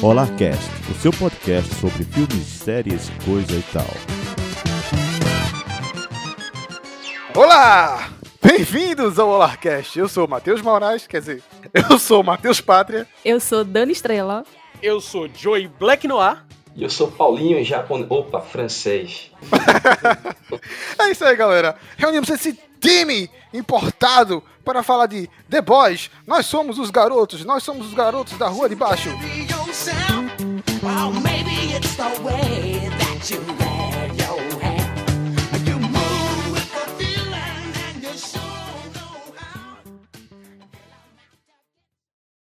[0.00, 3.84] Olarcast, o seu podcast sobre filmes, séries, coisa e tal.
[7.34, 8.08] Olá!
[8.40, 9.98] Bem-vindos ao Olarcast.
[9.98, 11.42] Eu sou o Matheus Moraes, quer dizer,
[11.90, 13.08] eu sou o Matheus Pátria.
[13.24, 14.44] Eu sou Dani Estrela.
[14.80, 16.44] Eu sou Joey Black Noir.
[16.76, 18.08] E eu sou Paulinho japonês.
[18.08, 19.32] Opa, francês.
[20.96, 21.76] é isso aí, galera.
[21.96, 26.08] Reunimos esse time importado para falar de The Boys.
[26.24, 29.08] Nós somos os garotos, nós somos os garotos da rua de baixo.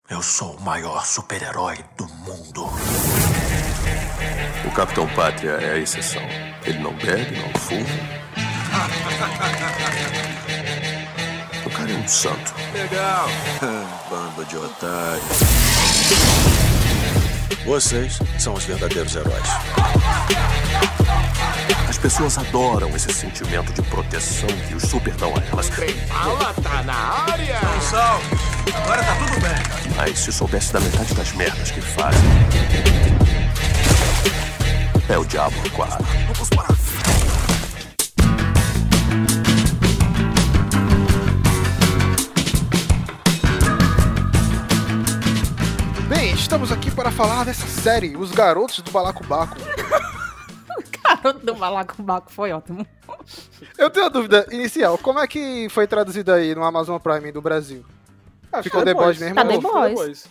[0.10, 2.70] Eu sou o maior super-herói do mundo.
[4.68, 6.22] O Capitão Pátria é a exceção.
[6.66, 7.86] Ele não bebe, não fuma.
[11.66, 12.54] O cara é um santo.
[12.74, 13.28] Legal.
[14.10, 16.69] Banda de otários.
[17.66, 19.48] Vocês são os verdadeiros heróis.
[21.88, 25.70] As pessoas adoram esse sentimento de proteção que os super dão a elas.
[26.08, 27.60] Fala, tá na área!
[27.62, 28.22] Não sal.
[28.74, 29.96] Agora tá tudo bem.
[29.96, 32.22] Mas se soubesse da metade das merdas que fazem.
[35.10, 35.98] É o diabo, quase.
[36.28, 36.79] Vamos parar.
[46.50, 49.56] Estamos aqui para falar dessa série, Os Garotos do Balacobaco.
[51.04, 52.88] Garoto do Balacobaco foi ótimo.
[53.78, 54.98] Eu tenho uma dúvida inicial.
[54.98, 57.86] Como é que foi traduzido aí no Amazon Prime do Brasil?
[58.52, 59.36] Ah, Ficou The Boys mesmo?
[59.36, 60.24] Tá The Boys.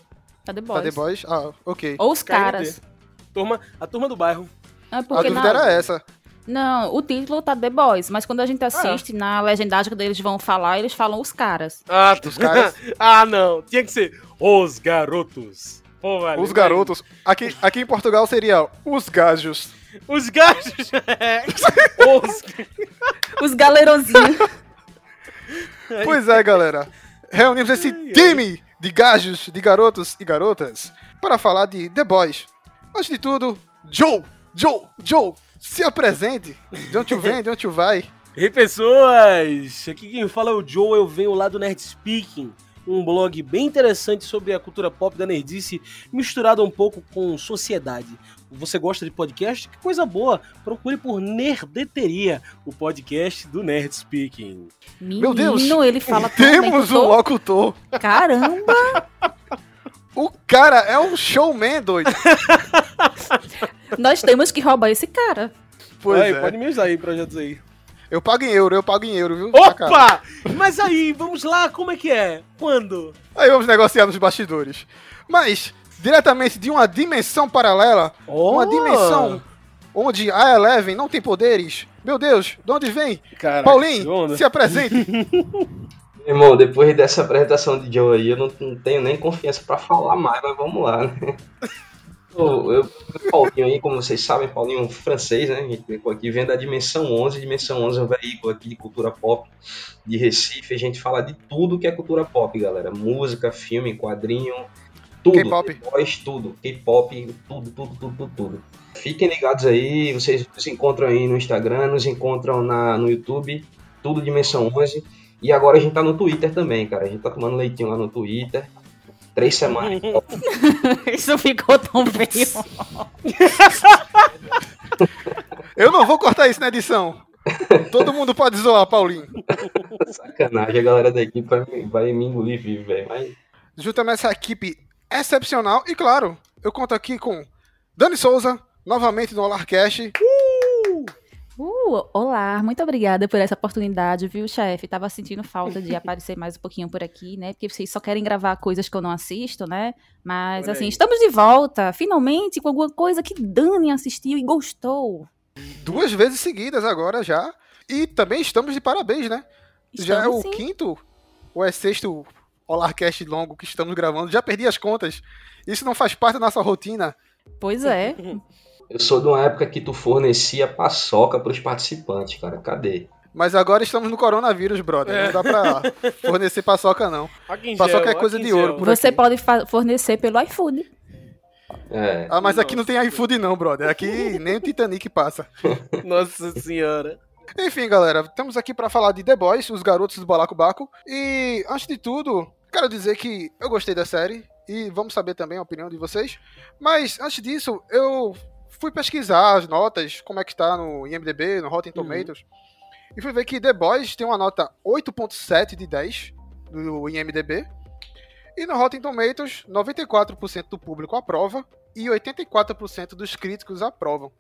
[0.45, 0.83] Tá The Tá Boys.
[0.83, 1.25] The Boys?
[1.29, 1.95] Ah, ok.
[2.01, 2.81] Ou os caras.
[3.33, 4.49] Turma, a turma do bairro.
[4.91, 5.49] É A dúvida na...
[5.49, 6.03] era essa.
[6.49, 10.19] Não, o título tá The Boys, mas quando a gente assiste, na legendagem quando eles
[10.19, 11.85] vão falar, eles falam os caras.
[11.89, 13.63] Ah, Os caras- ah, não.
[13.63, 15.87] Tinha que ser os garotos.
[16.01, 17.03] Pô, velho, Os garotos.
[17.25, 19.71] Aqui, aqui em Portugal seria os gajos.
[20.07, 20.91] Os gajos.
[21.19, 21.45] É.
[22.07, 22.43] os.
[23.43, 24.37] Os galerozinhos.
[26.05, 26.89] Pois é, galera.
[27.31, 32.47] Reunimos esse time de gajos, de garotos e garotas para falar de The Boys.
[32.95, 33.59] Antes de tudo,
[33.91, 34.23] Joe,
[34.55, 36.57] Joe, Joe, se apresente.
[36.91, 38.05] De onde tu vem, de onde tu vai.
[38.37, 39.89] Ei, pessoas!
[39.89, 42.53] Aqui quem fala é o Joe, eu venho lá do Nerd Speaking,
[42.89, 45.81] um blog bem interessante sobre a cultura pop da nerdice,
[46.13, 48.09] misturado um pouco com sociedade.
[48.51, 49.69] Você gosta de podcast?
[49.69, 50.41] Que coisa boa!
[50.65, 54.69] Procure por Nerdeteria, o podcast do Nerd Speaking.
[55.01, 57.75] Meu Deus, Menino, ele fala Temos um locutor.
[58.01, 59.07] Caramba!
[60.15, 62.11] O cara é um showman, doido.
[63.99, 65.53] Nós temos que roubar esse cara.
[66.03, 66.41] Pois Aí, é.
[66.41, 67.59] Pode me usar aí, projetos aí.
[68.11, 69.53] Eu pago em euro, eu pago em euro, viu?
[69.53, 69.61] Tá.
[69.69, 70.23] Opa!
[70.57, 72.43] Mas aí, vamos lá, como é que é?
[72.59, 73.13] Quando?
[73.37, 74.87] Aí vamos negociar nos bastidores.
[75.29, 78.67] Mas, diretamente de uma dimensão paralela, uma Oh!
[78.67, 79.43] dimensão
[79.95, 81.87] onde a Eleven não tem poderes.
[82.05, 83.21] Meu Deus, de onde vem?
[83.39, 84.95] Caraca, Paulinho, se apresente.
[86.27, 90.15] Irmão, depois dessa apresentação de Joe aí, eu não, não tenho nem confiança pra falar
[90.15, 91.37] mais, mas vamos lá, né?
[92.37, 92.91] Eu, eu,
[93.31, 95.61] Paulinho aí, como vocês sabem, Paulinho é um francês, né?
[95.61, 97.41] A gente veio aqui vem da Dimensão 11.
[97.41, 99.49] Dimensão 11 é um veículo aqui de cultura pop
[100.07, 100.75] de Recife.
[100.75, 102.91] A gente fala de tudo que é cultura pop, galera.
[102.91, 104.55] Música, filme, quadrinho,
[105.23, 105.37] tudo.
[105.37, 105.75] K-pop.
[106.25, 106.57] Tudo.
[106.63, 108.63] K-pop, tudo, tudo, tudo, tudo, tudo.
[108.95, 113.65] Fiquem ligados aí, vocês nos encontram aí no Instagram, nos encontram na, no YouTube,
[114.03, 115.05] tudo Dimensão 11.
[115.41, 117.05] E agora a gente tá no Twitter também, cara.
[117.05, 118.69] A gente tá tomando leitinho lá no Twitter.
[119.39, 120.01] Três semanas.
[121.15, 122.49] Isso ficou tão feio.
[125.77, 127.23] Eu não vou cortar isso na edição.
[127.93, 129.29] Todo mundo pode zoar, Paulinho.
[130.09, 133.07] Sacanagem, a galera da equipe vai, me- vai me engolir vivo, velho.
[133.09, 133.31] Mas
[133.77, 134.77] Juntamente essa equipe
[135.09, 135.85] excepcional.
[135.87, 137.47] E claro, eu conto aqui com
[137.97, 140.13] Dani Souza, novamente no Olarcast.
[140.21, 141.07] Uh,
[142.15, 144.87] olá, muito obrigada por essa oportunidade, viu, chefe?
[144.87, 147.53] Tava sentindo falta de aparecer mais um pouquinho por aqui, né?
[147.53, 149.95] Porque vocês só querem gravar coisas que eu não assisto, né?
[150.23, 155.27] Mas, assim, estamos de volta, finalmente, com alguma coisa que Dani assistiu e gostou.
[155.83, 157.53] Duas vezes seguidas agora já.
[157.89, 159.45] E também estamos de parabéns, né?
[159.95, 160.51] já é Estamos, o sim.
[160.51, 160.99] quinto
[161.55, 162.27] ou é sexto
[162.67, 164.31] Olarcast longo que estamos gravando.
[164.31, 165.23] Já perdi as contas.
[165.67, 167.17] Isso não faz parte da nossa rotina.
[167.59, 168.15] Pois é.
[168.91, 172.59] eu sou de uma época que tu fornecia paçoca pros participantes, cara.
[172.59, 173.09] Cadê?
[173.35, 175.27] Mas agora estamos no coronavírus, brother.
[175.27, 175.83] Não dá pra
[176.25, 177.29] fornecer paçoca, não.
[177.77, 179.17] Paçoca gel, é coisa de ouro, Você aqui.
[179.17, 179.37] pode
[179.69, 180.91] fornecer pelo iFood.
[181.91, 182.27] É.
[182.31, 183.89] Ah, mas aqui não tem iFood, não, brother.
[183.89, 185.47] Aqui nem o Titanic passa.
[186.05, 187.19] Nossa senhora.
[187.59, 190.89] Enfim, galera, estamos aqui pra falar de The Boys, os garotos do Balacobaco.
[191.07, 194.45] E, antes de tudo, quero dizer que eu gostei da série.
[194.69, 196.39] e vamos saber também a opinião de vocês.
[196.81, 198.35] Mas antes disso, eu
[198.79, 202.45] fui pesquisar as notas, como é que tá no IMDB, no Rotten Tomatoes,
[203.17, 206.33] e fui ver que The Boys tem uma nota 8.7 de 10
[206.71, 207.67] do IMDB.
[208.57, 211.65] E no Rotten Tomatoes, 94% do público aprova
[211.95, 214.33] e 84% dos críticos aprovam.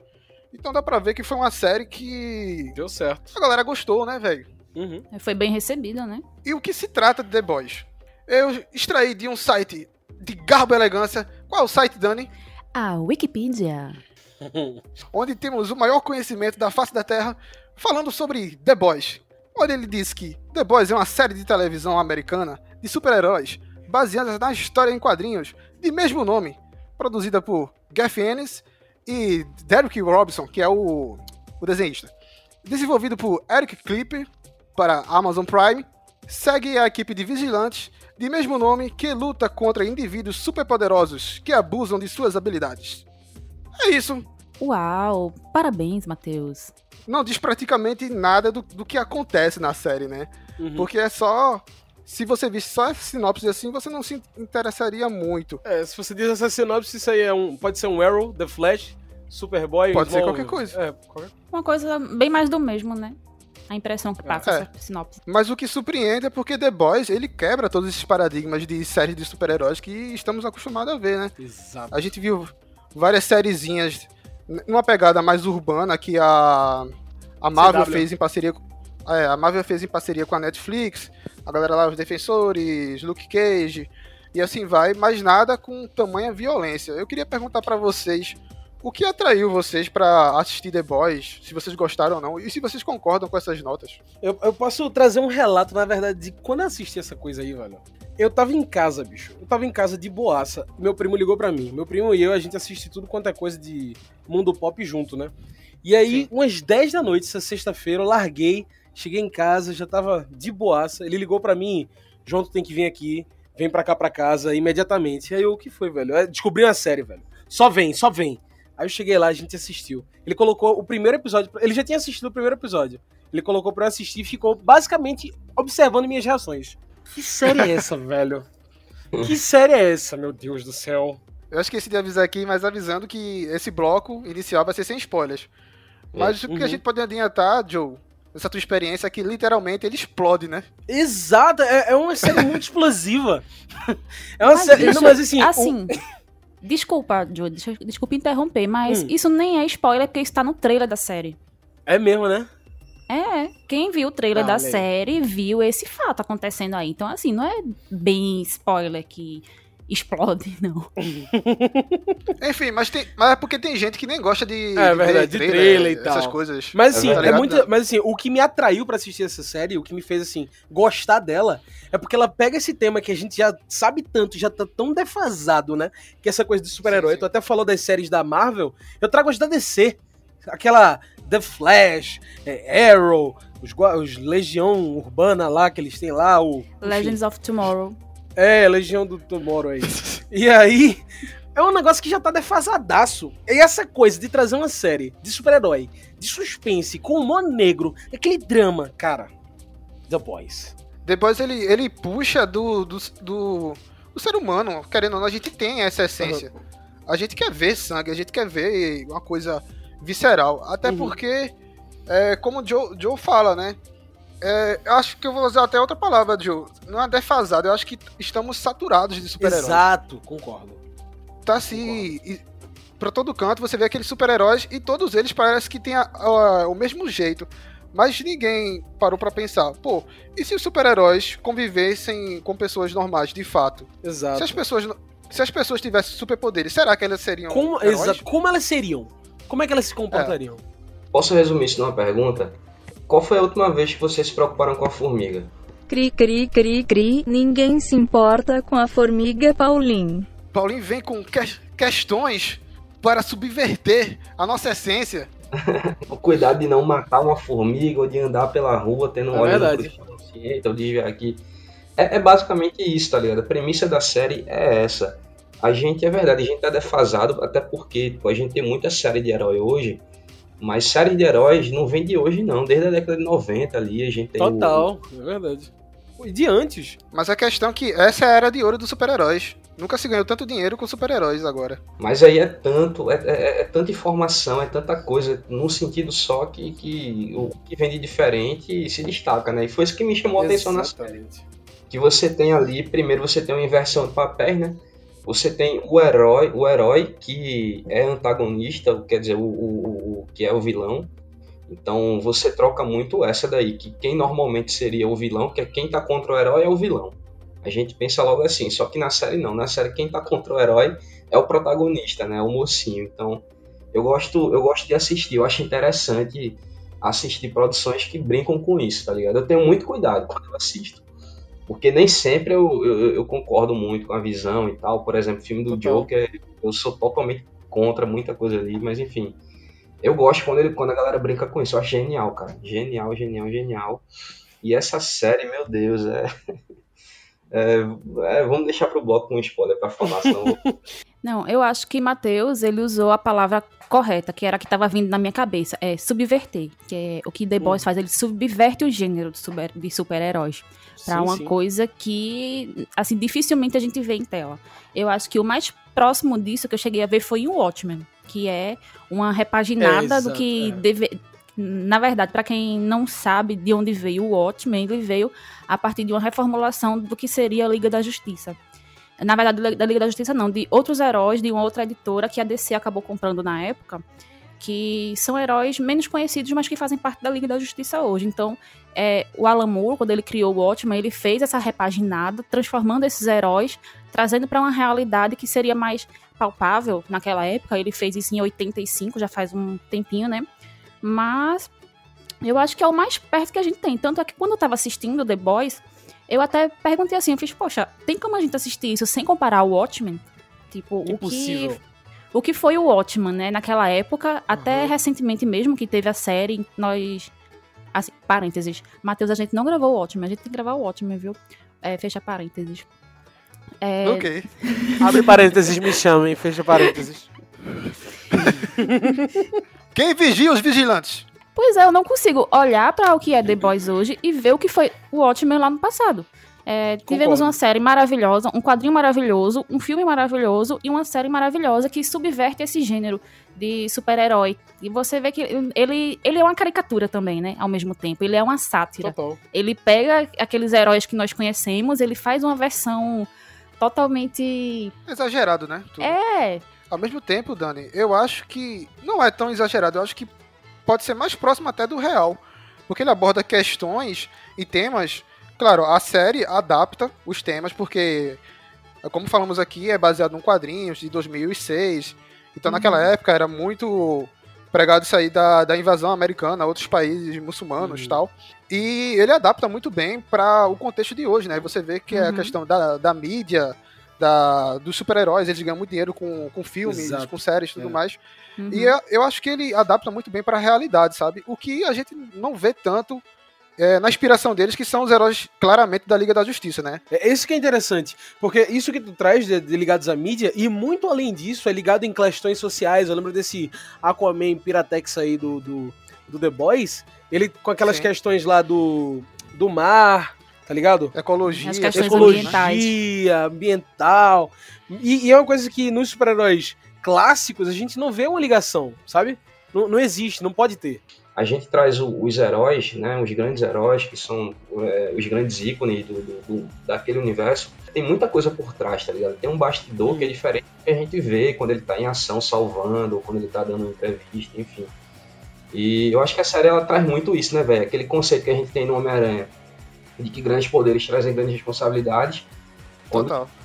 [0.52, 3.32] Então dá pra ver que foi uma série que Deu certo.
[3.36, 4.46] a galera gostou, né, velho?
[4.74, 5.04] Uhum.
[5.18, 6.20] Foi bem recebido, né?
[6.44, 7.84] E o que se trata de The Boys?
[8.26, 9.88] Eu extraí de um site
[10.20, 11.28] de garbo e elegância.
[11.48, 12.30] Qual é o site, Dani?
[12.74, 13.92] A Wikipedia.
[15.12, 17.36] Onde temos o maior conhecimento da face da Terra
[17.76, 19.20] falando sobre The Boys.
[19.56, 23.58] Onde ele diz que The Boys é uma série de televisão americana de super-heróis
[23.88, 26.56] baseada na história em quadrinhos de mesmo nome,
[26.96, 28.62] produzida por Garth Ennis
[29.06, 31.18] e Derek Robinson, que é o,
[31.60, 32.12] o desenhista.
[32.62, 34.26] Desenvolvido por Eric Clipper
[34.76, 35.84] para Amazon Prime,
[36.26, 41.98] segue a equipe de vigilantes de mesmo nome que luta contra indivíduos superpoderosos que abusam
[41.98, 43.07] de suas habilidades.
[43.80, 44.24] É isso.
[44.60, 45.32] Uau!
[45.52, 46.72] Parabéns, Matheus.
[47.06, 50.28] Não diz praticamente nada do, do que acontece na série, né?
[50.58, 50.74] Uhum.
[50.74, 51.62] Porque é só.
[52.04, 55.60] Se você visse só essa sinopse assim, você não se interessaria muito.
[55.62, 58.48] É, se você diz essa sinopse, isso aí é um, pode ser um Arrow, The
[58.48, 58.96] Flash,
[59.28, 59.92] Superboy...
[59.92, 60.80] Pode ser qualquer coisa.
[60.80, 61.30] É, qualquer...
[61.52, 63.14] Uma coisa bem mais do mesmo, né?
[63.68, 64.54] A impressão que passa É.
[64.62, 65.20] essa sinopse.
[65.26, 69.14] Mas o que surpreende é porque The Boys, ele quebra todos esses paradigmas de séries
[69.14, 71.30] de super-heróis que estamos acostumados a ver, né?
[71.38, 71.94] Exato.
[71.94, 72.48] A gente viu
[72.94, 74.08] várias sériezinhas
[74.66, 76.86] numa pegada mais urbana que a,
[77.40, 77.92] a Marvel CW.
[77.92, 78.66] fez em parceria com.
[79.08, 81.10] É, a Marvel fez em parceria com a Netflix,
[81.44, 83.88] a galera lá, os Defensores, Luke Cage,
[84.34, 86.92] e assim vai, mas nada com tamanha violência.
[86.92, 88.36] Eu queria perguntar pra vocês
[88.82, 92.60] o que atraiu vocês pra assistir The Boys, se vocês gostaram ou não, e se
[92.60, 94.00] vocês concordam com essas notas.
[94.22, 97.52] Eu, eu posso trazer um relato, na verdade, de quando eu assisti essa coisa aí,
[97.52, 97.78] velho.
[98.18, 99.36] Eu tava em casa, bicho.
[99.40, 100.66] Eu tava em casa de boaça.
[100.78, 101.70] Meu primo ligou pra mim.
[101.72, 103.96] Meu primo e eu, a gente assiste tudo quanto é coisa de
[104.26, 105.30] mundo pop junto, né?
[105.84, 106.28] E aí, Sim.
[106.30, 111.06] umas 10 da noite, essa sexta-feira, eu larguei, cheguei em casa, já tava de boaça.
[111.06, 111.88] Ele ligou pra mim,
[112.24, 113.24] João, tu tem que vir aqui,
[113.56, 115.32] vem pra cá pra casa imediatamente.
[115.32, 116.16] E aí, eu, o que foi, velho?
[116.16, 117.22] Eu descobri uma série, velho.
[117.48, 118.40] Só vem, só vem.
[118.78, 120.04] Aí eu cheguei lá, a gente assistiu.
[120.24, 123.00] Ele colocou o primeiro episódio, ele já tinha assistido o primeiro episódio.
[123.32, 126.78] Ele colocou pra eu assistir e ficou basicamente observando minhas reações.
[127.12, 128.44] Que série é essa, velho?
[129.26, 131.20] Que série é essa, meu Deus do céu?
[131.50, 135.48] Eu esqueci de avisar aqui, mas avisando que esse bloco inicial vai ser sem spoilers.
[136.14, 136.68] Mas o que a Uhum.
[136.68, 137.96] gente pode adiantar, Joe,
[138.34, 140.62] nessa tua experiência, é que literalmente ele explode, né?
[140.86, 143.42] Exato, é, é uma série muito explosiva.
[144.38, 144.84] É uma Mas série.
[144.90, 145.42] isso- Não, mas assim.
[145.42, 145.86] o- assim,
[146.62, 149.06] desculpa, deixa- desculpa interromper, mas Hum.
[149.08, 151.36] isso nem é spoiler porque está no trailer da série.
[151.86, 152.46] É mesmo, né?
[153.08, 154.60] É, quem viu o trailer Ah, da aí.
[154.60, 156.90] série viu esse fato acontecendo aí.
[156.90, 159.42] Então, assim, não é bem spoiler que
[159.88, 160.86] explode, não.
[162.48, 164.96] Enfim, mas, tem, mas é porque tem gente que nem gosta de, É de ver
[164.96, 166.32] verdade, de trailer e essas tal.
[166.32, 166.70] coisas.
[166.74, 167.64] Mas É assim, é, Tá muito.
[167.68, 170.48] Mas assim, o que me atraiu pra assistir essa série, o que me fez assim
[170.70, 174.50] gostar dela, é porque ela pega esse tema que a gente já sabe tanto, já
[174.50, 175.90] tá tão defasado, né?
[176.22, 177.16] Que é essa coisa de super-herói.
[177.16, 178.74] Tu até falou das séries da Marvel.
[179.00, 179.96] Eu trago as da DC.
[180.46, 186.64] Aquela The Flash, é, Arrow, os, os Legião Urbana lá que eles têm lá, o.
[186.80, 187.94] Legends of Tomorrow.
[188.40, 189.80] É, Legião do Tomorrow aí.
[190.30, 191.02] e aí,
[191.56, 193.32] é um negócio que já tá defasadaço.
[193.48, 198.38] E essa coisa de trazer uma série de super-herói, de suspense, com humor negro, aquele
[198.38, 199.28] drama, cara.
[200.08, 200.76] The Boys.
[201.04, 203.72] Depois ele, ele puxa do, do, do,
[204.14, 206.52] do ser humano, querendo ou não, a gente tem essa essência.
[207.08, 209.60] A gente quer ver sangue, a gente quer ver uma coisa
[210.00, 210.62] visceral.
[210.64, 210.96] Até Uhum.
[210.98, 211.52] porque,
[212.06, 213.74] é, como o Joe, Joe fala, né?
[214.40, 216.66] É, eu acho que eu vou usar até outra palavra, Joe.
[216.86, 219.64] Não é defasado, eu acho que estamos saturados de super-heróis.
[219.64, 220.72] Exato, concordo.
[221.44, 222.20] Tá assim.
[222.24, 222.40] e-
[222.98, 226.66] Pra todo canto você vê aqueles super-heróis e todos eles parecem que têm a- a-
[226.66, 227.46] o mesmo jeito.
[227.94, 230.02] Mas ninguém parou pra pensar, pô,
[230.36, 233.86] e se os super-heróis convivessem com pessoas normais, de fato?
[234.02, 234.42] Se Exato.
[234.42, 234.88] as pessoas,
[235.30, 238.00] se as pessoas tivessem superpoderes, será que elas seriam Como, heróis?
[238.00, 238.24] exato.
[238.24, 239.06] Como elas seriam?
[239.46, 240.56] Como é que elas se comportariam?
[241.12, 242.52] Posso resumir isso numa pergunta?
[243.08, 245.44] Qual foi a última vez que vocês se preocuparam com a formiga?
[245.88, 250.26] Cri cri cri cri, ninguém se importa com a formiga Paulinho.
[250.52, 252.60] Paulinho vem com que- questões
[253.00, 255.28] para subverter a nossa essência.
[256.10, 259.40] O cuidado de não matar uma formiga ou de andar pela rua tendo um É
[259.40, 259.92] olho verdade.
[259.98, 261.36] no consciente ou de ver aqui.
[261.96, 263.38] É, é basicamente isso, tá ligado?
[263.40, 265.18] A premissa da série é essa.
[265.62, 268.90] A gente, é verdade, a gente tá defasado, até porque tipo, a gente tem muita
[268.90, 270.00] série de herói hoje,
[270.60, 272.64] mas série de heróis não vem de hoje, não.
[272.64, 275.72] Desde a década de 90 ali, a gente tem o- Total, é verdade.
[276.24, 276.98] E de antes.
[277.12, 279.54] Mas a questão é que essa é a era de ouro dos super-heróis.
[279.78, 281.78] Nunca se ganhou tanto dinheiro com super-heróis agora.
[281.96, 286.46] Mas aí é tanto, é, é, é, tanta informação, é tanta coisa, num sentido só
[286.46, 289.66] que, que o que vem de diferente se destaca, né?
[289.66, 291.24] E foi isso que me chamou a atenção na série.
[291.88, 294.74] Que você tem ali, primeiro você tem uma inversão de papéis, né?
[295.28, 300.42] Você tem o herói, o herói que é antagonista, quer dizer, o, o, o que
[300.42, 301.06] é o vilão.
[301.70, 305.86] Então você troca muito essa daí, que quem normalmente seria o vilão, que é quem
[305.86, 307.12] tá contra o herói é o vilão.
[307.62, 309.54] A gente pensa logo assim, só que na série não.
[309.54, 310.96] Na série quem tá contra o herói
[311.30, 312.40] é o protagonista, né?
[312.40, 313.04] O mocinho.
[313.04, 313.42] Então,
[313.92, 316.56] eu gosto, eu gosto de assistir, eu acho interessante
[317.02, 319.36] assistir produções que brincam com isso, tá ligado?
[319.36, 321.02] Eu tenho muito cuidado quando eu assisto.
[321.68, 325.04] Porque nem sempre eu, eu, eu concordo muito com a visão e tal.
[325.04, 326.00] Por exemplo, o filme do Total.
[326.00, 329.34] Joker, eu sou totalmente contra muita coisa ali, mas enfim.
[330.02, 331.76] Eu gosto quando, ele, quando a galera brinca com isso.
[331.76, 332.56] Eu acho genial, cara.
[332.64, 334.02] Genial, genial, genial.
[334.64, 336.24] E essa série, meu Deus, é.
[337.50, 340.44] É, é, vamos deixar pro bloco um spoiler pra falar, senão...
[341.24, 344.86] Não, eu acho que Matheus, ele usou a palavra correta, que era a que estava
[344.86, 345.78] vindo na minha cabeça.
[345.80, 347.84] É subverter, que é o que The Boys hum.
[347.84, 350.62] faz, ele subverte o gênero de, super, de super-heróis
[351.04, 351.44] para uma sim.
[351.44, 354.58] coisa que, assim, dificilmente a gente vê em tela.
[354.94, 358.06] Eu acho que o mais próximo disso que eu cheguei a ver foi em Watchmen,
[358.26, 358.76] que é
[359.10, 360.72] uma repaginada é, do que é.
[360.72, 361.20] deve,
[361.56, 365.30] na verdade, para quem não sabe de onde veio o Watchmen, ele veio
[365.66, 368.56] a partir de uma reformulação do que seria a Liga da Justiça.
[369.20, 372.40] Na verdade, da Liga da Justiça não, de outros heróis de uma outra editora que
[372.40, 374.00] a DC acabou comprando na época,
[374.58, 378.26] que são heróis menos conhecidos, mas que fazem parte da Liga da Justiça hoje.
[378.26, 378.58] Então,
[378.94, 383.26] é, o Alan Moore, quando ele criou o Watchmen, ele fez essa repaginada, transformando esses
[383.26, 383.78] heróis,
[384.10, 387.78] trazendo para uma realidade que seria mais palpável naquela época.
[387.78, 390.44] Ele fez isso em 85, já faz um tempinho, né?
[391.00, 391.70] Mas
[392.42, 393.96] eu acho que é o mais perto que a gente tem.
[393.96, 395.80] Tanto é que quando eu tava assistindo The Boys,
[396.28, 399.62] eu até perguntei assim, eu fiz, poxa, tem como a gente assistir isso sem comparar
[399.62, 400.20] o Watchmen?
[400.70, 401.70] Tipo, o que
[402.32, 404.40] o que foi o Watchmen, né, naquela época, uhum.
[404.46, 407.30] até recentemente mesmo que teve a série, nós
[407.92, 408.82] assim, parênteses.
[409.02, 411.34] Matheus, a gente não gravou o Watchmen, a gente tem que gravar o Watchmen, viu?
[411.80, 412.86] É, fecha parênteses.
[413.80, 414.08] É...
[414.08, 414.44] Ok.
[415.00, 417.30] Abre parênteses, me chamem, fecha parênteses.
[419.94, 421.26] Quem vigia os vigilantes?
[421.54, 424.54] Pois é, eu não consigo olhar para o que é The Boys hoje e ver
[424.54, 426.24] o que foi o Watchmen lá no passado.
[426.70, 431.88] É, tivemos uma série maravilhosa, um quadrinho maravilhoso, um filme maravilhoso e uma série maravilhosa
[431.88, 433.18] que subverte esse gênero
[433.56, 434.54] de super-herói.
[434.82, 435.40] E você vê que
[435.74, 437.56] ele, ele é uma caricatura também, né?
[437.58, 438.22] Ao mesmo tempo.
[438.22, 439.10] Ele é uma sátira.
[439.14, 439.38] Total.
[439.50, 443.26] Ele pega aqueles heróis que nós conhecemos, ele faz uma versão
[443.80, 444.92] totalmente.
[445.08, 445.82] Exagerado, né?
[445.94, 446.04] Tudo.
[446.04, 446.60] É.
[446.90, 449.96] Ao mesmo tempo, Dani, eu acho que não é tão exagerado.
[449.96, 450.28] Eu acho que
[450.84, 452.36] pode ser mais próximo até do real.
[452.86, 455.24] Porque ele aborda questões e temas.
[455.58, 458.38] Claro, a série adapta os temas, porque,
[459.10, 462.14] como falamos aqui, é baseado em quadrinhos de 2006.
[462.56, 462.74] Então, uhum.
[462.74, 464.28] naquela época, era muito
[464.70, 468.08] pregado isso aí da, da invasão americana a outros países muçulmanos e uhum.
[468.08, 468.30] tal.
[468.70, 471.58] E ele adapta muito bem para o contexto de hoje, né?
[471.58, 472.22] Você vê que uhum.
[472.22, 472.36] é a uhum.
[472.36, 473.74] questão da, da mídia,
[474.18, 477.28] da, dos super-heróis, eles ganham muito dinheiro com, com filmes, Exato.
[477.28, 477.90] com séries e tudo é.
[477.90, 478.18] mais.
[478.56, 478.70] Uhum.
[478.72, 481.42] E eu, eu acho que ele adapta muito bem para a realidade, sabe?
[481.46, 483.22] O que a gente não vê tanto
[483.78, 487.00] é, na inspiração deles, que são os heróis claramente da Liga da Justiça, né?
[487.10, 490.52] É isso que é interessante, porque isso que tu traz de, de, ligados à mídia,
[490.54, 493.08] e muito além disso, é ligado em questões sociais.
[493.08, 493.70] Eu lembro desse
[494.02, 495.94] Aquaman Piratex aí do, do,
[496.26, 498.02] do The Boys, ele com aquelas Sim.
[498.02, 499.22] questões lá do,
[499.54, 501.12] do mar, tá ligado?
[501.14, 504.50] Ecologia, ecologia ambiental.
[504.90, 508.92] E, e, é uma coisa que nos super-heróis clássicos a gente não vê uma ligação,
[509.06, 509.38] sabe?
[509.72, 511.00] Não, não existe, não pode ter.
[511.38, 515.60] A gente traz o, os heróis, né, os grandes heróis, que são é, os grandes
[515.60, 517.70] ícones do, do, do, daquele universo.
[517.94, 519.36] Tem muita coisa por trás, tá ligado?
[519.36, 522.06] Tem um bastidor que é diferente do que a gente vê quando ele tá em
[522.06, 524.84] ação salvando, ou quando ele tá dando entrevista, enfim.
[525.72, 527.82] E eu acho que a série ela traz muito isso, né, velho?
[527.82, 529.48] Aquele conceito que a gente tem no Homem-Aranha
[530.18, 532.44] de que grandes poderes trazem grandes responsabilidades.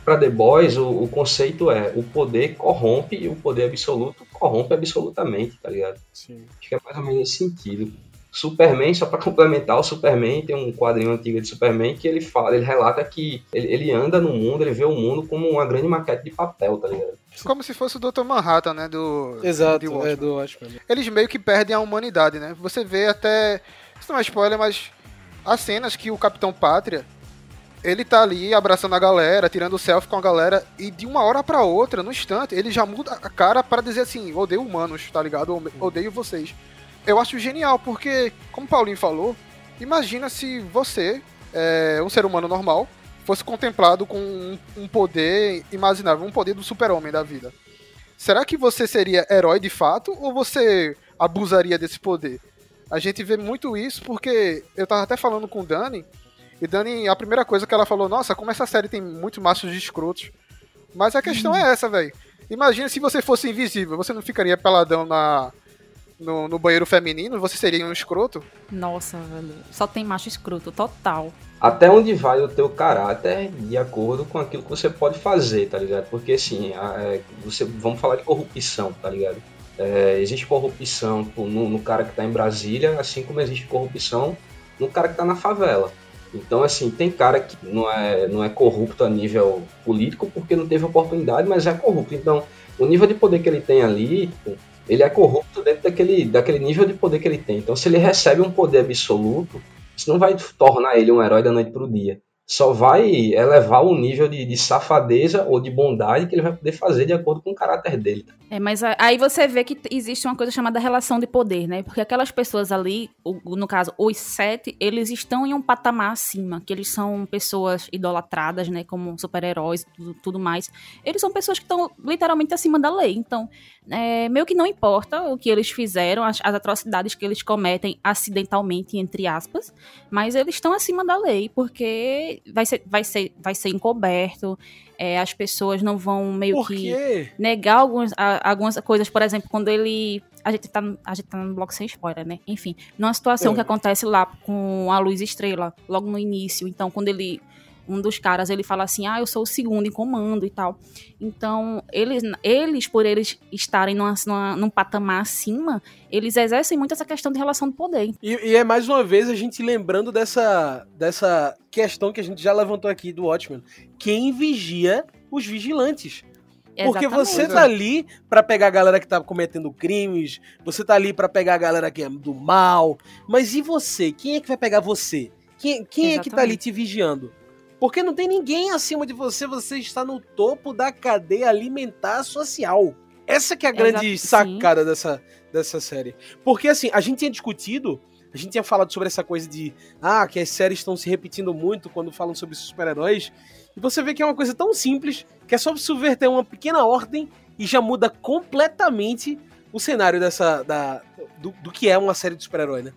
[0.06, 4.74] Para The Boys, o, o, conceito é o poder corrompe e o poder absoluto corrompe
[4.74, 6.00] absolutamente, tá ligado?
[6.12, 6.46] Sim.
[6.60, 7.92] Acho que é mais ou menos esse sentido.
[8.34, 12.56] Superman, só para complementar, o Superman tem um quadrinho antigo de Superman que ele fala,
[12.56, 15.88] ele relata que ele, ele, anda no mundo, ele vê o mundo como uma grande
[15.88, 17.14] maquete de papel, tá ligado?
[17.44, 18.24] Como se fosse o Dr.
[18.24, 18.88] Manhattan, né?
[18.88, 20.80] Do, Exato, do é do Watchmen.
[20.90, 22.56] Eles meio que perdem a humanidade, né?
[22.60, 23.62] Você vê até.
[24.02, 24.92] Isso não é spoiler, mas
[25.46, 27.06] as cenas que o Capitão Pátria
[27.84, 31.44] ele tá ali abraçando a galera, tirando selfie com a galera, e de uma hora
[31.44, 35.22] para outra, no instante, ele já muda a cara para dizer assim: odeio humanos, tá
[35.22, 35.72] ligado?
[35.80, 36.56] Odeio vocês.
[37.06, 39.36] Eu acho genial, porque, como o Paulinho falou,
[39.80, 41.22] imagina se você,
[41.54, 42.88] é, um ser humano normal,
[43.26, 47.52] fosse contemplado com um, um poder imaginável, um poder do super-homem da vida.
[48.18, 52.40] Será que você seria herói de fato ou você abusaria desse poder?
[52.90, 56.06] A gente vê muito isso porque eu tava até falando com o Dani,
[56.64, 59.70] e Dani, a primeira coisa que ela falou, nossa, como essa série tem muito machos
[59.70, 60.32] de escrotos.
[60.96, 61.56] Mas a questão hum.
[61.56, 62.14] é essa, velho.
[62.50, 65.52] Imagina se você fosse invisível, você não ficaria peladão na,
[66.18, 68.42] no, no, banheiro feminino, você seria um escroto?
[68.72, 69.54] Nossa, velho.
[69.72, 71.34] Só tem macho escroto, total.
[71.60, 75.78] Até onde vai o teu caráter de acordo com aquilo que você pode fazer, tá
[75.78, 76.10] ligado?
[76.10, 79.42] Porque assim, é, você, vamos falar de corrupção, tá ligado?
[79.78, 84.38] É, existe corrupção no, no, cara que tá em Brasília, assim como existe corrupção
[84.80, 85.92] no cara que tá na favela.
[86.34, 90.68] Então, assim, tem cara que não é, não é corrupto a nível político porque não
[90.68, 92.16] teve oportunidade, mas é corrupto.
[92.16, 92.44] Então,
[92.80, 94.32] o nível de poder que ele tem ali,
[94.90, 97.58] ele é corrupto dentro daquele, daquele nível de poder que ele tem.
[97.58, 99.62] Então, se ele recebe um poder absoluto,
[99.96, 103.84] isso não vai tornar ele um herói da noite para o dia só vai elevar
[103.84, 107.42] o nível de, de, safadeza ou de bondade que ele vai poder fazer de acordo
[107.42, 108.26] com o caráter dele.
[108.50, 111.82] É, mas aí você vê que existe uma coisa chamada relação de poder, né?
[111.84, 113.10] Porque aquelas pessoas ali,
[113.46, 118.68] no caso, os sete, eles estão em um patamar acima, que eles são pessoas idolatradas,
[118.68, 118.84] né?
[118.84, 120.70] Como super-heróis e tudo, tudo, mais.
[121.06, 123.16] Eles são pessoas que estão literalmente acima da lei.
[123.16, 123.50] Então,
[123.90, 127.98] é, meio que não importa o que eles fizeram, as, as atrocidades que eles cometem
[128.04, 129.74] acidentalmente, entre aspas,
[130.12, 134.58] mas eles estão acima da lei, porque vai ser, vai ser, vai ser encoberto,
[134.98, 136.94] é, as pessoas não vão meio que
[137.38, 140.24] negar algumas, a, algumas coisas, por exemplo, quando ele.
[140.44, 142.40] A gente, tá, a gente tá no bloco sem spoiler, né?
[142.46, 143.56] Enfim, numa situação é.
[143.56, 146.68] que acontece lá com a luz estrela, logo no início.
[146.68, 147.42] Então, quando ele
[147.88, 150.78] um dos caras ele fala assim: ah, eu sou o segundo em comando e tal.
[151.20, 157.06] Então, eles, eles por eles estarem numa, numa, num patamar acima, eles exercem muito essa
[157.06, 158.14] questão de relação de poder.
[158.22, 162.42] E, e, é mais uma vez a gente lembrando dessa, dessa questão que a gente
[162.42, 163.64] já levantou aqui do Watchmen:
[163.98, 166.24] quem vigia os vigilantes?
[166.76, 167.30] Porque Exatamente.
[167.30, 171.30] você tá ali para pegar a galera que tá cometendo crimes, você tá ali para
[171.30, 174.12] pegar a galera que é do mal, mas e você?
[174.12, 175.32] Quem é que vai pegar você?
[175.60, 177.32] Quem, quem é que tá ali te vigiando?
[177.84, 182.96] Porque não tem ninguém acima de você, você está no topo da cadeia alimentar social.
[183.28, 186.16] Essa que é a grande Exato, sacada dessa, dessa série.
[186.46, 188.00] Porque assim, a gente tinha discutido,
[188.34, 191.54] a gente tinha falado sobre essa coisa de ah, que as séries estão se repetindo
[191.54, 193.34] muito quando falam sobre super-heróis.
[193.76, 196.86] E você vê que é uma coisa tão simples, que é só subverter uma pequena
[196.86, 197.28] ordem
[197.60, 199.38] e já muda completamente
[199.74, 201.02] o cenário dessa da,
[201.38, 202.94] do, do que é uma série de super-herói, né?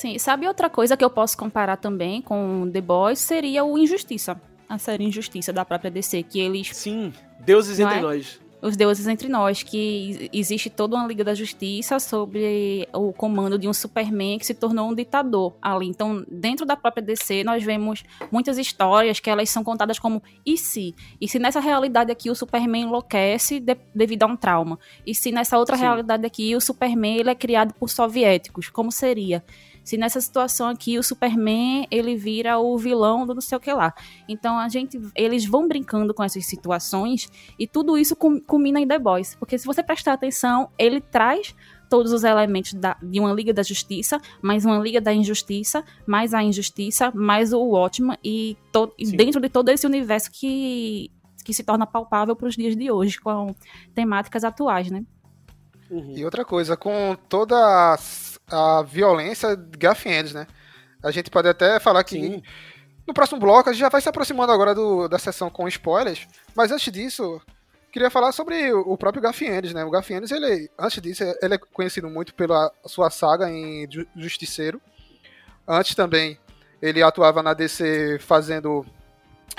[0.00, 4.40] Sim, sabe outra coisa que eu posso comparar também com The Boys seria o Injustiça.
[4.66, 6.74] A série Injustiça da própria DC, que eles.
[6.74, 8.00] Sim, deuses entre é?
[8.00, 8.40] nós.
[8.62, 13.68] Os deuses entre nós, que existe toda uma Liga da Justiça sobre o comando de
[13.68, 15.86] um Superman que se tornou um ditador ali.
[15.86, 20.56] Então, dentro da própria DC, nós vemos muitas histórias que elas são contadas como e
[20.56, 20.94] se?
[21.20, 24.78] E se nessa realidade aqui o Superman enlouquece de, devido a um trauma?
[25.06, 25.82] E se nessa outra Sim.
[25.82, 28.70] realidade aqui o Superman ele é criado por soviéticos?
[28.70, 29.44] Como seria?
[29.84, 33.72] Se nessa situação aqui o Superman ele vira o vilão do não sei o que
[33.72, 33.94] lá.
[34.28, 38.98] Então a gente, eles vão brincando com essas situações e tudo isso culmina em The
[38.98, 41.54] Boys, porque se você prestar atenção, ele traz
[41.90, 46.32] todos os elementos da, de uma Liga da Justiça, mais uma Liga da Injustiça, mais
[46.32, 51.10] a Injustiça, mais o Watchman e, to, e dentro de todo esse universo que,
[51.44, 53.52] que se torna palpável para os dias de hoje, com
[53.92, 55.04] temáticas atuais, né?
[55.90, 56.14] Uhum.
[56.16, 57.98] E outra coisa, com toda
[58.50, 60.46] a violência de Gafiennes, né?
[61.02, 62.42] A gente pode até falar que Sim.
[63.06, 66.26] no próximo bloco a gente já vai se aproximando agora do, da sessão com spoilers,
[66.54, 67.40] mas antes disso,
[67.90, 69.84] queria falar sobre o próprio Gafiennes, né?
[69.84, 74.80] O Gafiennes, ele, antes disso, ele é conhecido muito pela sua saga em Justiceiro.
[75.66, 76.38] Antes também,
[76.82, 78.80] ele atuava na DC fazendo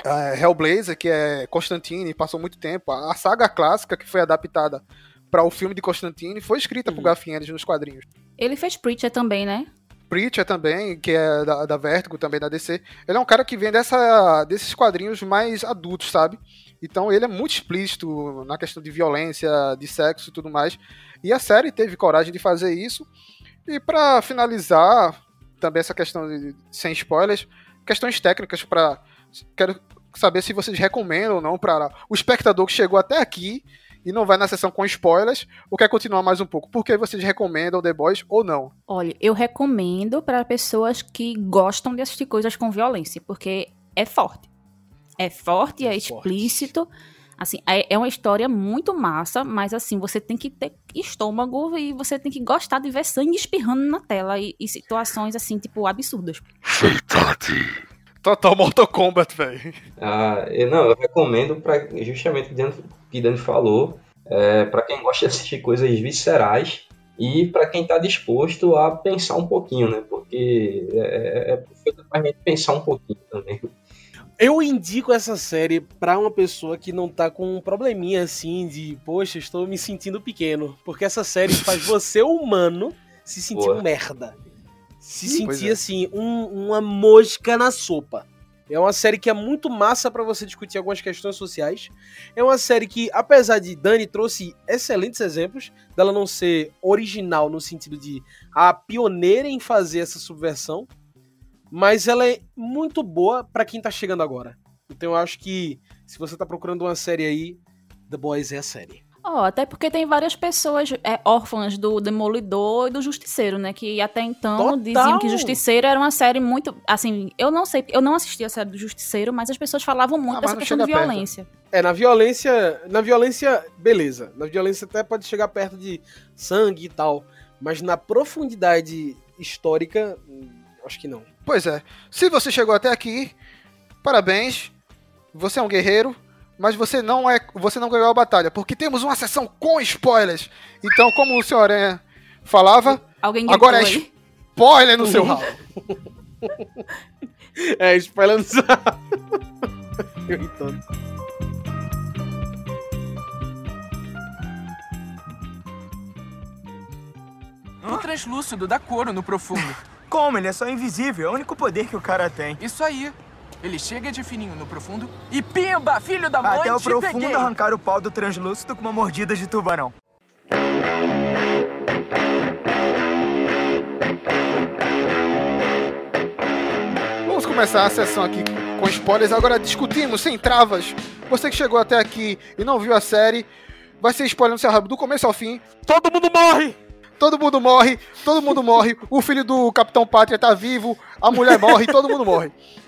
[0.04, 2.92] uh, Hellblazer, que é Constantine, passou muito tempo.
[2.92, 4.82] A saga clássica que foi adaptada
[5.30, 6.96] para o filme de Constantine foi escrita uhum.
[6.96, 8.04] por Gafiennes nos quadrinhos.
[8.42, 9.68] Ele fez Preacher também, né?
[10.08, 12.82] Preacher também, que é da, da Vertigo, também da DC.
[13.06, 16.36] Ele é um cara que vem dessa, desses quadrinhos mais adultos, sabe?
[16.82, 20.76] Então ele é muito explícito na questão de violência, de sexo e tudo mais.
[21.22, 23.06] E a série teve coragem de fazer isso.
[23.64, 25.22] E para finalizar,
[25.60, 27.46] também essa questão de, sem spoilers,
[27.86, 29.00] questões técnicas para
[29.56, 29.80] quero
[30.16, 33.64] saber se vocês recomendam ou não para o espectador que chegou até aqui
[34.04, 36.70] e não vai na sessão com spoilers ou quer continuar mais um pouco?
[36.70, 38.72] Por que vocês recomendam The Boys ou não?
[38.86, 44.50] Olha, eu recomendo para pessoas que gostam de assistir coisas com violência, porque é forte.
[45.18, 46.88] É forte, é, é explícito.
[47.38, 51.92] Assim, é, é uma história muito massa, mas assim, você tem que ter estômago e
[51.92, 55.86] você tem que gostar de ver sangue espirrando na tela e, e situações assim, tipo,
[55.86, 56.40] absurdas.
[56.60, 57.88] Fatality.
[58.22, 59.74] Total Mortal Kombat, velho.
[60.00, 62.54] Ah, eu, não, eu recomendo para justamente o
[63.12, 66.86] que Dani falou, é, para quem gosta de assistir coisas viscerais
[67.18, 70.02] e para quem está disposto a pensar um pouquinho, né?
[70.08, 73.60] Porque é, é feito pra gente pensar um pouquinho também.
[74.38, 78.98] Eu indico essa série para uma pessoa que não tá com um probleminha assim de,
[79.04, 80.76] poxa, estou me sentindo pequeno.
[80.84, 82.92] Porque essa série faz você, humano,
[83.24, 84.34] se sentir um merda.
[84.98, 85.72] Se sentir, é.
[85.72, 88.26] assim, um, uma mosca na sopa.
[88.72, 91.90] É uma série que é muito massa para você discutir algumas questões sociais.
[92.34, 97.60] É uma série que, apesar de Dani trouxe excelentes exemplos dela não ser original no
[97.60, 100.88] sentido de a pioneira em fazer essa subversão,
[101.70, 104.56] mas ela é muito boa para quem tá chegando agora.
[104.90, 107.58] Então eu acho que se você tá procurando uma série aí,
[108.10, 109.04] The Boys é a série.
[109.24, 113.72] Oh, até porque tem várias pessoas é, órfãs do Demolidor e do Justiceiro, né?
[113.72, 114.78] Que até então Total.
[114.78, 116.76] diziam que Justiceiro era uma série muito.
[116.86, 120.18] Assim, eu não sei, eu não assisti a série do Justiceiro, mas as pessoas falavam
[120.18, 121.44] muito ah, dessa questão de violência.
[121.44, 121.62] Perto.
[121.70, 122.82] É, na violência.
[122.90, 124.32] Na violência, beleza.
[124.36, 126.00] Na violência até pode chegar perto de
[126.34, 127.24] sangue e tal.
[127.60, 130.18] Mas na profundidade histórica,
[130.84, 131.22] acho que não.
[131.46, 131.80] Pois é.
[132.10, 133.30] Se você chegou até aqui,
[134.02, 134.72] parabéns.
[135.32, 136.14] Você é um guerreiro
[136.58, 140.50] mas você não é, você não ganhou a batalha, porque temos uma sessão com spoilers.
[140.82, 142.00] Então, como o senhor Aranha
[142.44, 143.00] falava,
[143.48, 144.12] agora é
[144.52, 145.44] spoiler no seu rabo.
[147.78, 148.62] é, spoiler no seu
[150.28, 151.02] Eu entendo.
[157.84, 159.74] O translúcido dá couro no profundo.
[160.08, 160.38] Como?
[160.38, 161.28] Ele é só invisível.
[161.28, 162.56] É o único poder que o cara tem.
[162.60, 163.12] Isso aí.
[163.62, 167.34] Ele chega de fininho no profundo e pimba, filho da mãe, Até o profundo peguei.
[167.34, 169.92] arrancar o pau do translúcido com uma mordida de tubarão.
[177.26, 178.42] Vamos começar a sessão aqui
[178.80, 179.32] com spoilers.
[179.32, 180.94] Agora discutimos sem travas.
[181.30, 183.46] Você que chegou até aqui e não viu a série,
[184.00, 185.60] vai ser spoiler no seu rabo do começo ao fim.
[185.86, 186.74] Todo mundo morre!
[187.18, 191.56] todo mundo morre, todo mundo morre, o filho do Capitão Pátria tá vivo, a mulher
[191.56, 192.50] morre, todo mundo morre.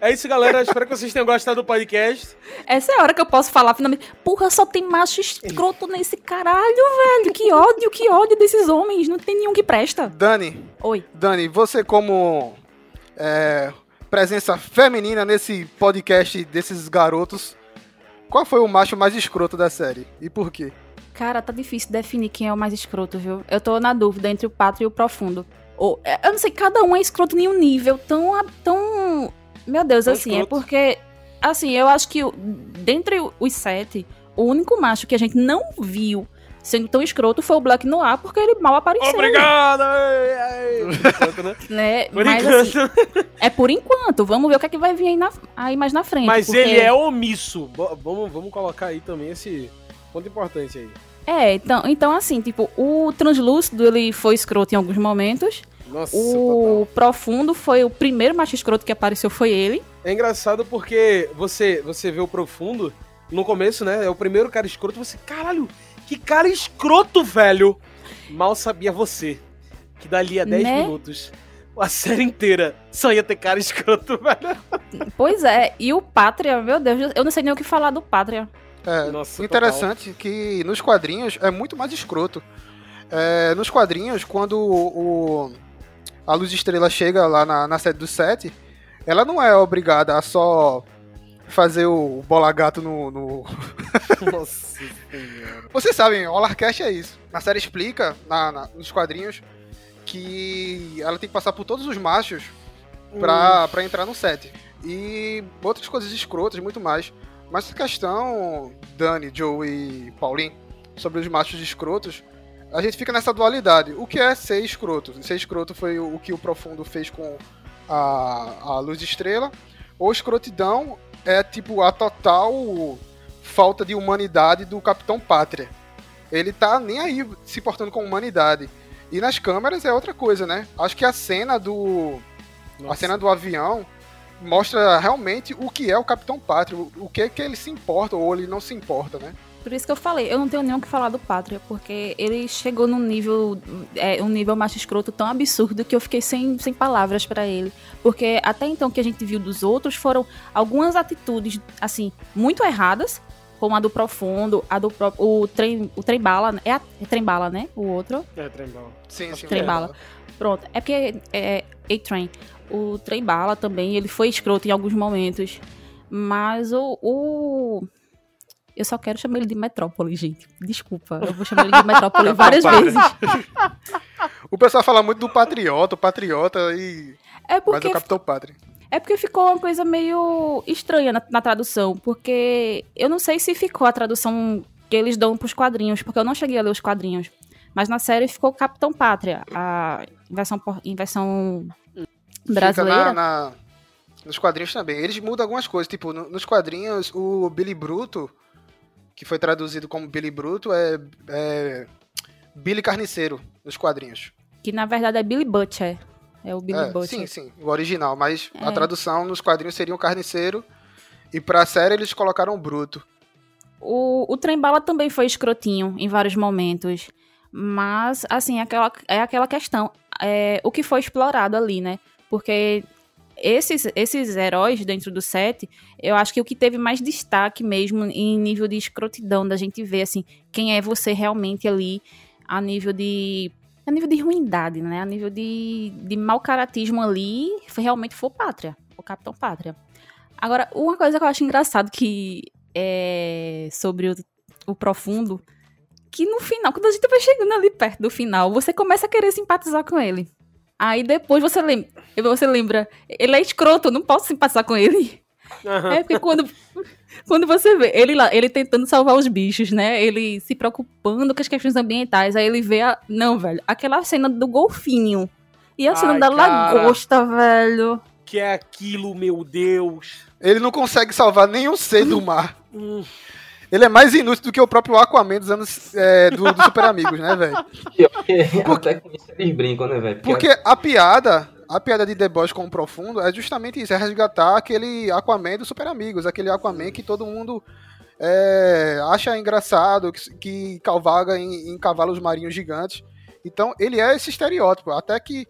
[0.00, 0.62] É isso, galera.
[0.62, 2.36] Espero que vocês tenham gostado do podcast.
[2.66, 4.12] Essa é a hora que eu posso falar finalmente.
[4.24, 6.76] Porra, só tem macho escroto nesse caralho,
[7.22, 7.32] velho.
[7.32, 9.06] Que ódio, que ódio desses homens.
[9.06, 10.08] Não tem nenhum que presta.
[10.08, 10.64] Dani.
[10.82, 11.04] Oi.
[11.14, 12.54] Dani, você como
[13.16, 13.72] é,
[14.10, 17.56] presença feminina nesse podcast desses garotos,
[18.28, 20.06] qual foi o macho mais escroto da série?
[20.20, 20.72] E por quê?
[21.14, 23.44] Cara, tá difícil definir quem é o mais escroto, viu?
[23.48, 25.46] Eu tô na dúvida entre o Pátrio e o Profundo.
[25.82, 28.40] Ou, é, eu não sei, cada um é escroto em um nível tão.
[28.62, 29.32] tão
[29.66, 30.54] meu Deus, tão assim, é escroto.
[30.54, 30.98] é porque.
[31.40, 32.20] Assim, eu acho que
[32.78, 36.24] dentre os sete, o único macho que a gente não viu
[36.62, 39.12] sendo tão escroto foi o Black Noir, porque ele mal apareceu.
[39.12, 39.82] Obrigado!
[41.68, 42.06] né?
[42.12, 42.78] Mas assim,
[43.40, 44.24] é por enquanto.
[44.24, 46.26] Vamos ver o que é que vai vir aí, na, aí mais na frente.
[46.26, 46.60] Mas porque...
[46.60, 47.68] ele é omisso.
[47.74, 49.68] Vamos, vamos colocar aí também esse
[50.12, 50.90] Ponto importante aí.
[51.26, 55.62] É, então, então assim, tipo, o translúcido ele foi escroto em alguns momentos.
[55.92, 56.94] Nossa, o total.
[56.94, 59.82] profundo foi o primeiro macho escroto que apareceu foi ele.
[60.04, 62.92] É engraçado porque você você vê o profundo
[63.30, 64.04] no começo, né?
[64.04, 65.68] É o primeiro cara escroto, você, caralho,
[66.06, 67.78] que cara escroto, velho.
[68.30, 69.38] Mal sabia você
[70.00, 70.82] que dali a 10 né?
[70.82, 71.30] minutos
[71.78, 75.12] a série inteira só ia ter cara escroto, velho.
[75.16, 78.02] Pois é, e o Pátria, meu Deus, eu não sei nem o que falar do
[78.02, 78.48] Pátria.
[78.84, 80.14] É, Nossa, interessante total.
[80.18, 82.42] que nos quadrinhos é muito mais escroto.
[83.10, 85.52] É, nos quadrinhos, quando o, o,
[86.26, 88.52] a Luz Estrela chega lá na, na sede do set,
[89.06, 90.84] ela não é obrigada a só
[91.48, 93.10] fazer o bola gato no.
[93.10, 93.44] no...
[94.32, 94.76] Nossa
[95.10, 95.68] senhora.
[95.72, 97.18] Vocês sabem, o Olarcast é isso.
[97.32, 99.42] Na série explica, na, na, nos quadrinhos,
[100.06, 102.44] que ela tem que passar por todos os machos
[103.18, 103.68] pra, hum.
[103.68, 104.52] pra entrar no set.
[104.84, 107.12] E outras coisas escrotas, muito mais.
[107.50, 110.54] Mas essa questão, Dani, Joe e Paulinho,
[110.96, 112.24] sobre os machos escrotos,
[112.72, 113.92] a gente fica nessa dualidade.
[113.92, 115.22] O que é ser escroto?
[115.22, 117.36] Ser escroto foi o que o Profundo fez com
[117.88, 119.52] a, a Luz Estrela.
[119.98, 122.98] Ou escrotidão é tipo a total
[123.42, 125.68] falta de humanidade do Capitão Pátria.
[126.30, 128.70] Ele tá nem aí se portando com humanidade.
[129.10, 130.66] E nas câmeras é outra coisa, né?
[130.78, 132.18] Acho que a cena do.
[132.80, 132.94] Nossa.
[132.94, 133.84] A cena do avião
[134.40, 138.16] mostra realmente o que é o Capitão Pátria, o que é que ele se importa
[138.16, 139.34] ou ele não se importa, né?
[139.62, 142.14] Por isso que eu falei, eu não tenho nem o que falar do Pátria, porque
[142.18, 143.56] ele chegou num nível,
[143.94, 147.72] é, um nível mais escroto tão absurdo que eu fiquei sem, sem palavras para ele.
[148.02, 153.22] Porque até então que a gente viu dos outros foram algumas atitudes, assim, muito erradas,
[153.60, 157.06] como a do Profundo, a do próprio, o trem, o trem bala, é, a, é
[157.06, 157.68] trem bala, né?
[157.76, 158.26] O outro.
[158.36, 158.90] É trem bala.
[159.08, 159.46] Sim, sim.
[159.46, 159.92] Trem bala.
[160.42, 162.28] Pronto, é porque é, é A-Train.
[162.68, 165.60] o Trem Bala também, ele foi escroto em alguns momentos.
[166.10, 167.84] Mas o, o...
[168.76, 170.48] Eu só quero chamar ele de Metrópole, gente.
[170.60, 172.94] Desculpa, eu vou chamar ele de Metrópole várias vezes.
[174.50, 177.14] o pessoal fala muito do Patriota, o Patriota e...
[177.48, 177.88] É porque...
[177.88, 178.56] Mas o Capitão Pátria.
[178.90, 183.54] É porque ficou uma coisa meio estranha na, na, tradução, porque eu não sei se
[183.54, 186.80] ficou a tradução que eles dão pros quadrinhos, porque eu não cheguei a ler os
[186.80, 187.30] quadrinhos.
[187.74, 191.66] Mas na série ficou Capitão Pátria, a versão, em versão
[192.46, 193.12] brasileira.
[193.12, 193.52] Na, na,
[194.24, 194.98] nos quadrinhos também.
[194.98, 195.88] Eles mudam algumas coisas.
[195.88, 198.30] Tipo, no, nos quadrinhos, o Billy Bruto,
[199.14, 200.98] que foi traduzido como Billy Bruto, é,
[201.28, 201.86] é
[202.54, 204.32] Billy Carniceiro nos quadrinhos.
[204.62, 205.98] Que na verdade é Billy Butcher.
[206.44, 207.20] É o Billy é, Butcher.
[207.20, 208.16] Sim, sim, o original.
[208.16, 208.64] Mas é.
[208.64, 210.64] a tradução nos quadrinhos seria um carniceiro.
[211.32, 213.02] E pra série eles colocaram bruto.
[213.80, 217.10] O, o Trem Bala também foi escrotinho em vários momentos.
[217.50, 219.90] Mas, assim, é aquela, é aquela questão.
[220.20, 221.98] É, o que foi explorado ali, né?
[222.30, 222.84] Porque
[223.42, 225.68] esses, esses heróis dentro do set,
[226.00, 229.82] eu acho que o que teve mais destaque mesmo em nível de escrotidão, da gente
[229.82, 232.00] ver, assim, quem é você realmente ali
[232.46, 233.50] a nível de
[233.84, 235.00] a nível de ruindade, né?
[235.00, 239.74] A nível de, de mau caratismo ali, realmente foi o Pátria, o Capitão Pátria.
[240.38, 244.14] Agora, uma coisa que eu acho engraçado que é sobre o,
[244.68, 245.42] o profundo,
[246.12, 249.08] que no final, quando a gente vai chegando ali perto do final, você começa a
[249.08, 250.28] querer simpatizar com ele.
[250.84, 251.88] Aí depois você lembra,
[252.24, 255.22] você lembra, ele é escroto, eu não posso simpatizar com ele.
[255.64, 255.92] Uhum.
[255.92, 256.44] É porque quando,
[257.24, 260.02] quando você vê ele lá, ele tentando salvar os bichos, né?
[260.02, 262.34] Ele se preocupando com as questões ambientais.
[262.34, 262.98] Aí ele vê a.
[263.08, 263.62] Não, velho.
[263.64, 265.30] Aquela cena do golfinho.
[265.78, 266.72] E a cena Ai, da cara.
[266.72, 268.00] lagosta, velho.
[268.24, 270.24] Que é aquilo, meu Deus.
[270.40, 272.56] Ele não consegue salvar nenhum ser do mar.
[273.72, 276.84] Ele é mais inútil do que o próprio Aquaman dos anos é, do, do Super
[276.84, 277.56] Amigos, né, velho?
[278.74, 280.20] Até com isso eles brincam, né, velho?
[280.20, 283.94] Porque, porque a piada a piada de The Boys com o Profundo é justamente isso,
[283.94, 287.64] é resgatar aquele Aquaman do Super Amigos, aquele Aquaman que todo mundo
[288.20, 293.02] é, acha engraçado, que, que calvaga em, em, cavalos marinhos gigantes.
[293.42, 295.48] Então, ele é esse estereótipo, até que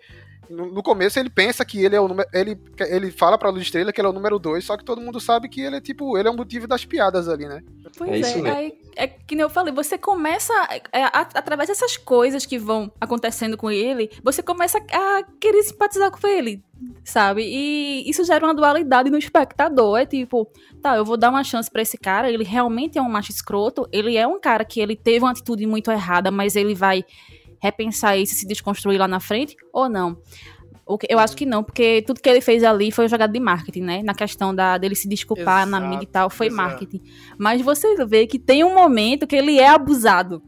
[0.49, 3.63] no, no começo ele pensa que ele é o número, ele, ele fala pra Luz
[3.63, 5.81] Estrela que ele é o número 2, só que todo mundo sabe que ele é
[5.81, 7.63] tipo, ele é o motivo das piadas ali, né?
[7.97, 10.53] Pois é, é, aí, é que nem eu falei, você começa,
[10.93, 16.11] é, a, através dessas coisas que vão acontecendo com ele, você começa a querer simpatizar
[16.11, 16.63] com ele,
[17.05, 17.43] sabe?
[17.45, 19.99] E isso gera uma dualidade no espectador.
[19.99, 20.51] É tipo,
[20.81, 23.87] tá, eu vou dar uma chance para esse cara, ele realmente é um macho escroto,
[23.93, 27.05] ele é um cara que ele teve uma atitude muito errada, mas ele vai
[27.63, 30.19] repensar isso e se desconstruir lá na frente, ou não?
[31.09, 34.03] Eu acho que não, porque tudo que ele fez ali foi jogado de marketing, né?
[34.03, 36.63] Na questão da, dele se desculpar Exato, na mídia e tal, foi exato.
[36.63, 37.01] marketing.
[37.39, 40.43] Mas você vê que tem um momento que ele é abusado.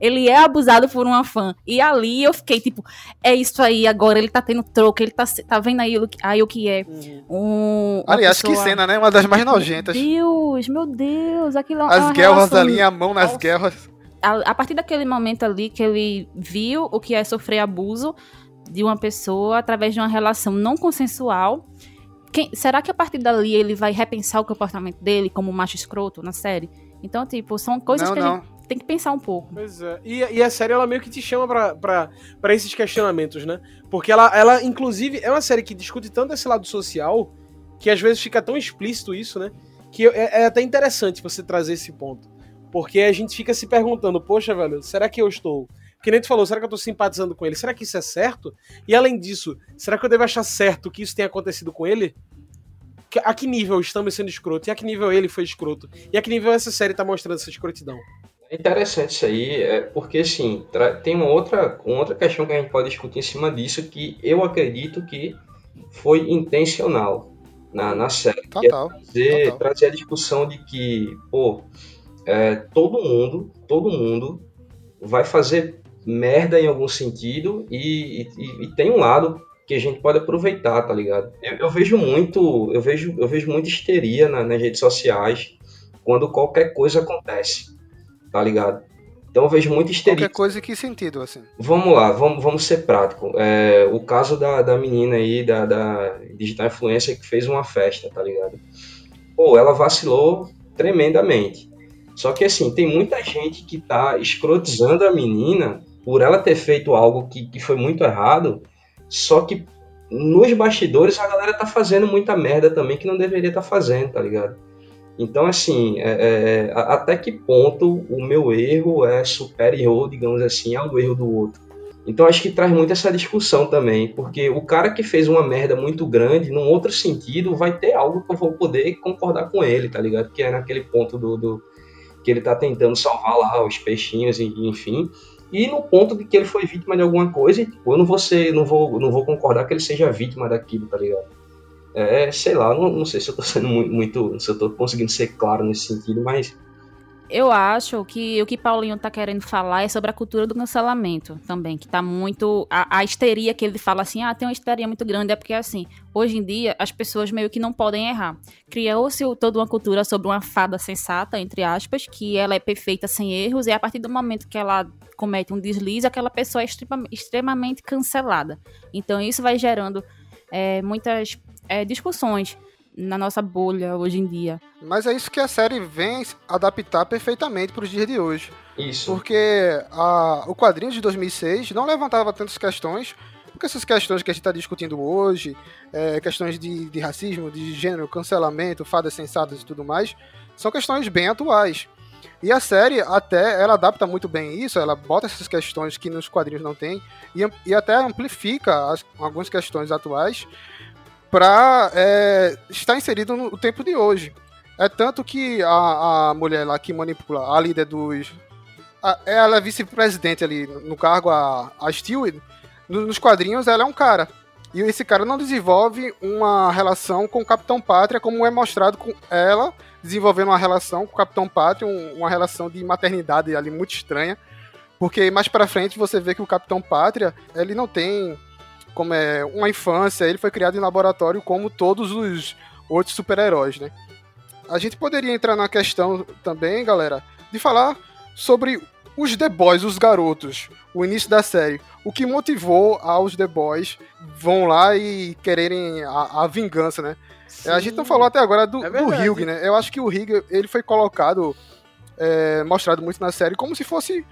[0.00, 1.54] Ele é abusado por uma fã.
[1.66, 2.84] E ali eu fiquei, tipo,
[3.22, 6.46] é isso aí, agora ele tá tendo troco, ele tá, tá vendo aí, aí o
[6.46, 6.84] que é.
[6.86, 7.24] Uhum.
[7.28, 8.56] Um, Aliás, pessoa...
[8.56, 8.96] que cena, né?
[8.96, 9.96] Uma das mais nojentas.
[9.96, 12.60] Meu Deus, meu Deus, aquilo é As guerras relação...
[12.60, 13.38] ali, a mão nas Nossa.
[13.38, 13.93] guerras.
[14.24, 18.14] A, a partir daquele momento ali que ele viu o que é sofrer abuso,
[18.70, 21.66] de uma pessoa através de uma relação não consensual.
[22.32, 26.22] Quem, será que a partir dali ele vai repensar o comportamento dele como macho escroto
[26.22, 26.68] na série?
[27.02, 28.34] Então, tipo, são coisas não, que não.
[28.34, 29.54] a gente tem que pensar um pouco.
[29.54, 30.00] Pois é.
[30.04, 32.10] E, e a série, ela meio que te chama pra,
[32.50, 33.60] esses questionamentos, né?
[33.90, 37.32] Porque ela, ela, inclusive, é uma série que discute tanto esse lado social
[37.78, 39.52] que às vezes fica tão explícito isso, né?
[39.92, 42.28] Que é, é até interessante você trazer esse ponto.
[42.74, 45.68] Porque a gente fica se perguntando, poxa, velho, será que eu estou
[46.02, 47.54] que nem tu falou, será que eu tô simpatizando com ele?
[47.54, 48.52] Será que isso é certo?
[48.86, 52.16] E além disso, será que eu devo achar certo que isso tenha acontecido com ele?
[53.24, 54.68] A que nível estamos sendo escroto?
[54.68, 55.88] E a que nível ele foi escroto?
[56.12, 57.96] E a que nível essa série tá mostrando essa escrotidão?
[58.50, 60.66] É interessante isso aí, é porque assim,
[61.04, 64.18] tem uma outra, uma outra questão que a gente pode discutir em cima disso que
[64.20, 65.32] eu acredito que
[65.92, 67.32] foi intencional
[67.72, 68.40] na, na série.
[68.40, 69.58] É total, é trazer, total.
[69.58, 71.62] trazer a discussão de que, pô,
[72.26, 74.42] é, todo mundo, todo mundo
[75.00, 80.00] vai fazer merda em algum sentido e, e, e, tem um lado que a gente
[80.00, 81.32] pode aproveitar, tá ligado?
[81.42, 85.56] Eu, eu vejo muito, eu vejo, eu vejo muita histeria na, nas redes sociais
[86.02, 87.74] quando qualquer coisa acontece,
[88.30, 88.82] tá ligado?
[89.30, 90.28] Então eu vejo muita histeria.
[90.28, 91.42] Qualquer coisa que sentido, assim.
[91.58, 93.32] Vamos lá, vamos, vamos ser prático.
[93.36, 98.08] É, o caso da, da menina aí, da, da digital influencer que fez uma festa,
[98.14, 98.60] tá ligado?
[99.34, 101.68] Pô, ela vacilou tremendamente.
[102.14, 106.94] Só que assim, tem muita gente que tá escrotizando a menina por ela ter feito
[106.94, 108.62] algo que, que foi muito errado,
[109.08, 109.64] só que
[110.10, 114.12] nos bastidores a galera tá fazendo muita merda também que não deveria estar tá fazendo,
[114.12, 114.56] tá ligado?
[115.18, 120.98] Então, assim, é, é, até que ponto o meu erro é superior, digamos assim, ao
[120.98, 121.62] erro do outro?
[122.06, 125.74] Então acho que traz muito essa discussão também, porque o cara que fez uma merda
[125.74, 129.88] muito grande, num outro sentido, vai ter algo que eu vou poder concordar com ele,
[129.88, 130.30] tá ligado?
[130.30, 131.62] Que é naquele ponto do, do
[132.24, 135.10] que ele tá tentando salvar lá os peixinhos, e, enfim.
[135.52, 138.18] E no ponto de que ele foi vítima de alguma coisa, tipo, eu não vou
[138.18, 141.26] ser, não vou, não vou concordar que ele seja vítima daquilo, tá ligado?
[141.94, 144.70] É, sei lá, não, não sei se eu tô sendo muito, muito, se eu tô
[144.70, 146.56] conseguindo ser claro nesse sentido, mas
[147.30, 151.38] eu acho que o que Paulinho tá querendo falar é sobre a cultura do cancelamento
[151.46, 152.66] também, que tá muito.
[152.70, 155.54] A, a histeria que ele fala assim, ah, tem uma histeria muito grande, é porque
[155.54, 158.36] assim, hoje em dia as pessoas meio que não podem errar.
[158.70, 163.32] Criou-se toda uma cultura sobre uma fada sensata, entre aspas, que ela é perfeita sem
[163.32, 166.66] erros, e a partir do momento que ela comete um deslize, aquela pessoa é
[167.10, 168.58] extremamente cancelada.
[168.92, 170.04] Então isso vai gerando
[170.52, 172.58] é, muitas é, discussões
[172.96, 174.60] na nossa bolha hoje em dia.
[174.80, 178.52] Mas é isso que a série vem adaptar perfeitamente para os dias de hoje.
[178.78, 179.12] Isso.
[179.12, 179.36] Porque
[179.90, 183.14] a, o quadrinho de 2006 não levantava tantas questões,
[183.52, 185.56] porque essas questões que a gente está discutindo hoje,
[185.92, 190.14] é, questões de, de racismo, de gênero, cancelamento, fadas sensatas e tudo mais,
[190.56, 191.88] são questões bem atuais.
[192.42, 196.28] E a série até ela adapta muito bem isso, ela bota essas questões que nos
[196.28, 197.02] quadrinhos não tem
[197.34, 200.46] e, e até amplifica as, algumas questões atuais
[201.34, 204.32] para é, estar inserido no tempo de hoje.
[204.78, 208.32] É tanto que a, a mulher lá que manipula, a líder dos.
[209.02, 212.36] A, ela é vice-presidente ali no cargo, a, a Stewart,
[212.88, 214.28] nos quadrinhos ela é um cara.
[214.72, 219.12] E esse cara não desenvolve uma relação com o Capitão Pátria, como é mostrado com
[219.28, 219.72] ela
[220.04, 224.38] desenvolvendo uma relação com o Capitão Pátria, um, uma relação de maternidade ali muito estranha.
[225.00, 228.38] Porque mais para frente você vê que o Capitão Pátria, ele não tem
[228.94, 232.56] como é uma infância, ele foi criado em laboratório como todos os
[232.88, 233.90] outros super-heróis, né?
[234.68, 237.96] A gente poderia entrar na questão também, galera, de falar
[238.34, 238.80] sobre
[239.16, 241.80] os The Boys, os garotos, o início da série.
[242.04, 243.98] O que motivou aos The Boys
[244.36, 247.16] vão lá e quererem a, a vingança, né?
[247.46, 247.70] Sim.
[247.70, 249.66] A gente não falou até agora do, é do Hugh, né?
[249.66, 251.54] Eu acho que o Hugh, ele foi colocado,
[252.18, 254.24] é, mostrado muito na série, como se fosse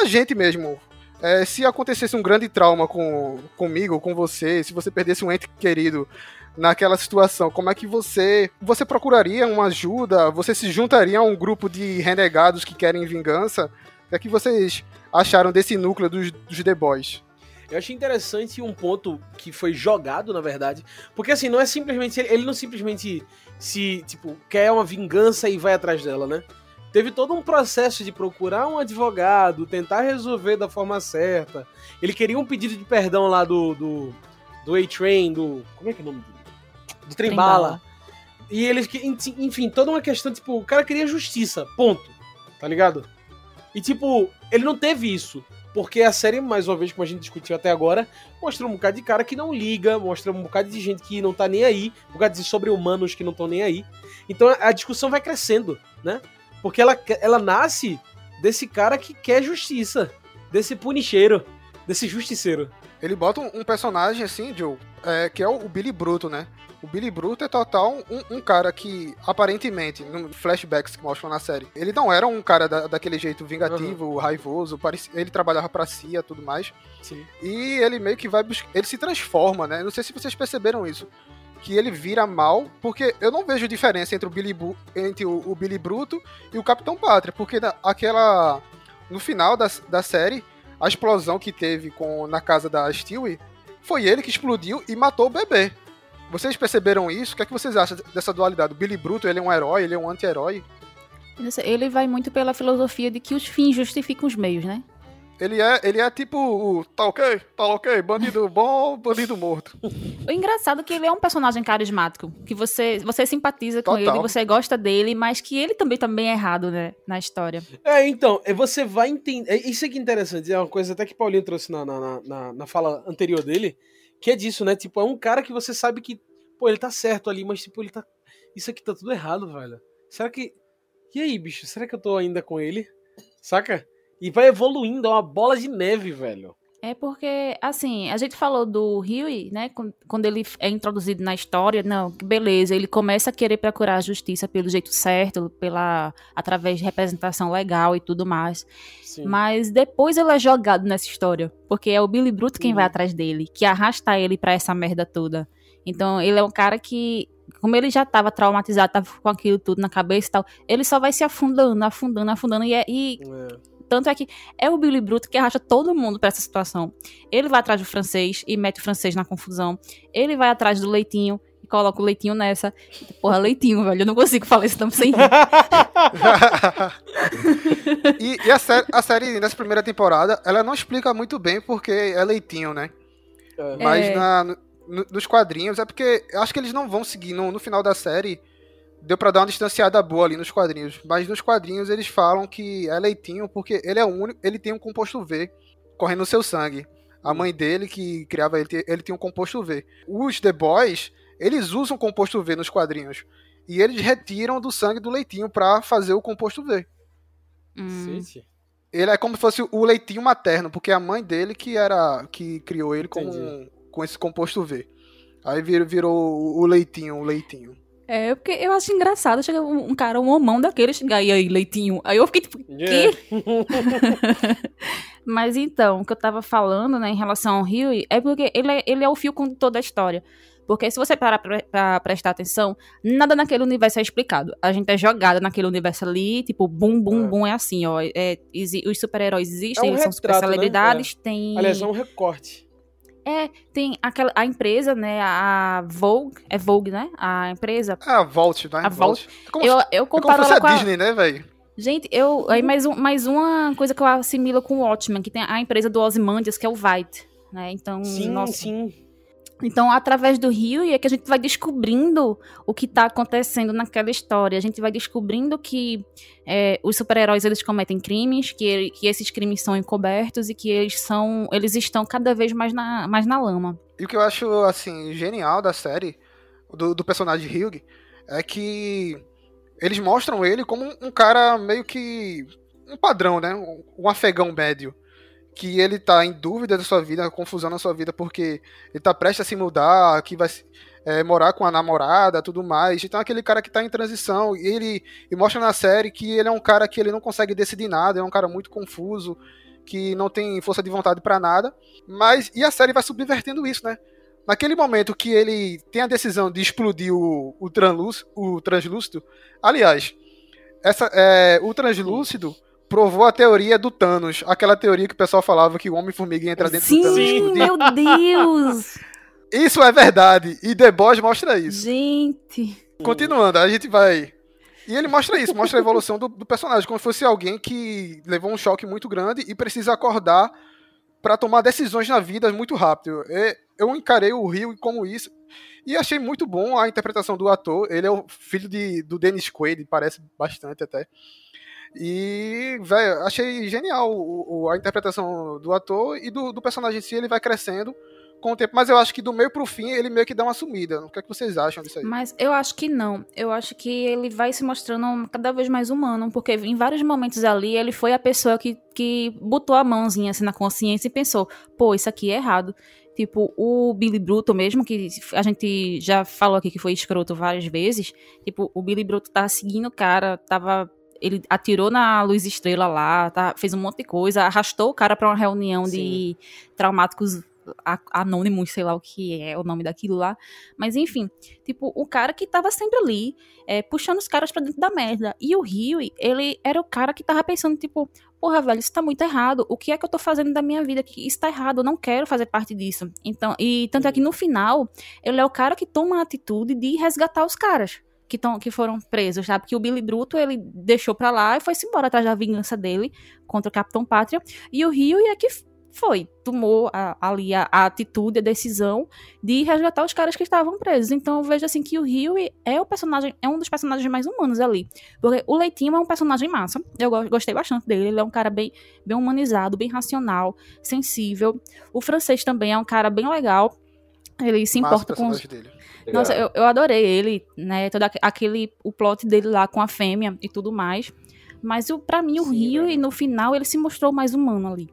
[0.00, 0.80] a gente mesmo.
[1.22, 5.48] É, se acontecesse um grande trauma com, comigo, com você, se você perdesse um ente
[5.60, 6.08] querido
[6.56, 10.30] naquela situação, como é que você você procuraria uma ajuda?
[10.32, 13.66] Você se juntaria a um grupo de renegados que querem vingança?
[14.06, 17.22] O que é que vocês acharam desse núcleo dos, dos The Boys?
[17.70, 20.84] Eu achei interessante um ponto que foi jogado, na verdade.
[21.14, 22.20] Porque assim, não é simplesmente.
[22.20, 23.24] Ele não simplesmente
[23.58, 26.42] se, tipo, quer uma vingança e vai atrás dela, né?
[26.92, 31.66] Teve todo um processo de procurar um advogado, tentar resolver da forma certa.
[32.00, 34.14] Ele queria um pedido de perdão lá do do,
[34.64, 35.64] do A-Train, do.
[35.76, 37.08] Como é que é o nome do?
[37.08, 37.80] Do Trembala.
[38.50, 38.86] E eles,
[39.38, 42.02] enfim, toda uma questão, tipo, o cara queria justiça, ponto.
[42.60, 43.08] Tá ligado?
[43.74, 45.42] E, tipo, ele não teve isso.
[45.72, 48.06] Porque a série, mais uma vez, como a gente discutiu até agora,
[48.42, 51.32] mostra um bocado de cara que não liga, mostra um bocado de gente que não
[51.32, 53.84] tá nem aí, um bocado de sobre-humanos que não estão nem aí.
[54.28, 56.20] Então a discussão vai crescendo, né?
[56.62, 57.98] Porque ela, ela nasce
[58.40, 60.10] desse cara que quer justiça,
[60.50, 61.44] desse punicheiro,
[61.86, 62.70] desse justiceiro.
[63.02, 66.46] Ele bota um, um personagem assim, Joe, é, que é o, o, Billy Bruto, né?
[66.80, 71.38] O Billy Bruto é total um, um, cara que, aparentemente, no flashbacks que mostram na
[71.38, 74.16] série, ele não era um cara da, daquele jeito vingativo, uhum.
[74.16, 76.72] raivoso, parecia, ele trabalhava pra CIA e tudo mais.
[77.00, 77.24] Sim.
[77.40, 78.68] E ele meio que vai buscar.
[78.74, 79.82] Ele se transforma, né?
[79.82, 81.08] Não sei se vocês perceberam isso
[81.62, 85.42] que ele vira mal, porque eu não vejo diferença entre o Billy, Bu entre o,
[85.46, 86.20] o, Billy Bruto
[86.52, 88.60] e o Capitão Pátria, porque na, aquela
[89.08, 90.44] no final da, da série,
[90.80, 93.38] a explosão que teve com na casa da Stewie,
[93.80, 95.72] foi ele que explodiu e matou o bebê.
[96.30, 97.34] Vocês perceberam isso?
[97.34, 98.72] O que é que vocês acham dessa dualidade?
[98.72, 100.64] O Billy Bruto, ele é um herói, ele é um anti-herói?
[101.62, 104.82] Ele vai muito pela filosofia de que os fins justificam os meios, né?
[105.42, 107.40] Ele é, ele é tipo o tá ok?
[107.56, 108.00] Tá ok?
[108.00, 109.76] Bandido bom, bandido morto.
[110.24, 114.14] O engraçado é que ele é um personagem carismático, que você, você simpatiza com Total.
[114.14, 117.60] ele, você gosta dele, mas que ele também tá bem errado, né, na história.
[117.84, 119.50] É, então, é, você vai entender.
[119.50, 122.52] É, isso aqui é interessante, é uma coisa até que Paulinho trouxe na, na, na,
[122.52, 123.76] na fala anterior dele,
[124.20, 124.76] que é disso, né?
[124.76, 126.20] Tipo, é um cara que você sabe que,
[126.56, 128.06] pô, ele tá certo ali, mas tipo, ele tá.
[128.54, 129.80] Isso aqui tá tudo errado, velho.
[130.08, 130.54] Será que.
[131.12, 131.66] E aí, bicho?
[131.66, 132.86] Será que eu tô ainda com ele?
[133.40, 133.84] Saca?
[134.22, 136.54] E vai evoluindo, é uma bola de neve, velho.
[136.80, 139.68] É porque, assim, a gente falou do Huey, né?
[140.06, 144.46] Quando ele é introduzido na história, não, beleza, ele começa a querer procurar a justiça
[144.46, 148.64] pelo jeito certo, pela através de representação legal e tudo mais.
[149.02, 149.24] Sim.
[149.24, 152.76] Mas depois ele é jogado nessa história, porque é o Billy Bruto quem uhum.
[152.76, 155.48] vai atrás dele, que arrasta ele para essa merda toda.
[155.84, 157.28] Então, ele é um cara que
[157.60, 160.98] como ele já estava traumatizado, tava com aquilo tudo na cabeça e tal, ele só
[160.98, 164.26] vai se afundando, afundando, afundando e, é, e é Tanto é que
[164.56, 166.94] é o Billy Bruto que arrasta todo mundo pra essa situação.
[167.30, 169.78] Ele vai atrás do francês e mete o francês na confusão.
[170.14, 172.72] Ele vai atrás do leitinho e coloca o leitinho nessa.
[173.20, 174.00] Porra, leitinho, velho.
[174.00, 175.18] Eu não consigo falar isso nome sem rir.
[178.18, 181.92] e, e a, série, a série nessa primeira temporada, ela não explica muito bem porque
[181.92, 182.88] é leitinho, né?
[183.58, 183.76] É.
[183.76, 184.14] Mas é.
[184.14, 184.56] na,
[184.88, 187.82] no, nos quadrinhos é porque eu acho que eles não vão seguir no, no final
[187.82, 188.40] da série
[189.02, 191.00] deu para dar uma distanciada boa ali nos quadrinhos.
[191.04, 194.72] Mas nos quadrinhos eles falam que é leitinho porque ele é o único, ele tem
[194.72, 195.50] um composto V
[195.98, 196.86] correndo no seu sangue.
[197.22, 199.84] A mãe dele que criava ele, ele tem um composto V.
[200.08, 203.24] Os The Boys, eles usam composto V nos quadrinhos.
[203.68, 206.84] E eles retiram do sangue do leitinho para fazer o composto V.
[207.76, 208.20] Hum.
[208.92, 212.26] Ele é como se fosse o leitinho materno, porque é a mãe dele que era
[212.30, 214.86] que criou ele com, com esse composto V.
[215.44, 217.76] Aí virou, virou o leitinho, o leitinho.
[218.06, 222.00] É, porque eu acho engraçado, chega um, cara, um homão daquele, chegar e aí, leitinho.
[222.04, 223.12] Aí eu fiquei tipo, yeah.
[223.12, 223.30] quê?
[225.24, 228.70] Mas então, o que eu tava falando, né, em relação ao Rio, é porque ele
[228.70, 230.22] é, ele é o fio condutor da história.
[230.66, 234.54] Porque se você parar pra, pra, prestar atenção, nada naquele universo é explicado.
[234.62, 237.28] A gente é jogada naquele universo ali, tipo, bum, bum, é.
[237.28, 238.00] bum, é assim, ó.
[238.00, 238.38] É,
[238.86, 241.20] os super-heróis existem, é um eles retrato, são super celebridades, né?
[241.20, 241.22] é.
[241.22, 241.58] tem...
[241.58, 242.66] Aliás, é um recorte.
[243.24, 247.98] É, tem aquela, a empresa, né, a Vogue, é Vogue, né, a empresa.
[248.04, 248.82] É a Vault, né?
[248.84, 249.28] A Vault.
[249.62, 251.44] É eu, eu comparo é como ela com a Disney, né, velho?
[251.76, 255.30] Gente, eu, aí mais, um, mais uma coisa que eu assimilo com o Watchmen, que
[255.30, 258.04] tem a empresa do Ozymandias, que é o Vite, né, então...
[258.04, 258.92] Sim, nossa, sim.
[259.62, 264.10] Então, através do Rio, é que a gente vai descobrindo o que está acontecendo naquela
[264.10, 264.58] história.
[264.58, 266.04] A gente vai descobrindo que
[266.46, 270.70] é, os super-heróis eles cometem crimes, que, ele, que esses crimes são encobertos e que
[270.70, 273.78] eles são, eles estão cada vez mais na, mais na lama.
[273.98, 276.18] E o que eu acho assim genial da série
[276.72, 277.80] do, do personagem Hugh
[278.28, 279.22] é que
[279.80, 282.46] eles mostram ele como um cara meio que
[282.88, 283.54] um padrão, né?
[283.54, 284.94] Um, afegão médio
[285.54, 288.60] que ele tá em dúvida da sua vida, confusão na sua vida, porque
[288.92, 290.48] ele tá prestes a se mudar, que vai
[291.04, 293.04] é, morar com a namorada, tudo mais.
[293.04, 296.48] Então aquele cara que tá em transição, e ele e mostra na série que ele
[296.48, 299.36] é um cara que ele não consegue decidir nada, é um cara muito confuso,
[299.84, 301.74] que não tem força de vontade para nada.
[302.06, 303.98] Mas e a série vai subvertendo isso, né?
[304.46, 309.22] Naquele momento que ele tem a decisão de explodir o, o, translúcido, o translúcido,
[309.62, 310.14] aliás,
[310.82, 312.56] essa, é, o translúcido
[312.92, 314.44] provou a teoria do Thanos.
[314.46, 317.16] Aquela teoria que o pessoal falava que o Homem-Formiga entra dentro Sim, do Thanos.
[317.16, 318.98] Sim, meu Deus!
[319.50, 320.58] Isso é verdade.
[320.62, 321.84] E The Boys mostra isso.
[321.84, 322.86] Gente.
[323.02, 324.34] Continuando, a gente vai.
[324.86, 328.22] E ele mostra isso, mostra a evolução do, do personagem, como se fosse alguém que
[328.26, 330.52] levou um choque muito grande e precisa acordar
[331.22, 333.24] para tomar decisões na vida muito rápido.
[333.78, 335.30] Eu encarei o Rio como isso.
[335.86, 337.90] E achei muito bom a interpretação do ator.
[337.90, 341.06] Ele é o filho de, do Dennis Quaid, parece bastante até.
[341.94, 347.02] E, velho, achei genial o, o, a interpretação do ator e do, do, personagem em
[347.02, 347.94] si, ele vai crescendo
[348.40, 348.74] com o tempo.
[348.74, 351.04] Mas eu acho que do meio pro fim ele meio que dá uma sumida.
[351.04, 352.04] O que é que vocês acham disso aí?
[352.04, 353.24] Mas eu acho que não.
[353.36, 357.44] Eu acho que ele vai se mostrando cada vez mais humano, porque em vários momentos
[357.44, 361.46] ali ele foi a pessoa que, que botou a mãozinha assim na consciência e pensou:
[361.76, 362.74] pô, isso aqui é errado.
[363.14, 367.66] Tipo, o Billy Bruto mesmo, que a gente já falou aqui que foi escroto várias
[367.66, 368.14] vezes.
[368.42, 370.90] Tipo, o Billy Bruto tá seguindo o cara, tava
[371.22, 375.14] ele atirou na luz estrela lá, tá, fez um monte de coisa, arrastou o cara
[375.14, 375.90] para uma reunião Sim.
[375.92, 376.36] de
[376.76, 377.40] traumáticos
[378.12, 380.36] anônimos, sei lá o que é o nome daquilo lá.
[380.76, 381.30] Mas enfim,
[381.64, 383.36] tipo, o cara que tava sempre ali,
[383.68, 385.34] é, puxando os caras para dentro da merda.
[385.40, 388.10] E o Rio, ele era o cara que tava pensando, tipo,
[388.40, 389.64] porra, velho, isso tá muito errado.
[389.68, 391.04] O que é que eu tô fazendo da minha vida?
[391.04, 393.08] Que isso tá errado, eu não quero fazer parte disso.
[393.24, 394.88] Então, e tanto é que no final,
[395.22, 398.02] ele é o cara que toma a atitude de resgatar os caras
[398.32, 399.66] que, tão, que foram presos, sabe?
[399.66, 403.12] Que o Billy Bruto, ele deixou pra lá e foi-se embora atrás da vingança dele
[403.46, 404.40] contra o Capitão Pátria.
[404.72, 405.48] E o Rio é que
[405.92, 409.06] foi, tomou a, ali a, a, atitude, a decisão
[409.44, 411.12] de resgatar os caras que estavam presos.
[411.12, 414.24] Então eu vejo assim que o Rio é o personagem, é um dos personagens mais
[414.24, 414.88] humanos ali.
[415.20, 416.82] Porque o Leitinho é um personagem massa.
[416.98, 418.08] Eu gostei bastante dele.
[418.08, 418.72] Ele é um cara bem,
[419.04, 421.60] bem humanizado, bem racional, sensível.
[421.92, 423.76] O francês também é um cara bem legal.
[424.42, 425.28] Ele se massa importa com.
[425.28, 425.44] Os...
[425.44, 425.70] Dele.
[426.10, 427.90] Nossa, eu, eu adorei ele, né?
[427.90, 431.12] Todo aquele, o plot dele lá com a fêmea e tudo mais.
[431.62, 432.92] Mas o, pra mim, o Sim, Rio, é.
[432.92, 434.90] e no final, ele se mostrou mais humano ali.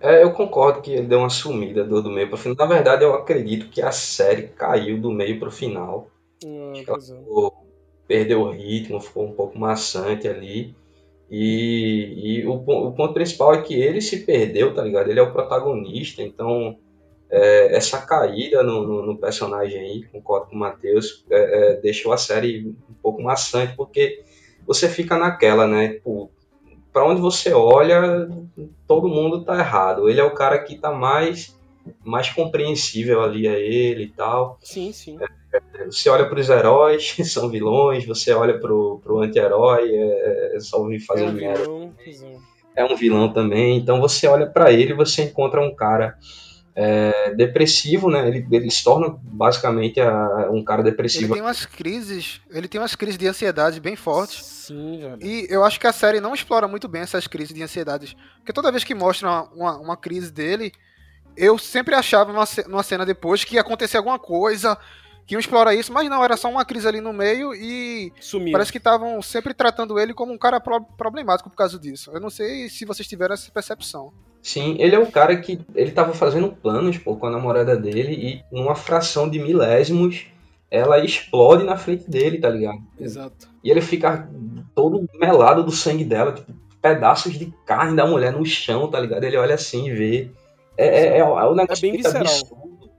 [0.00, 2.56] É, eu concordo que ele deu uma sumida do, do meio pro final.
[2.56, 6.08] Na verdade, eu acredito que a série caiu do meio pro final.
[6.44, 7.52] Hum, ficou,
[8.06, 10.74] perdeu o ritmo, ficou um pouco maçante ali.
[11.30, 15.10] E, e o, o ponto principal é que ele se perdeu, tá ligado?
[15.10, 16.78] Ele é o protagonista, então
[17.30, 22.12] é, essa caída no, no, no, personagem aí, concordo com o Matheus, é, é, deixou
[22.12, 24.22] a série um pouco maçante, porque
[24.66, 25.94] você fica naquela, né?
[25.94, 26.30] Tipo,
[26.92, 28.28] para onde você olha,
[28.86, 30.08] todo mundo tá errado.
[30.08, 31.54] Ele é o cara que tá mais
[32.04, 34.58] mais compreensível ali a ele e tal.
[34.60, 35.18] Sim, sim.
[35.52, 40.60] É, você olha para os heróis, são vilões, você olha pro, pro anti-herói, é, é
[40.60, 41.34] só ouvir fazer é um.
[41.34, 41.92] Vilão,
[42.74, 43.78] é um vilão também.
[43.78, 46.16] Então você olha para ele e você encontra um cara
[46.78, 48.28] é, depressivo, né?
[48.28, 51.32] Ele, ele se torna basicamente a, um cara depressivo.
[51.32, 54.44] Ele tem umas crises, ele tem umas crises de ansiedade bem fortes.
[54.44, 55.18] Sim, velho.
[55.22, 58.14] E eu acho que a série não explora muito bem essas crises de ansiedade.
[58.36, 60.70] Porque toda vez que mostra uma, uma, uma crise dele,
[61.34, 64.76] eu sempre achava numa, numa cena depois que ia acontecer alguma coisa,
[65.26, 68.52] que iam explorar isso, mas não, era só uma crise ali no meio e Sumiu.
[68.52, 72.10] parece que estavam sempre tratando ele como um cara pro problemático por causa disso.
[72.12, 74.12] Eu não sei se vocês tiveram essa percepção.
[74.46, 78.12] Sim, ele é um cara que ele tava fazendo planos pô, com a namorada dele
[78.12, 80.26] e numa fração de milésimos
[80.70, 82.78] ela explode na frente dele, tá ligado?
[82.96, 83.48] Exato.
[83.64, 84.30] E ele fica
[84.72, 89.24] todo melado do sangue dela, tipo, pedaços de carne da mulher no chão, tá ligado?
[89.24, 90.30] Ele olha assim e vê.
[90.78, 92.22] É, é, é, é o negócio é bem visceral.
[92.22, 92.90] absurdo.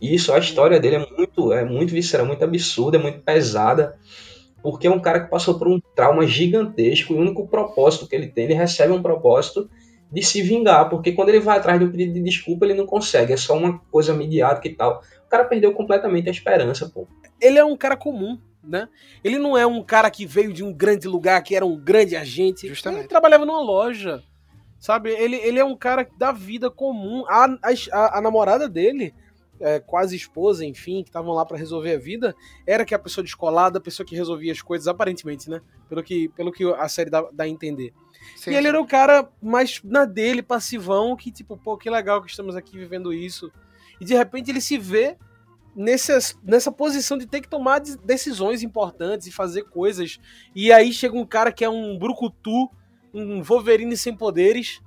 [0.00, 3.98] Isso, a história dele é muito, é muito visceral, muito absurda, é muito pesada.
[4.62, 8.14] Porque é um cara que passou por um trauma gigantesco e o único propósito que
[8.14, 9.68] ele tem, ele recebe um propósito
[10.14, 12.86] de se vingar, porque quando ele vai atrás de um pedido de desculpa, ele não
[12.86, 15.02] consegue, é só uma coisa midiática e tal.
[15.26, 17.08] O cara perdeu completamente a esperança, pô.
[17.40, 18.88] Ele é um cara comum, né?
[19.24, 22.14] Ele não é um cara que veio de um grande lugar, que era um grande
[22.14, 22.68] agente.
[22.68, 23.00] Justamente.
[23.00, 24.22] Ele trabalhava numa loja,
[24.78, 25.10] sabe?
[25.10, 27.24] Ele, ele é um cara da vida comum.
[27.28, 27.46] A,
[27.90, 29.12] a, a namorada dele,
[29.58, 33.24] é, quase esposa, enfim, que estavam lá para resolver a vida, era que a pessoa
[33.24, 35.60] descolada, a pessoa que resolvia as coisas, aparentemente, né?
[35.88, 37.92] Pelo que, pelo que a série dá, dá a entender.
[38.36, 42.22] Sim, e ele era o cara mais na dele, passivão, que tipo, pô, que legal
[42.22, 43.50] que estamos aqui vivendo isso.
[44.00, 45.16] E de repente ele se vê
[45.74, 50.20] nessa, nessa posição de ter que tomar decisões importantes e fazer coisas.
[50.54, 52.70] E aí chega um cara que é um brucutu,
[53.12, 54.80] um Wolverine sem poderes,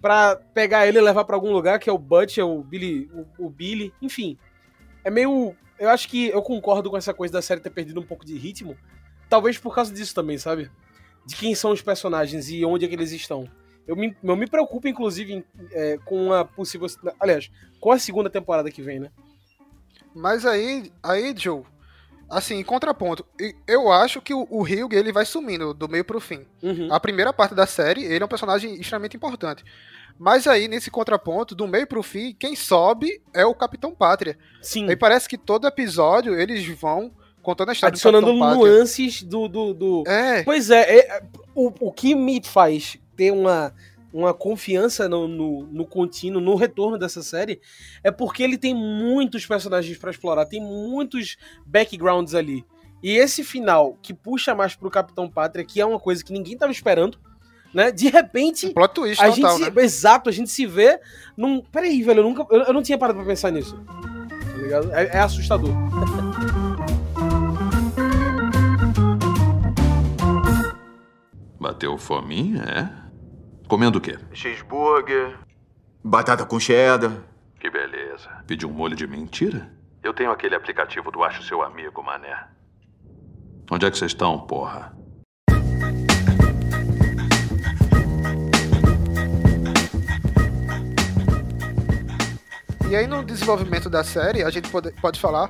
[0.00, 3.08] para pegar ele e levar para algum lugar, que é o Butch, é o Billy,
[3.38, 4.36] o, o Billy, enfim.
[5.04, 5.54] É meio.
[5.78, 8.36] Eu acho que eu concordo com essa coisa da série ter perdido um pouco de
[8.36, 8.76] ritmo.
[9.28, 10.70] Talvez por causa disso também, sabe?
[11.26, 13.48] De quem são os personagens e onde é que eles estão.
[13.86, 16.86] Eu me, eu me preocupo, inclusive, é, com a possível.
[17.18, 17.50] Aliás,
[17.80, 19.10] com a segunda temporada que vem, né?
[20.14, 21.62] Mas aí, aí, Joe,
[22.30, 23.24] assim, em contraponto,
[23.66, 26.46] eu acho que o, o Hugh, ele vai sumindo do meio pro fim.
[26.62, 26.92] Uhum.
[26.92, 29.64] A primeira parte da série, ele é um personagem extremamente importante.
[30.18, 34.38] Mas aí, nesse contraponto, do meio pro fim, quem sobe é o Capitão Pátria.
[34.60, 34.88] Sim.
[34.88, 37.12] Aí parece que todo episódio eles vão
[37.42, 40.42] contando a história Adicionando nuances do, do, do, É.
[40.44, 41.22] Pois é, é
[41.54, 43.74] o, o que me faz ter uma,
[44.12, 47.60] uma confiança no, no, no contínuo, no retorno dessa série,
[48.02, 51.36] é porque ele tem muitos personagens para explorar, tem muitos
[51.66, 52.64] backgrounds ali.
[53.02, 56.56] E esse final, que puxa mais pro Capitão Pátria, que é uma coisa que ninguém
[56.56, 57.18] tava esperando,
[57.74, 57.90] né?
[57.90, 58.66] De repente.
[58.66, 59.82] Um plot twist a total, gente se, né?
[59.82, 61.00] Exato, a gente se vê
[61.36, 61.60] num.
[61.60, 62.46] Peraí, velho, eu nunca.
[62.54, 63.76] Eu, eu não tinha parado pra pensar nisso.
[63.86, 64.92] Tá ligado?
[64.92, 65.70] É, é assustador.
[71.62, 73.68] Bateu fominha, é?
[73.68, 74.18] Comendo o quê?
[74.32, 75.38] Cheeseburger.
[76.02, 77.22] Batata com cheddar.
[77.60, 78.28] Que beleza.
[78.48, 79.72] Pediu um molho de mentira?
[80.02, 82.48] Eu tenho aquele aplicativo do Acho Seu Amigo, mané.
[83.70, 84.92] Onde é que vocês estão, porra?
[92.90, 95.48] E aí no desenvolvimento da série, a gente pode, pode falar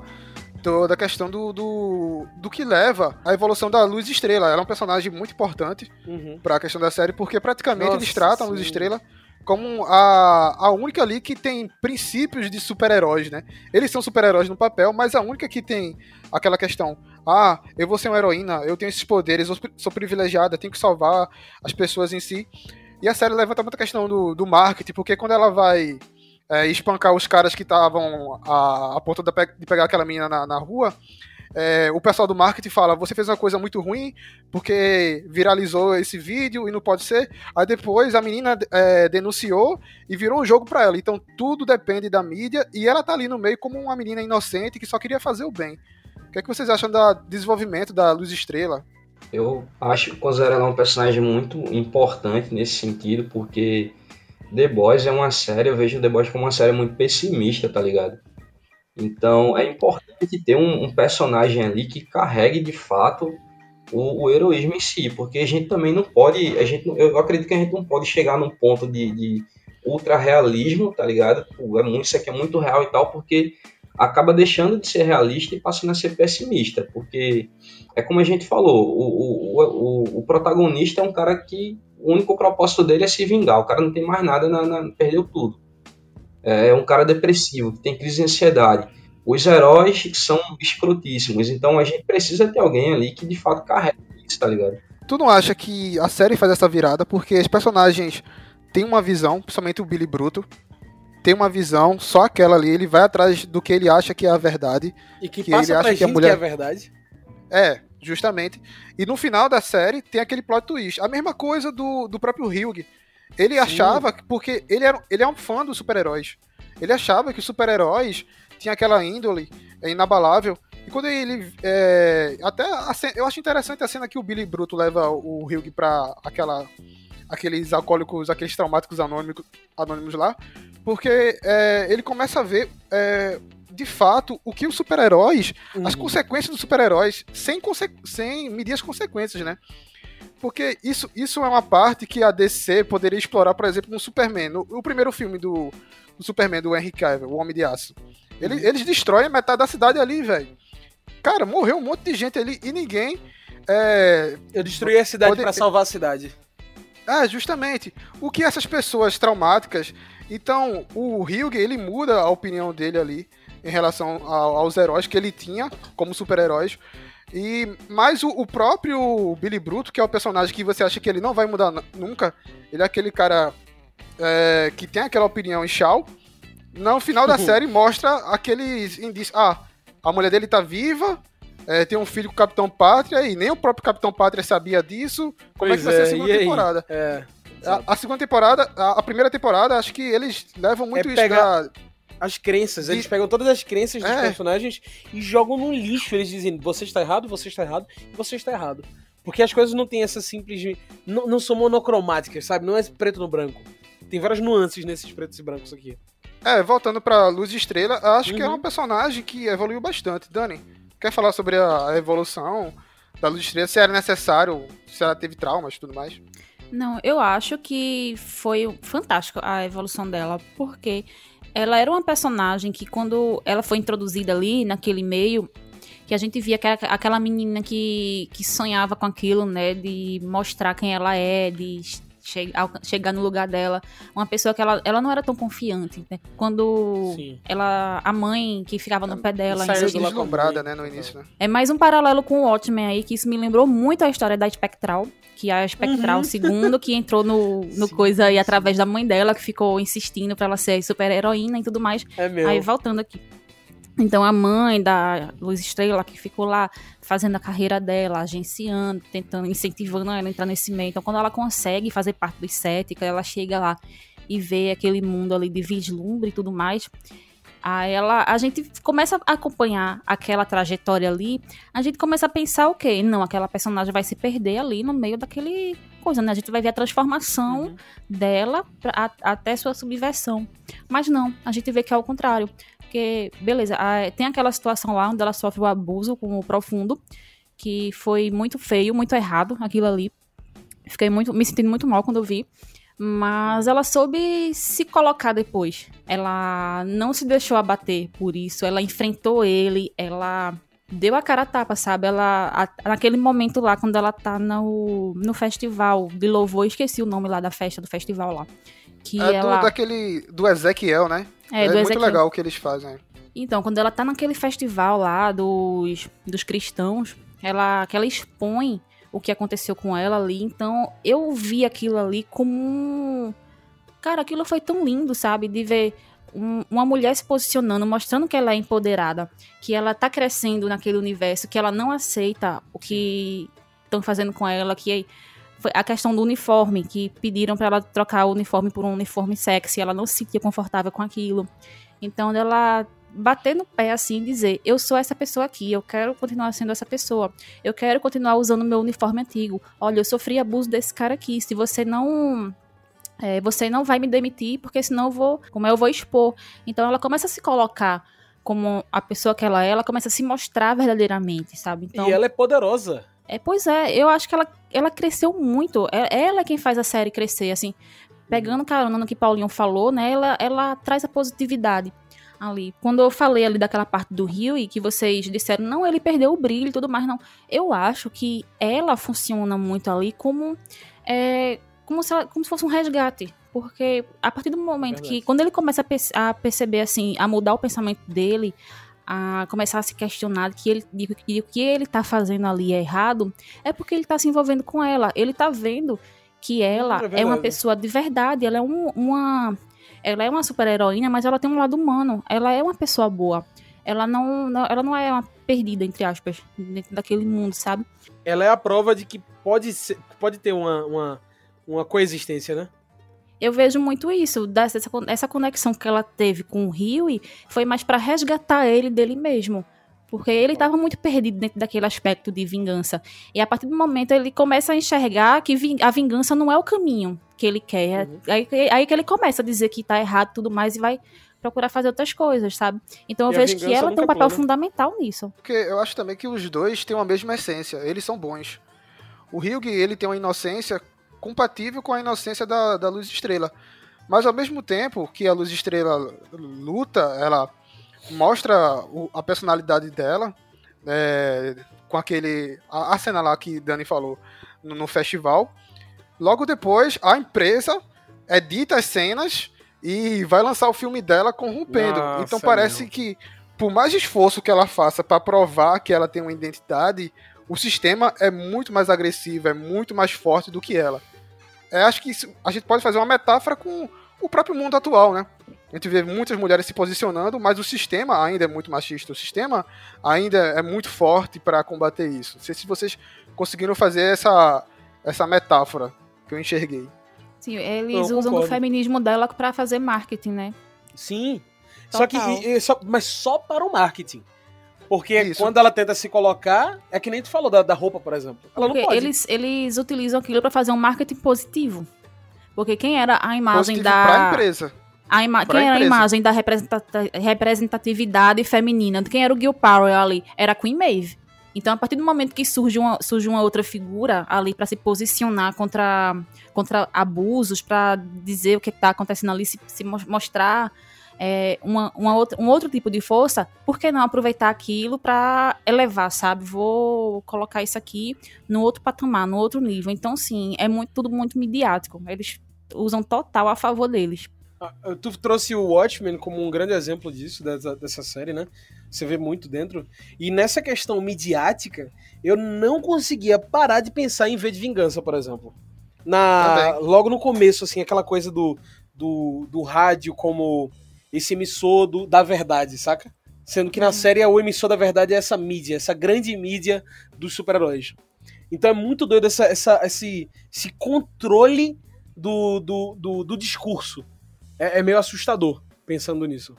[0.62, 4.46] do, da questão do, do, do, que leva à evolução da Luz Estrela.
[4.48, 6.38] Ela é um personagem muito importante uhum.
[6.42, 9.00] para a questão da série, porque praticamente Nossa, eles tratam a Luz Estrela
[9.44, 13.42] como a, a única ali que tem princípios de super-heróis, né?
[13.72, 15.98] Eles são super-heróis no papel, mas a única que tem
[16.30, 16.96] aquela questão:
[17.26, 20.78] ah, eu vou ser uma heroína, eu tenho esses poderes, eu sou privilegiada, tenho que
[20.78, 21.28] salvar
[21.62, 22.46] as pessoas em si.
[23.02, 25.98] E a série levanta muita questão do, do marketing, porque quando ela vai
[26.52, 30.28] é, espancar os caras que estavam a, a ponto de, pe de, pegar aquela menina
[30.28, 30.92] na, na rua,
[31.54, 34.14] é, o pessoal do marketing fala: você fez uma coisa muito ruim
[34.50, 37.30] porque viralizou esse vídeo e não pode ser.
[37.56, 40.98] Aí depois a menina é, denunciou e virou um jogo para ela.
[40.98, 44.78] Então tudo depende da mídia e ela tá ali no meio como uma menina inocente
[44.78, 45.78] que só queria fazer o bem.
[46.28, 48.84] O que, é que vocês acham do desenvolvimento da Luz Estrela?
[49.30, 53.92] Eu acho que considero ela um personagem muito importante nesse sentido, porque
[54.54, 57.80] The Boys é uma série, eu vejo The Boys como uma série muito pessimista, tá
[57.80, 58.18] ligado?
[58.96, 63.32] Então é importante ter um, um personagem ali que carregue de fato
[63.90, 67.48] o, o, heroísmo em si, porque a gente também não pode, a gente, eu acredito
[67.48, 69.44] que a gente não pode chegar num ponto de, de
[69.84, 71.46] ultra realismo, tá ligado?
[71.58, 73.54] É muito, isso aqui é muito real e tal, porque
[73.98, 77.48] acaba deixando de ser realista e passando a ser pessimista, porque
[77.94, 82.12] é como a gente falou, o, o, o, o protagonista é um cara que o
[82.12, 85.24] único propósito dele é se vingar, o cara não tem mais nada, na, na, perdeu
[85.24, 85.60] tudo.
[86.42, 88.88] É um cara depressivo, que tem crise de ansiedade.
[89.24, 93.96] Os heróis são escrotíssimos, então a gente precisa ter alguém ali que de fato carrega
[94.26, 94.76] isso, tá ligado?
[95.06, 98.24] Tu não acha que a série faz essa virada porque os personagens
[98.72, 100.44] têm uma visão, principalmente o Billy Bruto,
[101.22, 104.30] tem uma visão, só aquela ali, ele vai atrás do que ele acha que é
[104.30, 104.92] a verdade.
[105.20, 106.92] E que, que passa ele acha que a mulher que é a verdade.
[107.48, 108.60] É, justamente.
[108.98, 111.00] E no final da série tem aquele plot twist.
[111.00, 112.84] A mesma coisa do, do próprio Hugh.
[113.38, 113.60] Ele Sim.
[113.60, 116.36] achava, porque ele, era, ele é um fã dos super-heróis.
[116.80, 118.26] Ele achava que os super-heróis
[118.58, 119.48] tinham aquela índole
[119.82, 120.58] inabalável.
[120.86, 121.52] E quando ele.
[121.62, 125.70] É, até cena, eu acho interessante a cena que o Billy Bruto leva o Hugh
[125.74, 126.66] pra aquela.
[127.28, 129.44] aqueles alcoólicos, aqueles traumáticos anônimos,
[129.76, 130.36] anônimos lá.
[130.84, 133.40] Porque é, ele começa a ver, é,
[133.72, 135.86] de fato, o que os super-heróis, uhum.
[135.86, 139.56] as consequências dos super-heróis, sem, conse sem medir as consequências, né?
[140.40, 144.48] Porque isso, isso é uma parte que a DC poderia explorar, por exemplo, no Superman.
[144.48, 145.72] No, o primeiro filme do,
[146.18, 147.94] do Superman, do Henry Cavill, O Homem de Aço.
[148.40, 148.60] Ele, uhum.
[148.60, 150.56] Eles destroem metade da cidade ali, velho.
[151.22, 153.18] Cara, morreu um monte de gente ali e ninguém.
[153.68, 155.42] É, Eu destruí a cidade pode...
[155.42, 156.34] para salvar a cidade.
[157.06, 157.94] É, justamente.
[158.20, 159.94] O que essas pessoas traumáticas
[160.34, 163.28] então, o Hugh, ele muda a opinião dele ali
[163.64, 166.78] em relação aos heróis que ele tinha como super-heróis.
[167.32, 171.08] E mais o, o, próprio Billy Bruto, que é o personagem que você acha que
[171.08, 172.34] ele não vai mudar nunca,
[172.70, 173.54] ele é aquele cara
[174.18, 176.06] é, que tem aquela opinião em Shaw.
[176.74, 177.44] No final da uhum.
[177.46, 179.34] série mostra aqueles indícios.
[179.34, 179.58] Ah,
[180.02, 181.18] a mulher dele tá viva,
[181.66, 184.82] é, tem um filho com o Capitão Pátria e nem o próprio Capitão Pátria sabia
[184.82, 185.34] disso.
[185.58, 186.84] Como pois é que vai é, ser a segunda temporada?
[186.88, 187.24] É.
[187.64, 191.28] A, a, segunda temporada, a, a, primeira temporada, acho que eles levam muito é isso
[191.28, 191.68] pra...
[192.22, 194.20] As crenças, eles pegam todas as crenças dos é.
[194.20, 194.80] personagens
[195.12, 196.14] e jogam no lixo.
[196.14, 198.84] Eles dizem, você está errado, você está errado e você está errado.
[199.24, 200.78] Porque as coisas não têm essa simples.
[201.04, 202.64] Não, não são monocromáticas, sabe?
[202.64, 203.60] Não é preto no branco.
[204.08, 205.98] Tem várias nuances nesses pretos e brancos aqui.
[206.44, 208.36] É, voltando pra Luz e Estrela, acho uhum.
[208.36, 210.30] que é um personagem que evoluiu bastante.
[210.30, 210.60] Dani,
[211.00, 212.72] quer falar sobre a evolução
[213.20, 213.66] da Luz e Estrela?
[213.66, 216.20] Se era necessário, se ela teve traumas e tudo mais?
[216.70, 221.04] Não, eu acho que foi fantástico a evolução dela, porque
[221.54, 225.48] ela era uma personagem que quando ela foi introduzida ali naquele meio,
[226.06, 230.74] que a gente via que aquela menina que, que sonhava com aquilo, né, de mostrar
[230.74, 231.80] quem ela é, de
[232.22, 232.52] che
[232.82, 233.82] chegar no lugar dela,
[234.14, 236.18] uma pessoa que ela, ela não era tão confiante, né?
[236.36, 237.38] Quando Sim.
[237.46, 241.24] ela a mãe que ficava no pé dela, saiu deslumbrada, né, no início, né?
[241.38, 244.36] É mais um paralelo com o Watchmen aí, que isso me lembrou muito a história
[244.36, 245.06] da Spectral,
[245.36, 246.24] que é a Spectral uhum.
[246.24, 250.46] segundo, que entrou no, no coisa aí através da mãe dela, que ficou insistindo para
[250.46, 252.04] ela ser super heroína e tudo mais.
[252.16, 252.48] É meu.
[252.48, 253.20] Aí voltando aqui.
[253.98, 256.70] Então a mãe da Luz Estrela que ficou lá
[257.00, 260.88] fazendo a carreira dela, agenciando, tentando, incentivando ela a entrar nesse meio.
[260.88, 263.76] Então quando ela consegue fazer parte dos sete, ela chega lá
[264.28, 266.88] e vê aquele mundo ali de vislumbre e tudo mais,
[267.62, 271.40] Aí ela, a gente começa a acompanhar aquela trajetória ali,
[271.72, 273.02] a gente começa a pensar o okay, quê?
[273.04, 276.32] Não, aquela personagem vai se perder ali no meio daquele coisa, né?
[276.32, 277.76] A gente vai ver a transformação uhum.
[278.10, 280.46] dela pra, a, até sua subversão.
[280.88, 282.50] Mas não, a gente vê que é o contrário.
[282.92, 283.74] Porque, beleza,
[284.14, 287.00] tem aquela situação lá onde ela sofre o abuso com o profundo,
[287.56, 290.12] que foi muito feio, muito errado aquilo ali.
[290.86, 292.46] Fiquei muito, me sentindo muito mal quando eu vi.
[292.98, 295.88] Mas ela soube se colocar depois.
[296.06, 298.66] Ela não se deixou abater por isso.
[298.66, 299.90] Ela enfrentou ele.
[299.96, 300.54] Ela
[300.86, 302.08] deu a cara a tapa, sabe?
[302.08, 307.06] Ela, a, naquele momento lá, quando ela tá no, no festival de louvor, esqueci o
[307.06, 308.46] nome lá da festa do festival lá.
[309.02, 309.56] Que é ela...
[309.56, 311.26] do, daquele, do Ezequiel, né?
[311.50, 312.06] É, é do muito Ezequiel.
[312.06, 312.98] legal o que eles fazem.
[313.34, 318.80] Então, quando ela tá naquele festival lá dos, dos cristãos, ela, que ela expõe
[319.10, 320.42] o que aconteceu com ela ali.
[320.42, 323.34] Então, eu vi aquilo ali como um.
[324.00, 325.48] Cara, aquilo foi tão lindo, sabe?
[325.48, 325.94] De ver
[326.34, 329.30] um, uma mulher se posicionando, mostrando que ela é empoderada,
[329.60, 333.48] que ela tá crescendo naquele universo, que ela não aceita o que
[333.84, 335.06] estão fazendo com ela, que
[335.74, 339.80] a questão do uniforme, que pediram para ela trocar o uniforme por um uniforme sexy,
[339.80, 341.46] ela não se sentia confortável com aquilo.
[342.00, 346.14] Então, ela bater no pé assim e dizer: eu sou essa pessoa aqui, eu quero
[346.14, 347.32] continuar sendo essa pessoa,
[347.62, 349.60] eu quero continuar usando meu uniforme antigo.
[349.80, 351.40] Olha, eu sofri abuso desse cara aqui.
[351.40, 352.54] Se você não
[353.20, 356.34] é, você não vai me demitir, porque senão eu vou, como eu vou expor.
[356.66, 358.04] Então ela começa a se colocar
[358.42, 361.86] como a pessoa que ela é, ela começa a se mostrar verdadeiramente, sabe?
[361.86, 363.04] Então, e ela é poderosa.
[363.32, 365.88] É, pois é, eu acho que ela, ela cresceu muito.
[365.90, 367.72] É, ela é quem faz a série crescer, assim.
[368.28, 370.12] Pegando carona no que Paulinho falou, né?
[370.12, 371.90] Ela, ela traz a positividade
[372.38, 372.74] ali.
[372.82, 376.30] Quando eu falei ali daquela parte do Rio e que vocês disseram, não, ele perdeu
[376.30, 377.18] o brilho e tudo mais, não.
[377.48, 380.54] Eu acho que ela funciona muito ali como,
[381.06, 383.34] é, como, se, ela, como se fosse um resgate.
[383.50, 385.82] Porque a partir do momento que, quando ele começa
[386.14, 388.54] a, a, perceber, assim, a mudar o pensamento dele,
[389.14, 392.72] a começar a se questionar que ele, de, de, o que ele tá fazendo ali
[392.72, 393.30] é errado,
[393.62, 395.12] é porque ele tá se envolvendo com ela.
[395.14, 396.00] Ele tá vendo
[396.40, 399.54] que ela é, é uma pessoa de verdade, ela é um, uma
[400.02, 402.24] ela é uma super-heroína, mas ela tem um lado humano.
[402.26, 403.44] Ela é uma pessoa boa.
[403.84, 407.84] Ela não, não, ela não é uma perdida, entre aspas, dentro daquele mundo, sabe?
[408.24, 411.20] Ela é a prova de que pode, ser, pode ter uma, uma,
[411.68, 412.68] uma coexistência, né?
[413.42, 414.78] Eu vejo muito isso, dessa,
[415.08, 417.08] essa conexão que ela teve com o Rio
[417.48, 419.64] foi mais para resgatar ele dele mesmo.
[420.06, 423.02] Porque ele estava muito perdido dentro daquele aspecto de vingança.
[423.34, 426.62] E a partir do momento ele começa a enxergar que a vingança não é o
[426.62, 428.06] caminho que ele quer.
[428.06, 428.20] Uhum.
[428.28, 431.00] Aí, aí que ele começa a dizer que tá errado e tudo mais e vai
[431.40, 432.80] procurar fazer outras coisas, sabe?
[433.08, 435.32] Então eu e vejo que ela tem um papel fundamental nisso.
[435.34, 438.60] Porque eu acho também que os dois têm a mesma essência, eles são bons.
[439.32, 440.80] O Ryug, ele tem uma inocência
[441.22, 443.52] compatível com a inocência da, da Luz Estrela.
[444.08, 447.48] Mas ao mesmo tempo que a Luz Estrela luta, ela
[448.10, 450.34] mostra o, a personalidade dela,
[450.84, 451.54] é,
[451.88, 452.58] com aquele.
[452.68, 454.18] A, a, cena lá que Dani falou
[454.64, 455.54] no, no, festival.
[456.18, 457.80] Logo depois, a empresa
[458.28, 462.00] edita as cenas e vai lançar o filme dela corrompendo.
[462.00, 462.90] Nossa, então parece meu.
[462.90, 463.16] que,
[463.56, 467.12] por mais esforço que ela faça para provar que ela tem uma identidade,
[467.48, 471.00] o sistema é muito mais agressivo, é muito mais forte do que ela.
[471.72, 473.88] É, acho que isso, a gente pode fazer uma metáfora com
[474.20, 475.26] o próprio mundo atual, né?
[475.72, 479.12] A gente vê muitas mulheres se posicionando, mas o sistema ainda é muito machista.
[479.12, 479.64] O sistema
[480.04, 482.36] ainda é muito forte para combater isso.
[482.36, 482.98] Não sei se vocês
[483.34, 484.66] conseguiram fazer essa,
[485.02, 485.90] essa metáfora
[486.28, 486.86] que eu enxerguei.
[487.40, 488.46] Sim, eles eu usam concordo.
[488.46, 490.54] o feminismo dela para fazer marketing, né?
[490.94, 491.40] Sim.
[491.90, 492.00] Total.
[492.00, 494.22] Só que, e, só, mas só para o marketing.
[494.92, 495.42] Porque Isso.
[495.42, 498.40] quando ela tenta se colocar, é que nem tu falou da, da roupa, por exemplo.
[498.54, 498.98] Ela Porque não pode.
[498.98, 501.86] Eles, eles utilizam aquilo para fazer um marketing positivo.
[502.54, 504.04] Porque quem era a imagem positivo da.
[504.04, 504.70] Pra empresa.
[505.08, 505.46] A ima...
[505.46, 509.02] Quem era a imagem da representatividade feminina?
[509.02, 510.22] Quem era o Gil Powell ali?
[510.36, 511.16] Era a Queen Maeve.
[511.54, 514.76] Então, a partir do momento que surge uma, surge uma outra figura ali para se
[514.76, 516.14] posicionar contra,
[516.52, 520.70] contra abusos, para dizer o que está acontecendo ali, se, se mostrar
[521.18, 525.56] é, uma, uma outra, um outro tipo de força, por que não aproveitar aquilo para
[525.64, 526.44] elevar, sabe?
[526.44, 528.16] Vou colocar isso aqui
[528.48, 529.92] no outro patamar, no outro nível.
[529.92, 532.02] Então, sim, é muito, tudo muito midiático.
[532.06, 532.40] Eles
[532.74, 534.28] usam total a favor deles.
[534.60, 538.46] Ah, tu trouxe o Watchmen como um grande exemplo disso, dessa, dessa série, né?
[538.88, 539.86] Você vê muito dentro.
[540.20, 541.90] E nessa questão midiática,
[542.22, 545.52] eu não conseguia parar de pensar em V de Vingança, por exemplo.
[546.04, 548.56] Na, logo no começo, assim, aquela coisa do,
[548.94, 550.70] do, do rádio como
[551.12, 553.12] esse emissor do, da verdade, saca?
[553.44, 553.92] Sendo que na uhum.
[553.92, 556.82] série o emissor da verdade é essa mídia, essa grande mídia
[557.18, 557.94] dos super-heróis.
[558.50, 561.78] Então é muito doido essa, essa, esse, esse controle
[562.16, 564.04] do, do, do, do discurso
[564.58, 566.54] é, é meio assustador pensando nisso.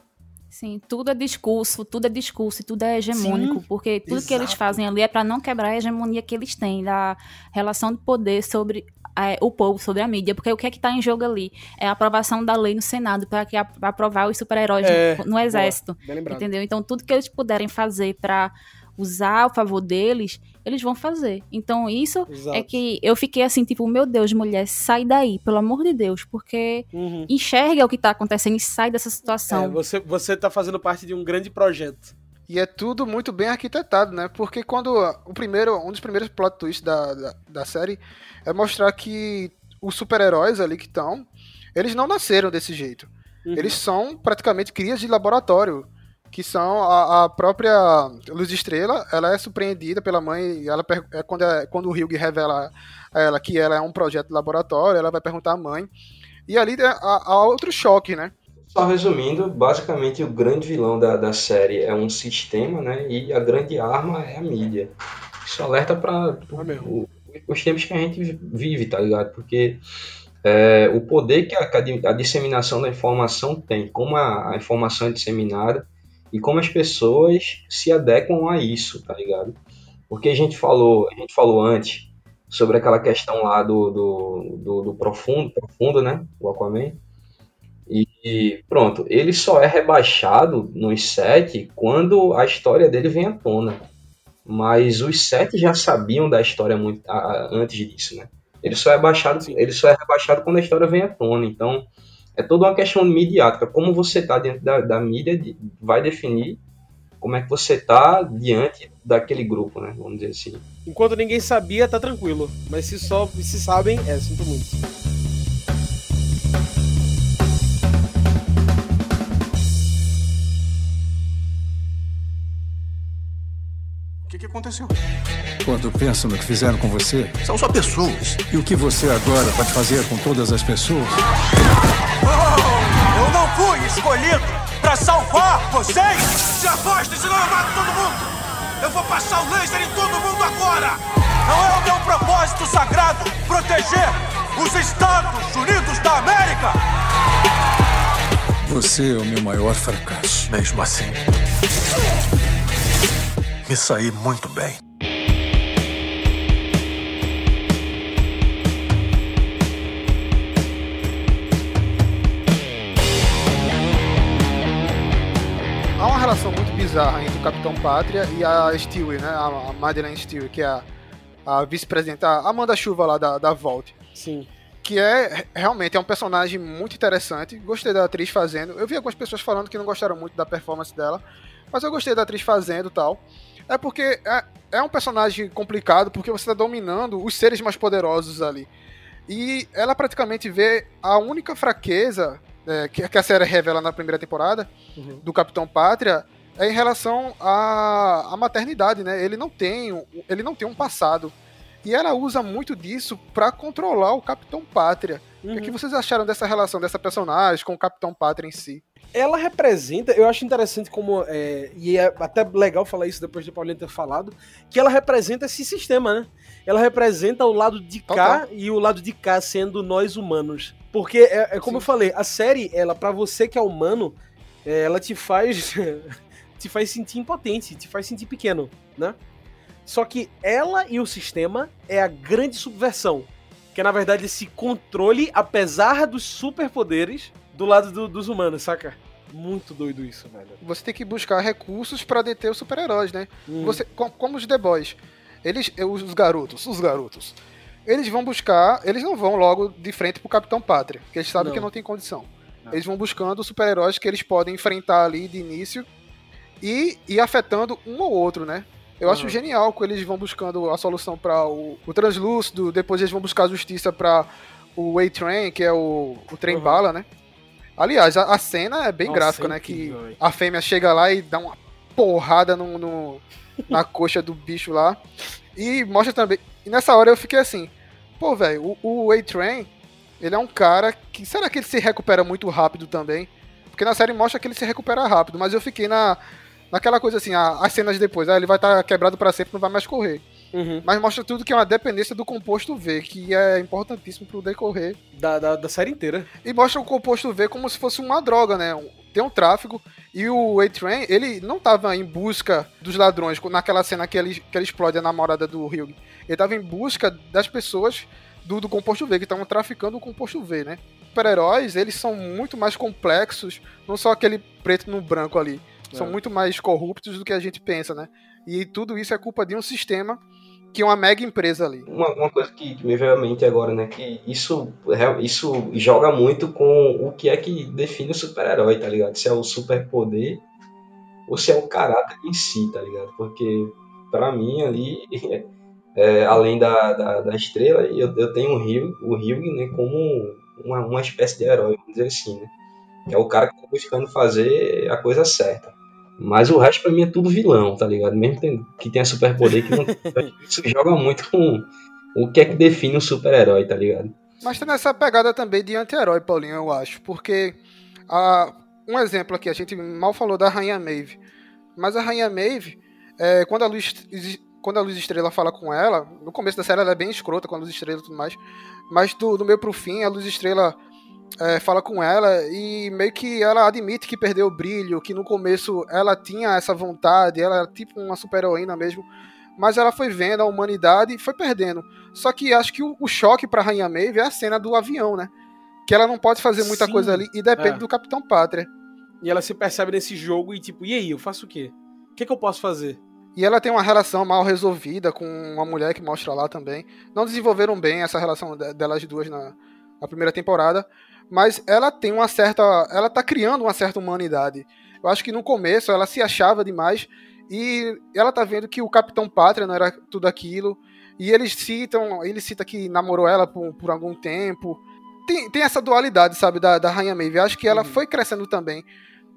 [0.49, 4.28] Sim, tudo é discurso, tudo é discurso e tudo é hegemônico, Sim, porque tudo exato.
[4.28, 7.18] que eles fazem ali é para não quebrar a hegemonia que eles têm da
[7.51, 8.86] relação de poder sobre
[9.18, 11.51] é, o povo, sobre a mídia, porque o que é que tá em jogo ali?
[11.80, 15.39] É a aprovação da lei no Senado para que aprovar os super-heróis é, no, no,
[15.39, 16.61] exército, boa, entendeu?
[16.61, 18.51] Então tudo que eles puderem fazer para
[18.97, 21.43] usar a favor deles, eles vão fazer.
[21.51, 22.55] Então, isso Exato.
[22.55, 26.24] é que eu fiquei assim, tipo, meu Deus, mulher, sai daí, pelo amor de Deus,
[26.24, 27.26] porque uhum.
[27.28, 29.66] enxerga o que tá acontecendo e sai dessa situação.
[29.66, 32.16] É, você, você tá fazendo parte de um grande projeto.
[32.48, 34.28] E é tudo muito bem arquitetado, né?
[34.28, 34.94] Porque quando
[35.26, 38.00] o primeiro, um dos primeiros plot twists da, da, da série
[38.46, 41.26] é mostrar que os super-heróis ali que estão,
[41.76, 43.08] eles não nasceram desse jeito.
[43.46, 43.54] Uhum.
[43.58, 45.88] Eles são praticamente crias de laboratório
[46.34, 51.44] que são a, a, própria Luz Estrela, ela é surpreendida pela mãe, ela é quando,
[51.44, 52.72] é, quando o Ryug revela
[53.14, 55.88] a ela que ela é um projeto de laboratório, ela vai perguntar à mãe,
[56.48, 58.32] e ali há, há outro choque, né?
[58.74, 63.08] Só resumindo, basicamente o grande vilão da, da série é um sistema, né?
[63.08, 64.90] E a grande arma é a mídia.
[65.46, 69.32] Isso alerta para é os tempos que a gente vive, tá ligado?
[69.36, 69.78] Porque
[70.44, 71.70] é, o poder que a,
[72.10, 75.88] a, disseminação da informação tem, como a, a informação é disseminada,
[76.32, 79.54] e como as pessoas se adequam a isso, tá ligado?
[80.10, 82.12] Porque a gente falou, a gente falou antes
[82.50, 86.26] sobre aquela questão lá do, do, do, do profundo, profundo, né?
[86.40, 86.94] O Aquaman.
[88.24, 93.76] E pronto, ele só é rebaixado nos sete quando a história dele vem à tona.
[94.46, 98.30] Mas os sete já sabiam da história muito a, antes disso, né?
[98.62, 101.46] Ele só é rebaixado, ele só é rebaixado quando a história vem à tona.
[101.46, 101.86] Então,
[102.36, 103.68] é toda uma questão midiática.
[103.68, 105.40] Como você está diante da, da mídia
[105.82, 106.58] vai definir
[107.20, 109.94] como é que você está diante daquele grupo, né?
[109.98, 110.54] Vamos dizer assim.
[110.88, 112.50] Enquanto ninguém sabia, tá tranquilo.
[112.70, 115.03] Mas se só se sabem, é, sinto muito.
[124.34, 124.88] Que, que aconteceu?
[125.64, 127.30] Quando penso no que fizeram com você.
[127.46, 128.36] São só pessoas.
[128.52, 131.08] E o que você agora pode fazer com todas as pessoas?
[132.24, 134.44] Oh, eu não fui escolhido
[134.82, 136.22] para salvar vocês!
[136.60, 138.34] Se afaste, senão eu mato todo mundo!
[138.82, 140.98] Eu vou passar o laser em todo mundo agora!
[141.48, 144.10] Não é o meu propósito sagrado proteger
[144.58, 146.74] os Estados Unidos da América!
[148.70, 150.50] Você é o meu maior fracasso.
[150.50, 151.06] Mesmo assim,
[153.68, 154.78] me saí muito bem.
[165.99, 169.30] Há uma relação muito bizarra entre o Capitão Pátria e a Stewie, né?
[169.30, 170.84] A Madeleine Stewie, que é a,
[171.45, 173.95] a vice-presidente, a Amanda Chuva lá da, da Vault.
[174.14, 174.45] Sim.
[174.82, 177.55] Que é realmente é um personagem muito interessante.
[177.57, 178.74] Gostei da atriz fazendo.
[178.74, 181.24] Eu vi algumas pessoas falando que não gostaram muito da performance dela,
[181.72, 183.18] mas eu gostei da atriz fazendo tal.
[183.68, 188.41] É porque é, é um personagem complicado, porque você está dominando os seres mais poderosos
[188.41, 188.68] ali.
[189.28, 194.20] E ela praticamente vê a única fraqueza é, que, que, a série revela na primeira
[194.20, 195.20] temporada uhum.
[195.24, 196.26] do Capitão Pátria
[196.57, 199.24] é em relação à, à maternidade, né?
[199.24, 201.32] Ele não tem, ele não tem um passado.
[201.84, 205.22] E ela usa muito disso para controlar o Capitão Pátria.
[205.43, 205.51] Uhum.
[205.51, 205.78] O que, é uhum.
[205.78, 208.84] vocês acharam dessa relação dessa personagem com o Capitão Pátria em si?
[209.14, 211.24] Ela representa, eu acho interessante como.
[211.28, 214.34] É, e é até legal falar isso depois de Paulinho ter falado,
[214.70, 216.28] que ela representa esse sistema, né?
[216.66, 220.74] Ela representa o lado de cá e o lado de cá sendo nós humanos.
[220.91, 221.76] Porque é, é como Sim.
[221.78, 224.16] eu falei, a série, ela, para você que é humano,
[224.66, 225.74] é, ela te faz.
[226.57, 229.14] te faz sentir impotente, te faz sentir pequeno, né?
[229.86, 233.26] Só que ela e o sistema é a grande subversão.
[233.74, 238.95] Que é, na verdade, esse controle, apesar dos superpoderes, do lado do, dos humanos, saca?
[239.32, 240.49] Muito doido isso, velho.
[240.62, 243.28] Você tem que buscar recursos para deter os super-heróis, né?
[243.49, 243.66] Hum.
[243.66, 244.95] Você, como os The Boys.
[245.43, 247.34] Eles, os garotos, os garotos.
[247.86, 251.47] Eles vão buscar, eles não vão logo de frente pro Capitão Pátria, porque eles sabem
[251.47, 251.54] não.
[251.54, 252.24] que não tem condição.
[252.64, 252.72] Não.
[252.72, 255.86] Eles vão buscando super-heróis que eles podem enfrentar ali de início
[256.62, 258.64] e ir afetando um ou outro, né?
[259.01, 259.14] Eu uhum.
[259.14, 263.20] acho genial que eles vão buscando a solução para o, o translúcido, depois eles vão
[263.20, 264.26] buscar a justiça para
[264.78, 266.62] o A-Train, que é o, o trem uhum.
[266.62, 267.04] bala, né?
[267.76, 269.60] Aliás, a, a cena é bem Nossa, gráfica, né?
[269.60, 271.58] Que a fêmea chega lá e dá uma
[271.96, 273.22] porrada no, no
[273.70, 274.98] na coxa do bicho lá.
[275.58, 276.40] E mostra também.
[276.66, 277.70] E nessa hora eu fiquei assim,
[278.20, 279.68] pô, velho, o, o A-Train,
[280.22, 281.26] ele é um cara que.
[281.26, 283.28] Será que ele se recupera muito rápido também?
[283.70, 286.16] Porque na série mostra que ele se recupera rápido, mas eu fiquei na,
[286.72, 289.54] naquela coisa assim, a, as cenas depois, ah, ele vai estar tá quebrado para sempre,
[289.54, 290.22] não vai mais correr.
[290.54, 290.84] Uhum.
[290.86, 294.95] Mas mostra tudo que é uma dependência do composto V, que é importantíssimo pro decorrer.
[295.20, 296.28] Da, da, da série inteira.
[296.45, 298.72] E mostra o composto V como se fosse uma droga, né?
[299.12, 299.82] Tem um tráfico.
[300.14, 304.58] E o A-Train, ele não tava em busca dos ladrões, naquela cena que ele, que
[304.58, 305.95] ele explode a namorada do Hugh.
[306.28, 308.08] Ele tava em busca das pessoas
[308.45, 310.78] do, do composto V, que estavam traficando o composto V, né?
[311.10, 315.60] Super-heróis, eles são muito mais complexos, não só aquele preto no branco ali.
[315.91, 315.95] É.
[315.95, 318.08] São muito mais corruptos do que a gente pensa, né?
[318.45, 320.20] E tudo isso é culpa de um sistema
[320.74, 321.84] que uma mega empresa ali.
[321.88, 323.88] Uma, uma coisa que me veio à mente agora, né?
[323.88, 324.74] Que isso,
[325.22, 329.16] isso joga muito com o que é que define o super-herói, tá ligado?
[329.16, 330.40] Se é o superpoder
[331.30, 333.14] ou se é o caráter em si, tá ligado?
[333.16, 333.68] Porque,
[334.12, 334.98] para mim, ali,
[335.96, 339.98] é, além da, da, da, estrela, eu, eu tenho o Hugh, o Hugh né, como
[340.66, 342.48] uma, uma espécie de herói, vamos dizer assim, né?
[343.08, 345.74] Que é o cara que tá buscando fazer a coisa certa.
[346.20, 348.16] Mas o resto pra mim é tudo vilão, tá ligado?
[348.16, 349.86] Mesmo que tenha superpoder, que não,
[350.47, 351.64] isso joga muito com
[352.16, 354.14] o que é que define um super-herói, tá ligado?
[354.43, 357.01] Mas tem essa pegada também de anti-herói, Paulinho, eu acho.
[357.01, 357.55] Porque
[358.07, 358.53] a,
[358.88, 361.20] um exemplo aqui, a gente mal falou da Rainha Maeve.
[361.76, 362.80] Mas a Rainha Maeve,
[363.18, 363.93] é, quando, a Luz,
[364.61, 367.47] quando a Luz Estrela fala com ela, no começo da série ela é bem escrota
[367.47, 368.36] com a Luz Estrela e tudo mais.
[368.91, 370.76] Mas do, do meio pro fim, a Luz Estrela
[371.40, 375.24] é, fala com ela e meio que ela admite que perdeu o brilho, que no
[375.24, 379.04] começo ela tinha essa vontade, ela era tipo uma super-heroína mesmo,
[379.58, 381.84] mas ela foi vendo a humanidade e foi perdendo.
[382.14, 385.16] Só que acho que o, o choque pra Rainha Maeve é a cena do avião,
[385.16, 385.30] né?
[385.88, 387.80] Que ela não pode fazer muita Sim, coisa ali e depende é.
[387.80, 388.68] do Capitão Pátria.
[389.22, 391.72] E ela se percebe nesse jogo e tipo, e aí, eu faço o quê?
[392.12, 393.00] O que, que eu posso fazer?
[393.36, 396.86] E ela tem uma relação mal resolvida com uma mulher que mostra lá também.
[397.16, 399.56] Não desenvolveram bem essa relação delas duas na,
[400.00, 400.86] na primeira temporada.
[401.30, 402.64] Mas ela tem uma certa.
[402.92, 404.66] Ela tá criando uma certa humanidade.
[405.04, 407.08] Eu acho que no começo ela se achava demais
[407.50, 410.78] e ela tá vendo que o Capitão Pátria não era tudo aquilo.
[411.20, 414.80] E eles citam, ele cita que namorou ela por, por algum tempo.
[415.28, 417.38] Tem, tem essa dualidade, sabe, da, da Rainha Maeve.
[417.38, 417.88] Eu acho que ela uhum.
[417.88, 418.84] foi crescendo também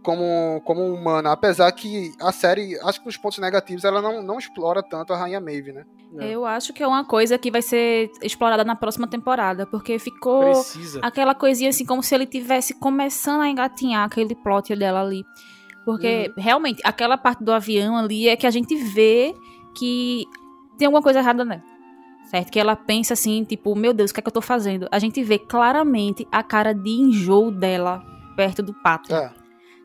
[0.03, 4.39] como, como humana, apesar que a série, acho que nos pontos negativos, ela não, não
[4.39, 5.85] explora tanto a Rainha Maeve, né?
[6.19, 6.31] É.
[6.31, 10.45] Eu acho que é uma coisa que vai ser explorada na próxima temporada, porque ficou
[10.45, 11.01] Precisa.
[11.03, 15.25] aquela coisinha assim, como se ele tivesse começando a engatinhar aquele plot dela ali.
[15.85, 16.43] Porque, uhum.
[16.43, 19.35] realmente, aquela parte do avião ali é que a gente vê
[19.77, 20.25] que
[20.79, 21.63] tem alguma coisa errada nela.
[22.25, 22.51] Certo?
[22.51, 24.89] Que ela pensa assim, tipo, meu Deus, o que é que eu tô fazendo?
[24.91, 28.03] A gente vê claramente a cara de enjoo dela
[28.37, 29.15] perto do pato.
[29.15, 29.33] É.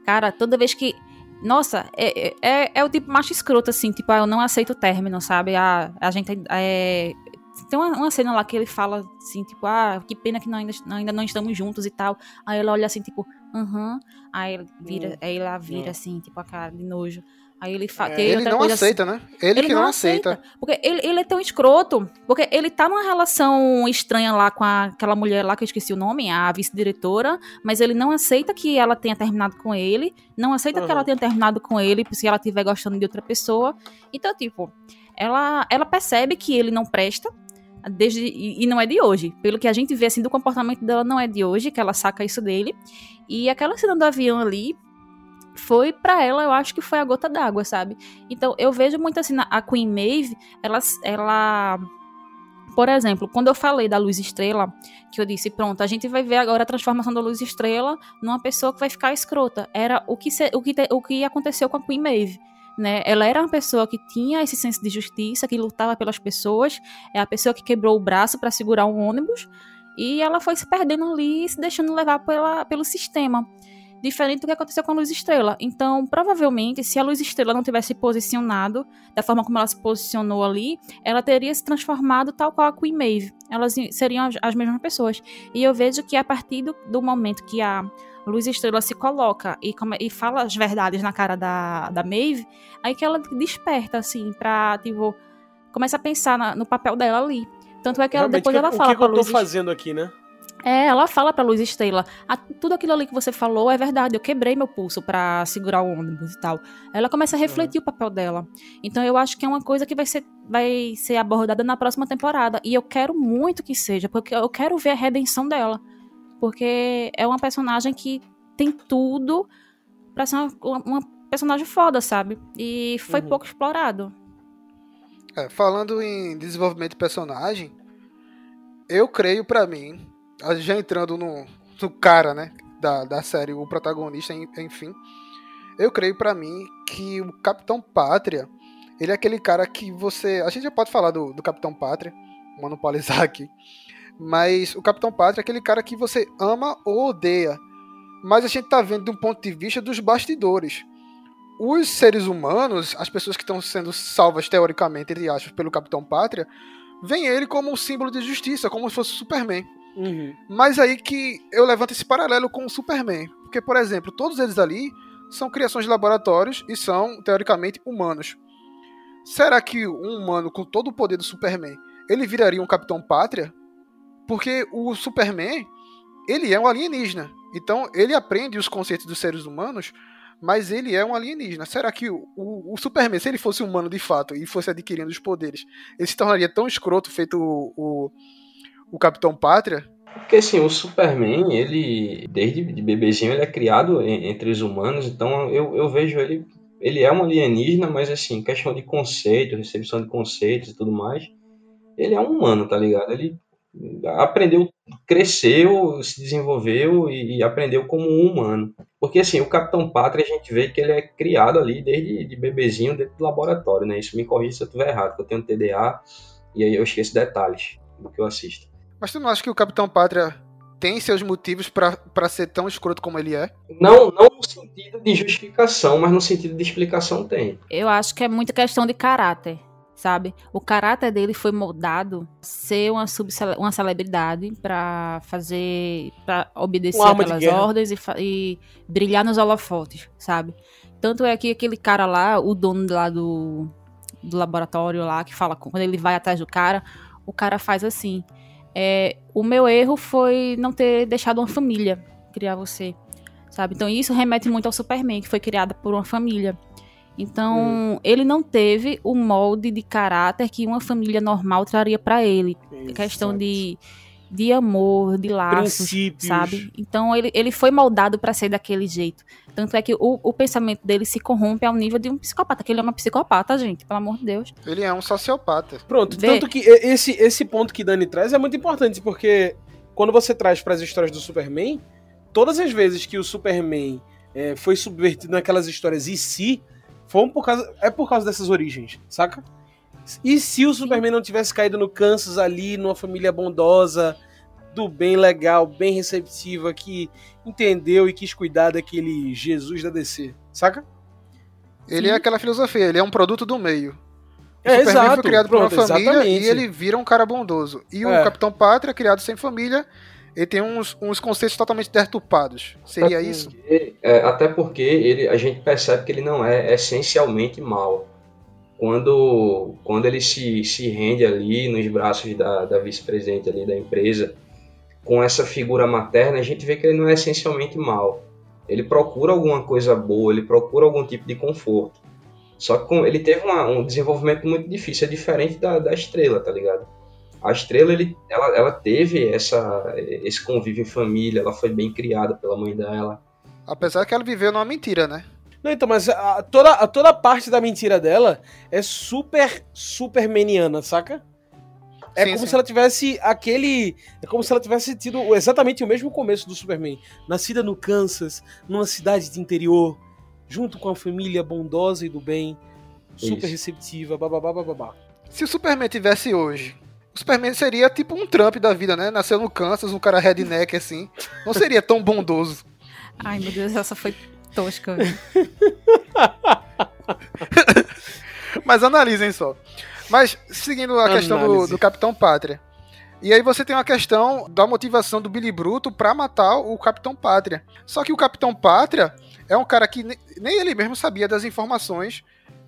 [0.06, 0.95] Cara, toda vez que.
[1.43, 4.74] Nossa, é, é, é, é o tipo macho escroto, assim, tipo, ah, eu não aceito
[4.74, 5.56] o término, sabe?
[5.56, 7.14] A, a gente é,
[7.68, 10.60] tem uma, uma, cena lá que ele fala assim, tipo, ah, que pena que nós
[10.60, 12.18] ainda, ainda não estamos juntos e tal.
[12.45, 13.26] Aí ela olha assim, tipo,
[13.56, 13.95] aham.
[13.95, 13.99] Uh -huh.
[14.34, 15.18] Aí ele vira, hum.
[15.22, 15.91] aí ela vira hum.
[15.91, 17.24] assim, tipo, a cara de nojo.
[17.62, 18.16] Aí ele fala.
[18.16, 19.22] É, ele não aceita, assim, né?
[19.39, 20.32] Ele, ele que não, aceita.
[20.32, 20.49] aceita.
[20.59, 22.09] Porque ele, ele é tão escroto.
[22.26, 25.93] Porque ele tá numa relação estranha lá com a, aquela mulher lá que eu esqueci
[25.93, 27.39] o nome, a vice-diretora.
[27.64, 30.12] Mas ele não aceita que ela tenha terminado com ele.
[30.36, 30.88] Não aceita uhum.
[30.88, 33.76] que ela tenha terminado com ele se ela estiver gostando de outra pessoa.
[34.12, 34.74] Então, tipo,
[35.16, 37.32] ela, ela percebe que ele não presta.
[37.91, 39.36] Desde, e, e não é de hoje.
[39.43, 41.93] Pelo que a gente vê assim do comportamento dela, não é de hoje, que ela
[41.93, 42.76] saca isso dele.
[43.30, 44.76] E aquela cena do avião ali,
[45.56, 47.97] foi para ela, eu acho que foi a gota d'água, sabe?
[48.30, 51.80] Então eu vejo muito assim, a Queen Maeve, ela, ela
[52.76, 54.74] por exemplo, quando eu falei da luz estrela,
[55.12, 58.41] que eu disse, pronto, a gente vai ver agora a transformação da luz estrela numa
[58.41, 59.70] pessoa que vai ficar escrota.
[59.74, 62.39] Era o que, se, o que, o que aconteceu com a Queen Maeve.
[62.78, 63.04] Né?
[63.06, 66.80] Ela era uma pessoa que tinha esse senso de justiça, que lutava pelas pessoas,
[67.14, 69.49] é a pessoa que quebrou o braço para segurar um ônibus,
[69.97, 73.45] e ela foi se perdendo ali, se deixando levar pela, pelo sistema
[74.02, 75.56] diferente do que aconteceu com a Luz Estrela.
[75.60, 80.43] Então, provavelmente, se a Luz Estrela não tivesse posicionado da forma como ela se posicionou
[80.43, 83.34] ali, ela teria se transformado tal qual a Queen Maeve.
[83.49, 85.22] Elas seriam as, as mesmas pessoas.
[85.54, 87.84] E eu vejo que a partir do, do momento que a
[88.26, 92.47] Luz Estrela se coloca e, come, e fala as verdades na cara da, da Maeve,
[92.84, 95.16] aí que ela desperta, assim, pra, tipo,
[95.72, 97.47] começa a pensar na, no papel dela ali.
[97.84, 99.72] Tanto é que ela, depois que, ela fala o que, que eu tô Luz fazendo
[99.72, 100.12] aqui, né?
[100.64, 104.16] É, ela fala pra Luz Estrela, ah, tudo aquilo ali que você falou é verdade,
[104.16, 106.59] eu quebrei meu pulso para segurar o ônibus e tal.
[106.93, 107.84] Ela começa a refletir uhum.
[107.84, 108.47] o papel dela.
[108.84, 112.05] Então eu acho que é uma coisa que vai ser, vai ser abordada na próxima
[112.05, 112.62] temporada.
[112.64, 115.80] E eu quero muito que seja, porque eu quero ver a redenção dela.
[116.39, 118.22] Porque é uma personagem que
[118.55, 119.47] tem tudo
[120.14, 122.38] pra ser uma, uma personagem foda, sabe?
[122.57, 123.30] E foi uhum.
[123.30, 124.14] pouco explorado.
[125.36, 127.72] É, falando em desenvolvimento de personagem,
[128.89, 130.11] eu creio para mim
[130.57, 131.45] já entrando no,
[131.81, 134.93] no cara, né, da, da série, o protagonista, enfim,
[135.77, 138.47] eu creio para mim que o Capitão Pátria,
[138.99, 140.43] ele é aquele cara que você.
[140.45, 142.13] A gente já pode falar do, do Capitão Pátria,
[142.59, 143.49] monopolizar aqui.
[144.19, 147.57] Mas o Capitão Pátria é aquele cara que você ama ou odeia.
[148.23, 150.85] Mas a gente tá vendo de um ponto de vista dos bastidores.
[151.59, 156.47] Os seres humanos, as pessoas que estão sendo salvas teoricamente, entre aspas, pelo Capitão Pátria,
[157.01, 159.65] veem ele como um símbolo de justiça, como se fosse Superman.
[159.95, 160.33] Uhum.
[160.49, 163.27] Mas aí que eu levanto esse paralelo com o Superman.
[163.43, 164.91] Porque, por exemplo, todos eles ali
[165.29, 168.37] são criações de laboratórios e são, teoricamente, humanos.
[169.25, 171.77] Será que um humano com todo o poder do Superman,
[172.09, 173.53] ele viraria um Capitão Pátria?
[174.27, 175.65] Porque o Superman,
[176.27, 177.29] ele é um alienígena.
[177.53, 179.91] Então, ele aprende os conceitos dos seres humanos,
[180.41, 181.65] mas ele é um alienígena.
[181.65, 185.09] Será que o, o, o Superman, se ele fosse humano de fato e fosse adquirindo
[185.09, 185.65] os poderes,
[185.99, 188.11] ele se tornaria tão escroto feito o, o
[188.91, 189.85] o Capitão Pátria?
[190.13, 195.49] Porque assim, o Superman, ele, desde de bebezinho, ele é criado entre os humanos, então
[195.49, 196.45] eu, eu vejo ele,
[196.79, 201.29] ele é um alienígena, mas assim, questão de conceito, recepção de conceitos e tudo mais,
[201.97, 203.11] ele é um humano, tá ligado?
[203.11, 203.37] Ele
[204.05, 204.69] aprendeu,
[205.07, 208.73] cresceu, se desenvolveu e, e aprendeu como um humano.
[208.99, 212.35] Porque assim, o Capitão Pátria, a gente vê que ele é criado ali desde de
[212.35, 213.97] bebezinho dentro do laboratório, né?
[213.97, 216.01] Isso me corrija se eu estiver errado, porque eu tenho TDA
[216.55, 218.70] e aí eu esqueço detalhes do que eu assisto.
[219.02, 220.36] Mas tu não acha que o Capitão Pátria
[220.80, 223.49] tem seus motivos para ser tão escroto como ele é?
[223.80, 227.60] Não, não no sentido de justificação, mas no sentido de explicação tem.
[227.70, 229.60] Eu acho que é muita questão de caráter,
[229.95, 230.36] sabe?
[230.54, 233.06] O caráter dele foi moldado ser uma,
[233.58, 240.54] uma celebridade para fazer, para obedecer aquelas ordens e, e brilhar nos holofotes, sabe?
[240.99, 243.68] Tanto é que aquele cara lá, o dono lá do,
[244.22, 246.84] do laboratório lá, que fala quando ele vai atrás do cara,
[247.26, 248.24] o cara faz assim
[248.76, 252.95] é, o meu erro foi não ter deixado uma família criar você,
[253.49, 253.76] sabe?
[253.76, 256.57] Então isso remete muito ao Superman, que foi criado por uma família.
[257.17, 257.99] Então, hum.
[258.03, 262.57] ele não teve o molde de caráter que uma família normal traria para ele.
[262.72, 262.93] Exato.
[262.93, 263.78] Questão de,
[264.32, 266.28] de amor, de laços, Princípios.
[266.28, 266.72] sabe?
[266.78, 269.24] Então, ele, ele foi moldado para ser daquele jeito.
[269.56, 272.72] Tanto é que o, o pensamento dele se corrompe ao nível de um psicopata, que
[272.72, 274.54] ele é uma psicopata, gente, pelo amor de Deus.
[274.66, 275.78] Ele é um sociopata.
[275.88, 276.28] Pronto, Vê.
[276.28, 279.56] tanto que esse, esse ponto que Dani traz é muito importante, porque
[279.93, 281.82] quando você traz para as histórias do Superman,
[282.32, 284.02] todas as vezes que o Superman
[284.34, 286.62] é, foi subvertido naquelas histórias e se,
[287.08, 289.43] foi por causa, é por causa dessas origens, saca?
[290.24, 294.18] E se o Superman não tivesse caído no Kansas ali, numa família bondosa,
[294.74, 297.10] do bem legal, bem receptiva, que
[297.45, 300.83] entendeu e quis cuidar daquele Jesus da DC, saca?
[301.87, 302.13] Ele Sim.
[302.13, 303.97] é aquela filosofia, ele é um produto do meio.
[304.63, 305.13] O é, Superman exato.
[305.15, 306.43] foi criado Pronto, por uma família exatamente.
[306.43, 307.83] e ele vira um cara bondoso.
[307.91, 308.07] E é.
[308.07, 309.85] o Capitão Pátria, criado sem família,
[310.35, 312.77] ele tem uns, uns conceitos totalmente deturpados.
[312.85, 313.49] Seria até isso?
[313.49, 318.07] Porque, é, até porque ele, a gente percebe que ele não é essencialmente mal.
[318.77, 324.33] Quando, quando ele se, se rende ali nos braços da, da vice-presidente ali da empresa,
[325.04, 328.24] com essa figura materna, a gente vê que ele não é essencialmente mal.
[328.68, 331.99] Ele procura alguma coisa boa, ele procura algum tipo de conforto.
[332.58, 336.52] Só que ele teve uma, um desenvolvimento muito difícil, é diferente da, da estrela, tá
[336.52, 336.86] ligado?
[337.41, 342.36] A estrela, ele, ela, ela teve essa, esse convívio em família, ela foi bem criada
[342.36, 343.20] pela mãe dela.
[343.66, 345.26] Apesar que ela viveu numa mentira, né?
[345.64, 348.41] Não, então, mas a, toda, a, toda parte da mentira dela
[348.72, 351.24] é super, super meniana, saca?
[352.16, 352.47] É sim, como sim.
[352.47, 353.95] se ela tivesse aquele.
[354.22, 356.99] É como se ela tivesse tido exatamente o mesmo começo do Superman.
[357.28, 359.97] Nascida no Kansas, numa cidade de interior,
[360.47, 362.57] junto com a família bondosa e do bem,
[363.16, 363.47] super Isso.
[363.47, 364.93] receptiva, bababá, babá.
[365.30, 366.76] Se o Superman tivesse hoje
[367.14, 369.12] o Superman seria tipo um Trump da vida, né?
[369.12, 371.09] Nasceu no Kansas, um cara redneck assim.
[371.45, 372.66] Não seria tão bondoso.
[373.20, 374.16] Ai, meu Deus, essa foi
[374.55, 374.95] tosca.
[378.64, 379.55] Mas analisem só.
[380.12, 381.20] Mas seguindo a Análise.
[381.20, 382.62] questão do, do, Capitão Pátria.
[383.22, 387.16] E aí você tem uma questão da motivação do Billy Bruto para matar o Capitão
[387.16, 387.64] Pátria.
[387.86, 389.16] Só que o Capitão Pátria
[389.47, 392.24] é um cara que nem ele mesmo sabia das informações,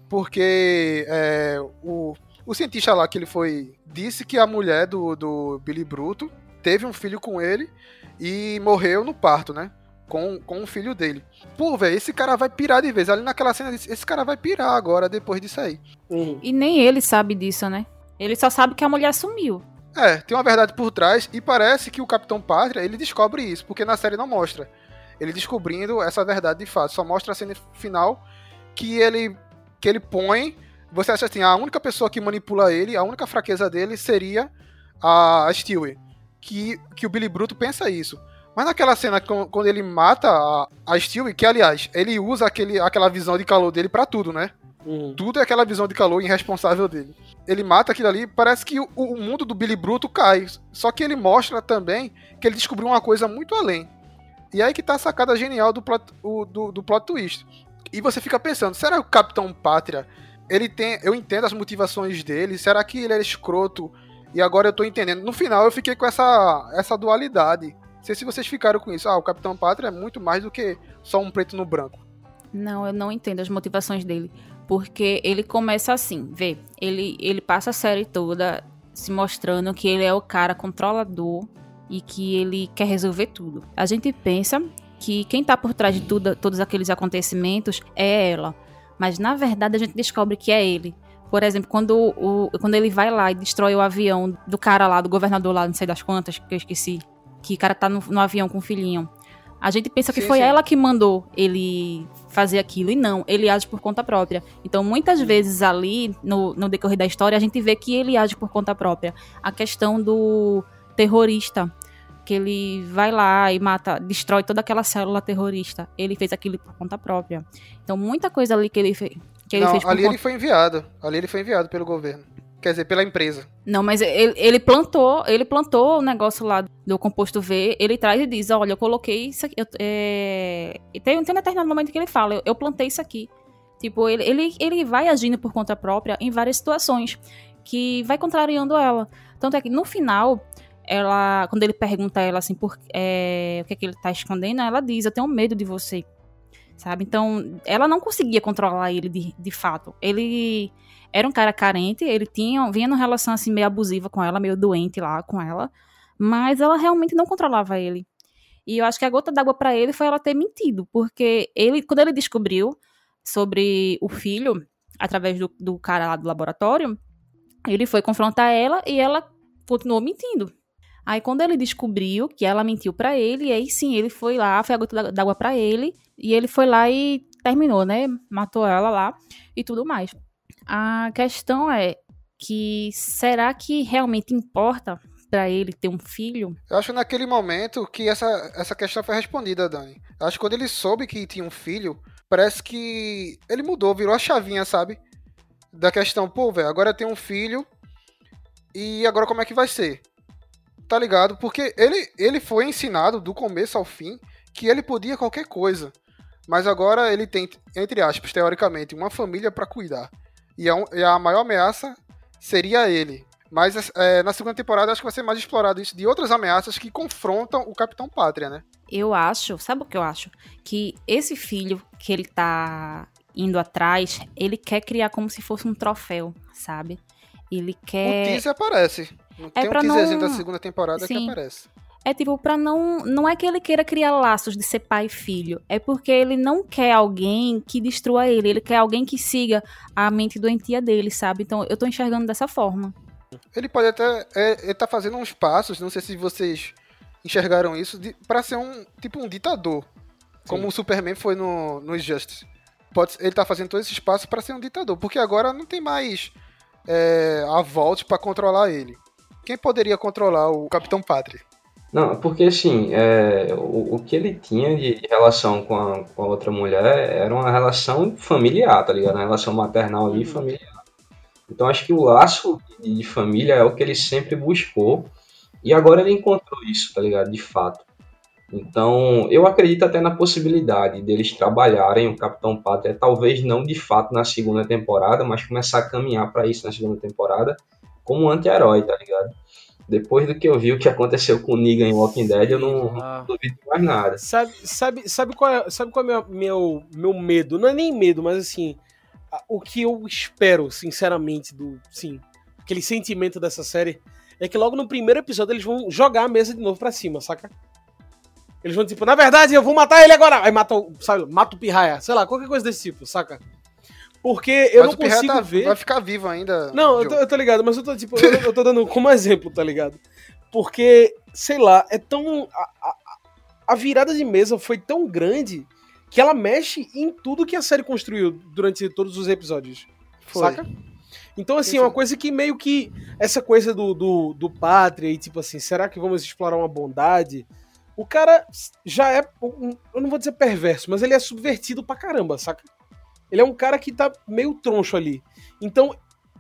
[0.08, 2.16] porque é, o
[2.46, 6.32] o cientista lá que ele foi disse que a mulher do, do Billy Bruto
[6.62, 7.70] teve um filho com ele
[8.20, 9.72] e morreu no parto, né?
[10.14, 11.24] Com, com o filho dele.
[11.58, 13.10] Pô, velho, esse cara vai pirar de vez.
[13.10, 15.80] Ali naquela cena, esse cara vai pirar agora, depois disso aí.
[16.08, 16.38] Uhum.
[16.44, 17.84] E nem ele sabe disso, né?
[18.20, 19.64] Ele só sabe que a mulher sumiu.
[19.98, 23.66] É, tem uma verdade por trás e parece que o Capitão Pátria, ele descobre isso,
[23.66, 24.70] porque na série não mostra.
[25.20, 26.94] Ele descobrindo essa verdade de fato.
[26.94, 28.24] Só mostra a cena final
[28.76, 29.36] que ele,
[29.82, 30.56] que ele põe
[30.92, 34.52] você acha assim, a única pessoa que manipula ele, a única fraqueza dele seria
[35.02, 35.98] a Stewie.
[36.40, 38.22] Que, que o Billy Bruto pensa isso.
[38.56, 43.10] Mas naquela cena, quando ele mata a, a Stewie, que aliás, ele usa aquele, aquela
[43.10, 44.52] visão de calor dele para tudo, né?
[44.86, 45.14] Uhum.
[45.16, 47.16] Tudo é aquela visão de calor irresponsável dele.
[47.48, 50.46] Ele mata aquilo ali, parece que o, o, mundo do Billy Bruto cai.
[50.72, 53.90] Só que ele mostra também que ele descobriu uma coisa muito além.
[54.54, 57.46] E aí que tá a sacada genial do plot, o, do, do plot twist.
[57.92, 60.06] E você fica pensando, será que o Capitão Pátria
[60.50, 61.00] ele tem.
[61.02, 62.58] Eu entendo as motivações dele.
[62.58, 63.92] Será que ele era escroto?
[64.34, 65.24] E agora eu tô entendendo.
[65.24, 67.76] No final eu fiquei com essa, essa dualidade.
[68.04, 69.08] Não sei se vocês ficaram com isso.
[69.08, 72.06] Ah, o Capitão Pátria é muito mais do que só um preto no branco.
[72.52, 74.30] Não, eu não entendo as motivações dele.
[74.68, 80.04] Porque ele começa assim, vê, ele, ele passa a série toda se mostrando que ele
[80.04, 81.48] é o cara controlador
[81.90, 83.64] e que ele quer resolver tudo.
[83.76, 84.62] A gente pensa
[85.00, 88.54] que quem tá por trás de tudo, todos aqueles acontecimentos é ela
[88.98, 90.96] mas na verdade a gente descobre que é ele.
[91.30, 95.02] Por exemplo, quando, o, quando ele vai lá e destrói o avião do cara lá,
[95.02, 97.00] do governador lá, não sei das quantas, que eu esqueci,
[97.44, 99.08] que o cara tá no, no avião com o filhinho.
[99.62, 100.44] A gente pensa que sim, foi sim.
[100.44, 104.44] ela que mandou ele fazer aquilo, e não, ele age por conta própria.
[104.66, 108.36] Então, muitas vezes ali, no, no decorrer da história, a gente vê que ele age
[108.36, 109.14] por conta própria.
[109.42, 110.64] A questão do
[110.96, 111.72] terrorista,
[112.26, 115.88] que ele vai lá e mata, destrói toda aquela célula terrorista.
[115.98, 117.46] Ele fez aquilo por conta própria.
[117.84, 119.12] Então, muita coisa ali que ele, fez
[119.48, 120.14] que ele Não, fez ali conta...
[120.14, 120.86] ele foi enviado.
[121.02, 122.24] Ali ele foi enviado pelo governo.
[122.64, 123.46] Quer dizer, pela empresa.
[123.66, 128.22] Não, mas ele, ele plantou, ele plantou o negócio lá do composto V, ele traz
[128.22, 129.56] e diz, olha, eu coloquei isso aqui.
[129.58, 130.80] Eu, é...
[131.04, 133.30] tem, tem um determinado momento que ele fala, eu, eu plantei isso aqui.
[133.82, 137.20] Tipo, ele, ele, ele vai agindo por conta própria em várias situações
[137.66, 139.10] que vai contrariando ela.
[139.42, 140.42] Tanto é que no final,
[140.88, 144.10] ela, quando ele pergunta a ela assim, por, é, o que, é que ele tá
[144.10, 146.06] escondendo, ela diz, eu tenho medo de você.
[146.78, 147.04] Sabe?
[147.04, 149.94] Então, ela não conseguia controlar ele de, de fato.
[150.02, 150.72] Ele
[151.14, 154.58] era um cara carente, ele tinha, vinha numa relação assim meio abusiva com ela, meio
[154.58, 155.72] doente lá com ela.
[156.18, 158.08] Mas ela realmente não controlava ele.
[158.66, 161.84] E eu acho que a gota d'água para ele foi ela ter mentido, porque ele,
[161.84, 162.76] quando ele descobriu
[163.24, 164.66] sobre o filho,
[165.00, 166.98] através do, do cara lá do laboratório,
[167.68, 169.30] ele foi confrontar ela e ela
[169.68, 170.52] continuou mentindo.
[171.06, 174.76] Aí quando ele descobriu que ela mentiu para ele, aí sim, ele foi lá, foi
[174.76, 178.08] a gota d'água para ele, e ele foi lá e terminou, né?
[178.32, 179.14] Matou ela lá
[179.56, 180.12] e tudo mais.
[180.66, 181.96] A questão é
[182.40, 185.00] que será que realmente importa
[185.30, 186.56] para ele ter um filho?
[186.70, 190.00] Eu acho naquele momento que essa, essa questão foi respondida, Dani.
[190.20, 192.00] Eu acho que quando ele soube que tinha um filho,
[192.30, 195.00] parece que ele mudou, virou a chavinha, sabe?
[195.72, 197.66] Da questão, pô, velho, agora tenho um filho
[198.76, 200.02] e agora como é que vai ser?
[200.88, 201.38] Tá ligado?
[201.38, 204.20] Porque ele, ele foi ensinado do começo ao fim
[204.54, 205.92] que ele podia qualquer coisa.
[206.48, 210.12] Mas agora ele tem, entre aspas, teoricamente, uma família para cuidar.
[210.58, 211.96] E a, e a, maior ameaça
[212.40, 213.26] seria ele.
[213.50, 216.78] Mas é, na segunda temporada acho que vai ser mais explorado isso de outras ameaças
[216.78, 218.64] que confrontam o Capitão Pátria, né?
[218.92, 220.30] Eu acho, sabe o que eu acho?
[220.64, 225.74] Que esse filho que ele tá indo atrás, ele quer criar como se fosse um
[225.74, 227.00] troféu, sabe?
[227.52, 228.24] Ele quer.
[228.24, 229.10] O teaser aparece.
[229.56, 230.28] É Tem um teaserzinho não...
[230.28, 231.16] da segunda temporada Sim.
[231.16, 231.70] que aparece.
[232.06, 233.00] É tipo, pra não.
[233.06, 235.62] Não é que ele queira criar laços de ser pai e filho.
[235.70, 238.50] É porque ele não quer alguém que destrua ele.
[238.50, 239.64] Ele quer alguém que siga
[239.96, 241.44] a mente doentia dele, sabe?
[241.44, 242.94] Então eu tô enxergando dessa forma.
[243.56, 244.28] Ele pode até.
[244.36, 246.74] É, ele tá fazendo uns passos, não sei se vocês
[247.24, 248.86] enxergaram isso, de, pra ser um.
[249.00, 249.84] Tipo um ditador.
[249.84, 250.50] Sim.
[250.50, 252.46] Como o Superman foi no, no Injustice.
[252.94, 254.98] Pode, ele tá fazendo todos esses passos para ser um ditador.
[254.98, 256.34] Porque agora não tem mais
[256.86, 258.98] é, a volta para controlar ele.
[259.46, 261.42] Quem poderia controlar o Capitão Pátria?
[261.94, 266.28] Não, porque assim, é, o, o que ele tinha de relação com a, com a
[266.28, 269.14] outra mulher era uma relação familiar, tá ligado?
[269.14, 270.26] Uma relação maternal ali, uhum.
[270.26, 270.84] familiar.
[271.48, 275.06] Então acho que o laço de, de família é o que ele sempre buscou.
[275.64, 277.32] E agora ele encontrou isso, tá ligado?
[277.32, 277.86] De fato.
[278.52, 284.14] Então, eu acredito até na possibilidade deles trabalharem o Capitão Pátria, talvez não de fato
[284.14, 287.56] na segunda temporada, mas começar a caminhar para isso na segunda temporada
[288.04, 289.34] como um anti-herói, tá ligado?
[289.88, 292.60] Depois do que eu vi o que aconteceu com o Negan em Walking Dead, eu
[292.60, 293.20] não, ah.
[293.20, 294.18] não duvido mais nada.
[294.18, 297.60] Sabe, sabe, sabe qual é, sabe qual é meu, meu, meu medo?
[297.60, 298.78] Não é nem medo, mas assim,
[299.48, 301.80] o que eu espero, sinceramente, do.
[301.92, 302.20] Sim,
[302.60, 304.02] aquele sentimento dessa série
[304.40, 307.20] é que logo no primeiro episódio eles vão jogar a mesa de novo pra cima,
[307.20, 307.50] saca?
[308.64, 310.42] Eles vão tipo, na verdade, eu vou matar ele agora!
[310.44, 313.40] Aí mata, sabe, mata o pirraia, sei lá, qualquer coisa desse tipo, saca?
[314.24, 315.66] Porque eu mas não consigo tá, ver.
[315.66, 316.72] Vai ficar vivo ainda.
[316.72, 319.10] Não, eu tô, eu tô, ligado, mas eu tô, tipo, eu, eu, tô dando como
[319.10, 320.00] exemplo, tá ligado?
[320.50, 322.48] Porque, sei lá, é tão.
[322.54, 322.96] A, a,
[323.68, 325.68] a, virada de mesa foi tão grande
[326.10, 329.86] que ela mexe em tudo que a série construiu durante todos os episódios.
[330.22, 330.42] Foi.
[330.42, 330.66] Saca?
[331.38, 332.94] Então, assim, é uma coisa que meio que.
[333.20, 337.46] Essa coisa do, do, do pátria e, tipo assim, será que vamos explorar uma bondade?
[337.94, 338.48] O cara
[338.86, 339.28] já é.
[339.94, 342.64] Eu não vou dizer perverso, mas ele é subvertido pra caramba, saca?
[343.34, 345.24] Ele é um cara que tá meio troncho ali.
[345.60, 345.90] Então,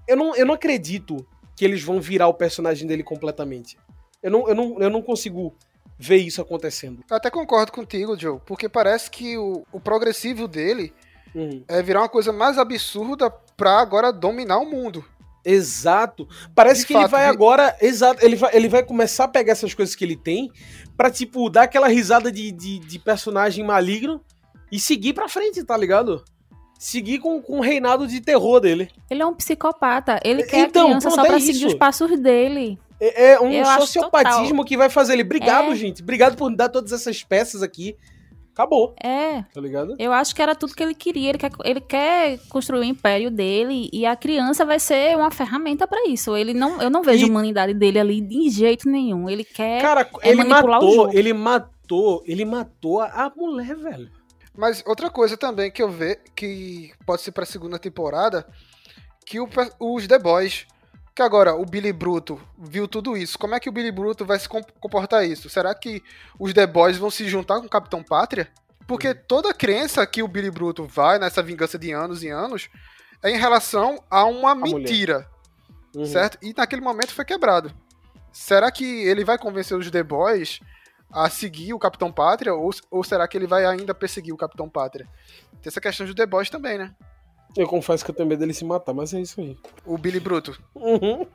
[0.07, 1.25] eu não, eu não acredito
[1.55, 3.79] que eles vão virar o personagem dele completamente.
[4.21, 5.55] Eu não, eu não, eu não consigo
[5.97, 7.03] ver isso acontecendo.
[7.09, 10.93] Eu até concordo contigo, Joe, porque parece que o, o progressivo dele
[11.33, 11.63] uhum.
[11.67, 15.03] é virar uma coisa mais absurda pra agora dominar o mundo.
[15.43, 16.27] Exato.
[16.53, 17.29] Parece de que fato, ele vai de...
[17.29, 17.75] agora.
[17.81, 18.23] Exato.
[18.23, 20.51] Ele vai, ele vai começar a pegar essas coisas que ele tem
[20.95, 24.23] pra, tipo, dar aquela risada de, de, de personagem maligno
[24.71, 26.23] e seguir pra frente, tá ligado?
[26.83, 28.89] Seguir com, com o reinado de terror dele.
[29.09, 30.19] Ele é um psicopata.
[30.23, 32.77] Ele quer então, a criança só pra é seguir os passos dele.
[32.99, 35.23] É, é um Eu sociopatismo que vai fazer ele.
[35.23, 35.75] Obrigado, é.
[35.75, 36.01] gente.
[36.01, 37.95] Obrigado por dar todas essas peças aqui.
[38.51, 38.93] Acabou.
[39.01, 39.43] É.
[39.53, 39.95] Tá ligado?
[39.97, 41.29] Eu acho que era tudo que ele queria.
[41.29, 45.87] Ele quer, ele quer construir o império dele e a criança vai ser uma ferramenta
[45.87, 46.35] para isso.
[46.35, 47.29] Ele não, eu não vejo e...
[47.29, 49.29] a humanidade dele ali de jeito nenhum.
[49.29, 49.81] Ele quer.
[49.81, 54.22] Cara, é ele matou, ele matou, ele matou a mulher, velho.
[54.55, 58.47] Mas outra coisa também que eu vejo, que pode ser pra segunda temporada,
[59.25, 59.49] que o,
[59.79, 60.67] os The Boys,
[61.15, 64.37] que agora o Billy Bruto viu tudo isso, como é que o Billy Bruto vai
[64.37, 65.49] se comportar isso?
[65.49, 66.03] Será que
[66.39, 68.47] os The Boys vão se juntar com o Capitão Pátria?
[68.87, 69.17] Porque uhum.
[69.27, 72.69] toda a crença que o Billy Bruto vai nessa vingança de anos e anos
[73.23, 75.27] é em relação a uma a mentira.
[75.95, 76.05] Uhum.
[76.05, 76.37] Certo?
[76.41, 77.73] E naquele momento foi quebrado.
[78.31, 80.59] Será que ele vai convencer os The Boys
[81.13, 84.67] a seguir o Capitão Pátria ou, ou será que ele vai ainda perseguir o Capitão
[84.67, 85.07] Pátria?
[85.61, 86.93] Tem essa questão de The Boys também, né?
[87.55, 89.55] Eu confesso que eu tenho medo dele se matar, mas é isso aí.
[89.85, 90.59] O Billy Bruto.
[90.73, 91.27] Uhum.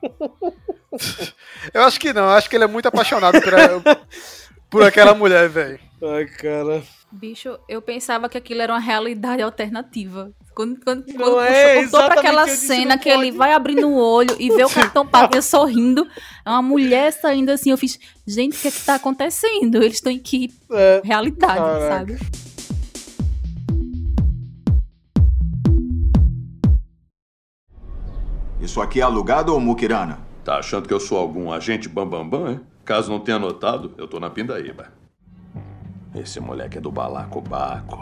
[1.73, 3.53] eu acho que não, eu acho que ele é muito apaixonado por,
[4.69, 5.79] por aquela mulher, velho.
[6.03, 6.83] Ai, cara.
[7.11, 10.31] Bicho, eu pensava que aquilo era uma realidade alternativa.
[10.55, 13.97] Quando, quando, Não quando é, puxou pra aquela disse, cena que ele vai abrindo o
[13.97, 16.07] olho e vê o Capitão Pátria sorrindo,
[16.45, 19.77] é uma mulher saindo assim, eu fiz, gente, o que é que tá acontecendo?
[19.77, 21.89] Eles estão em que É, realidade, caraca.
[21.89, 22.19] sabe?
[28.61, 30.19] Isso aqui é alugado ou Mukirana?
[30.45, 32.61] Tá achando que eu sou algum agente bambambam, bam, bam, hein?
[32.85, 34.93] Caso não tenha notado, eu tô na pindaíba.
[36.21, 37.99] Esse moleque é do balacobaco.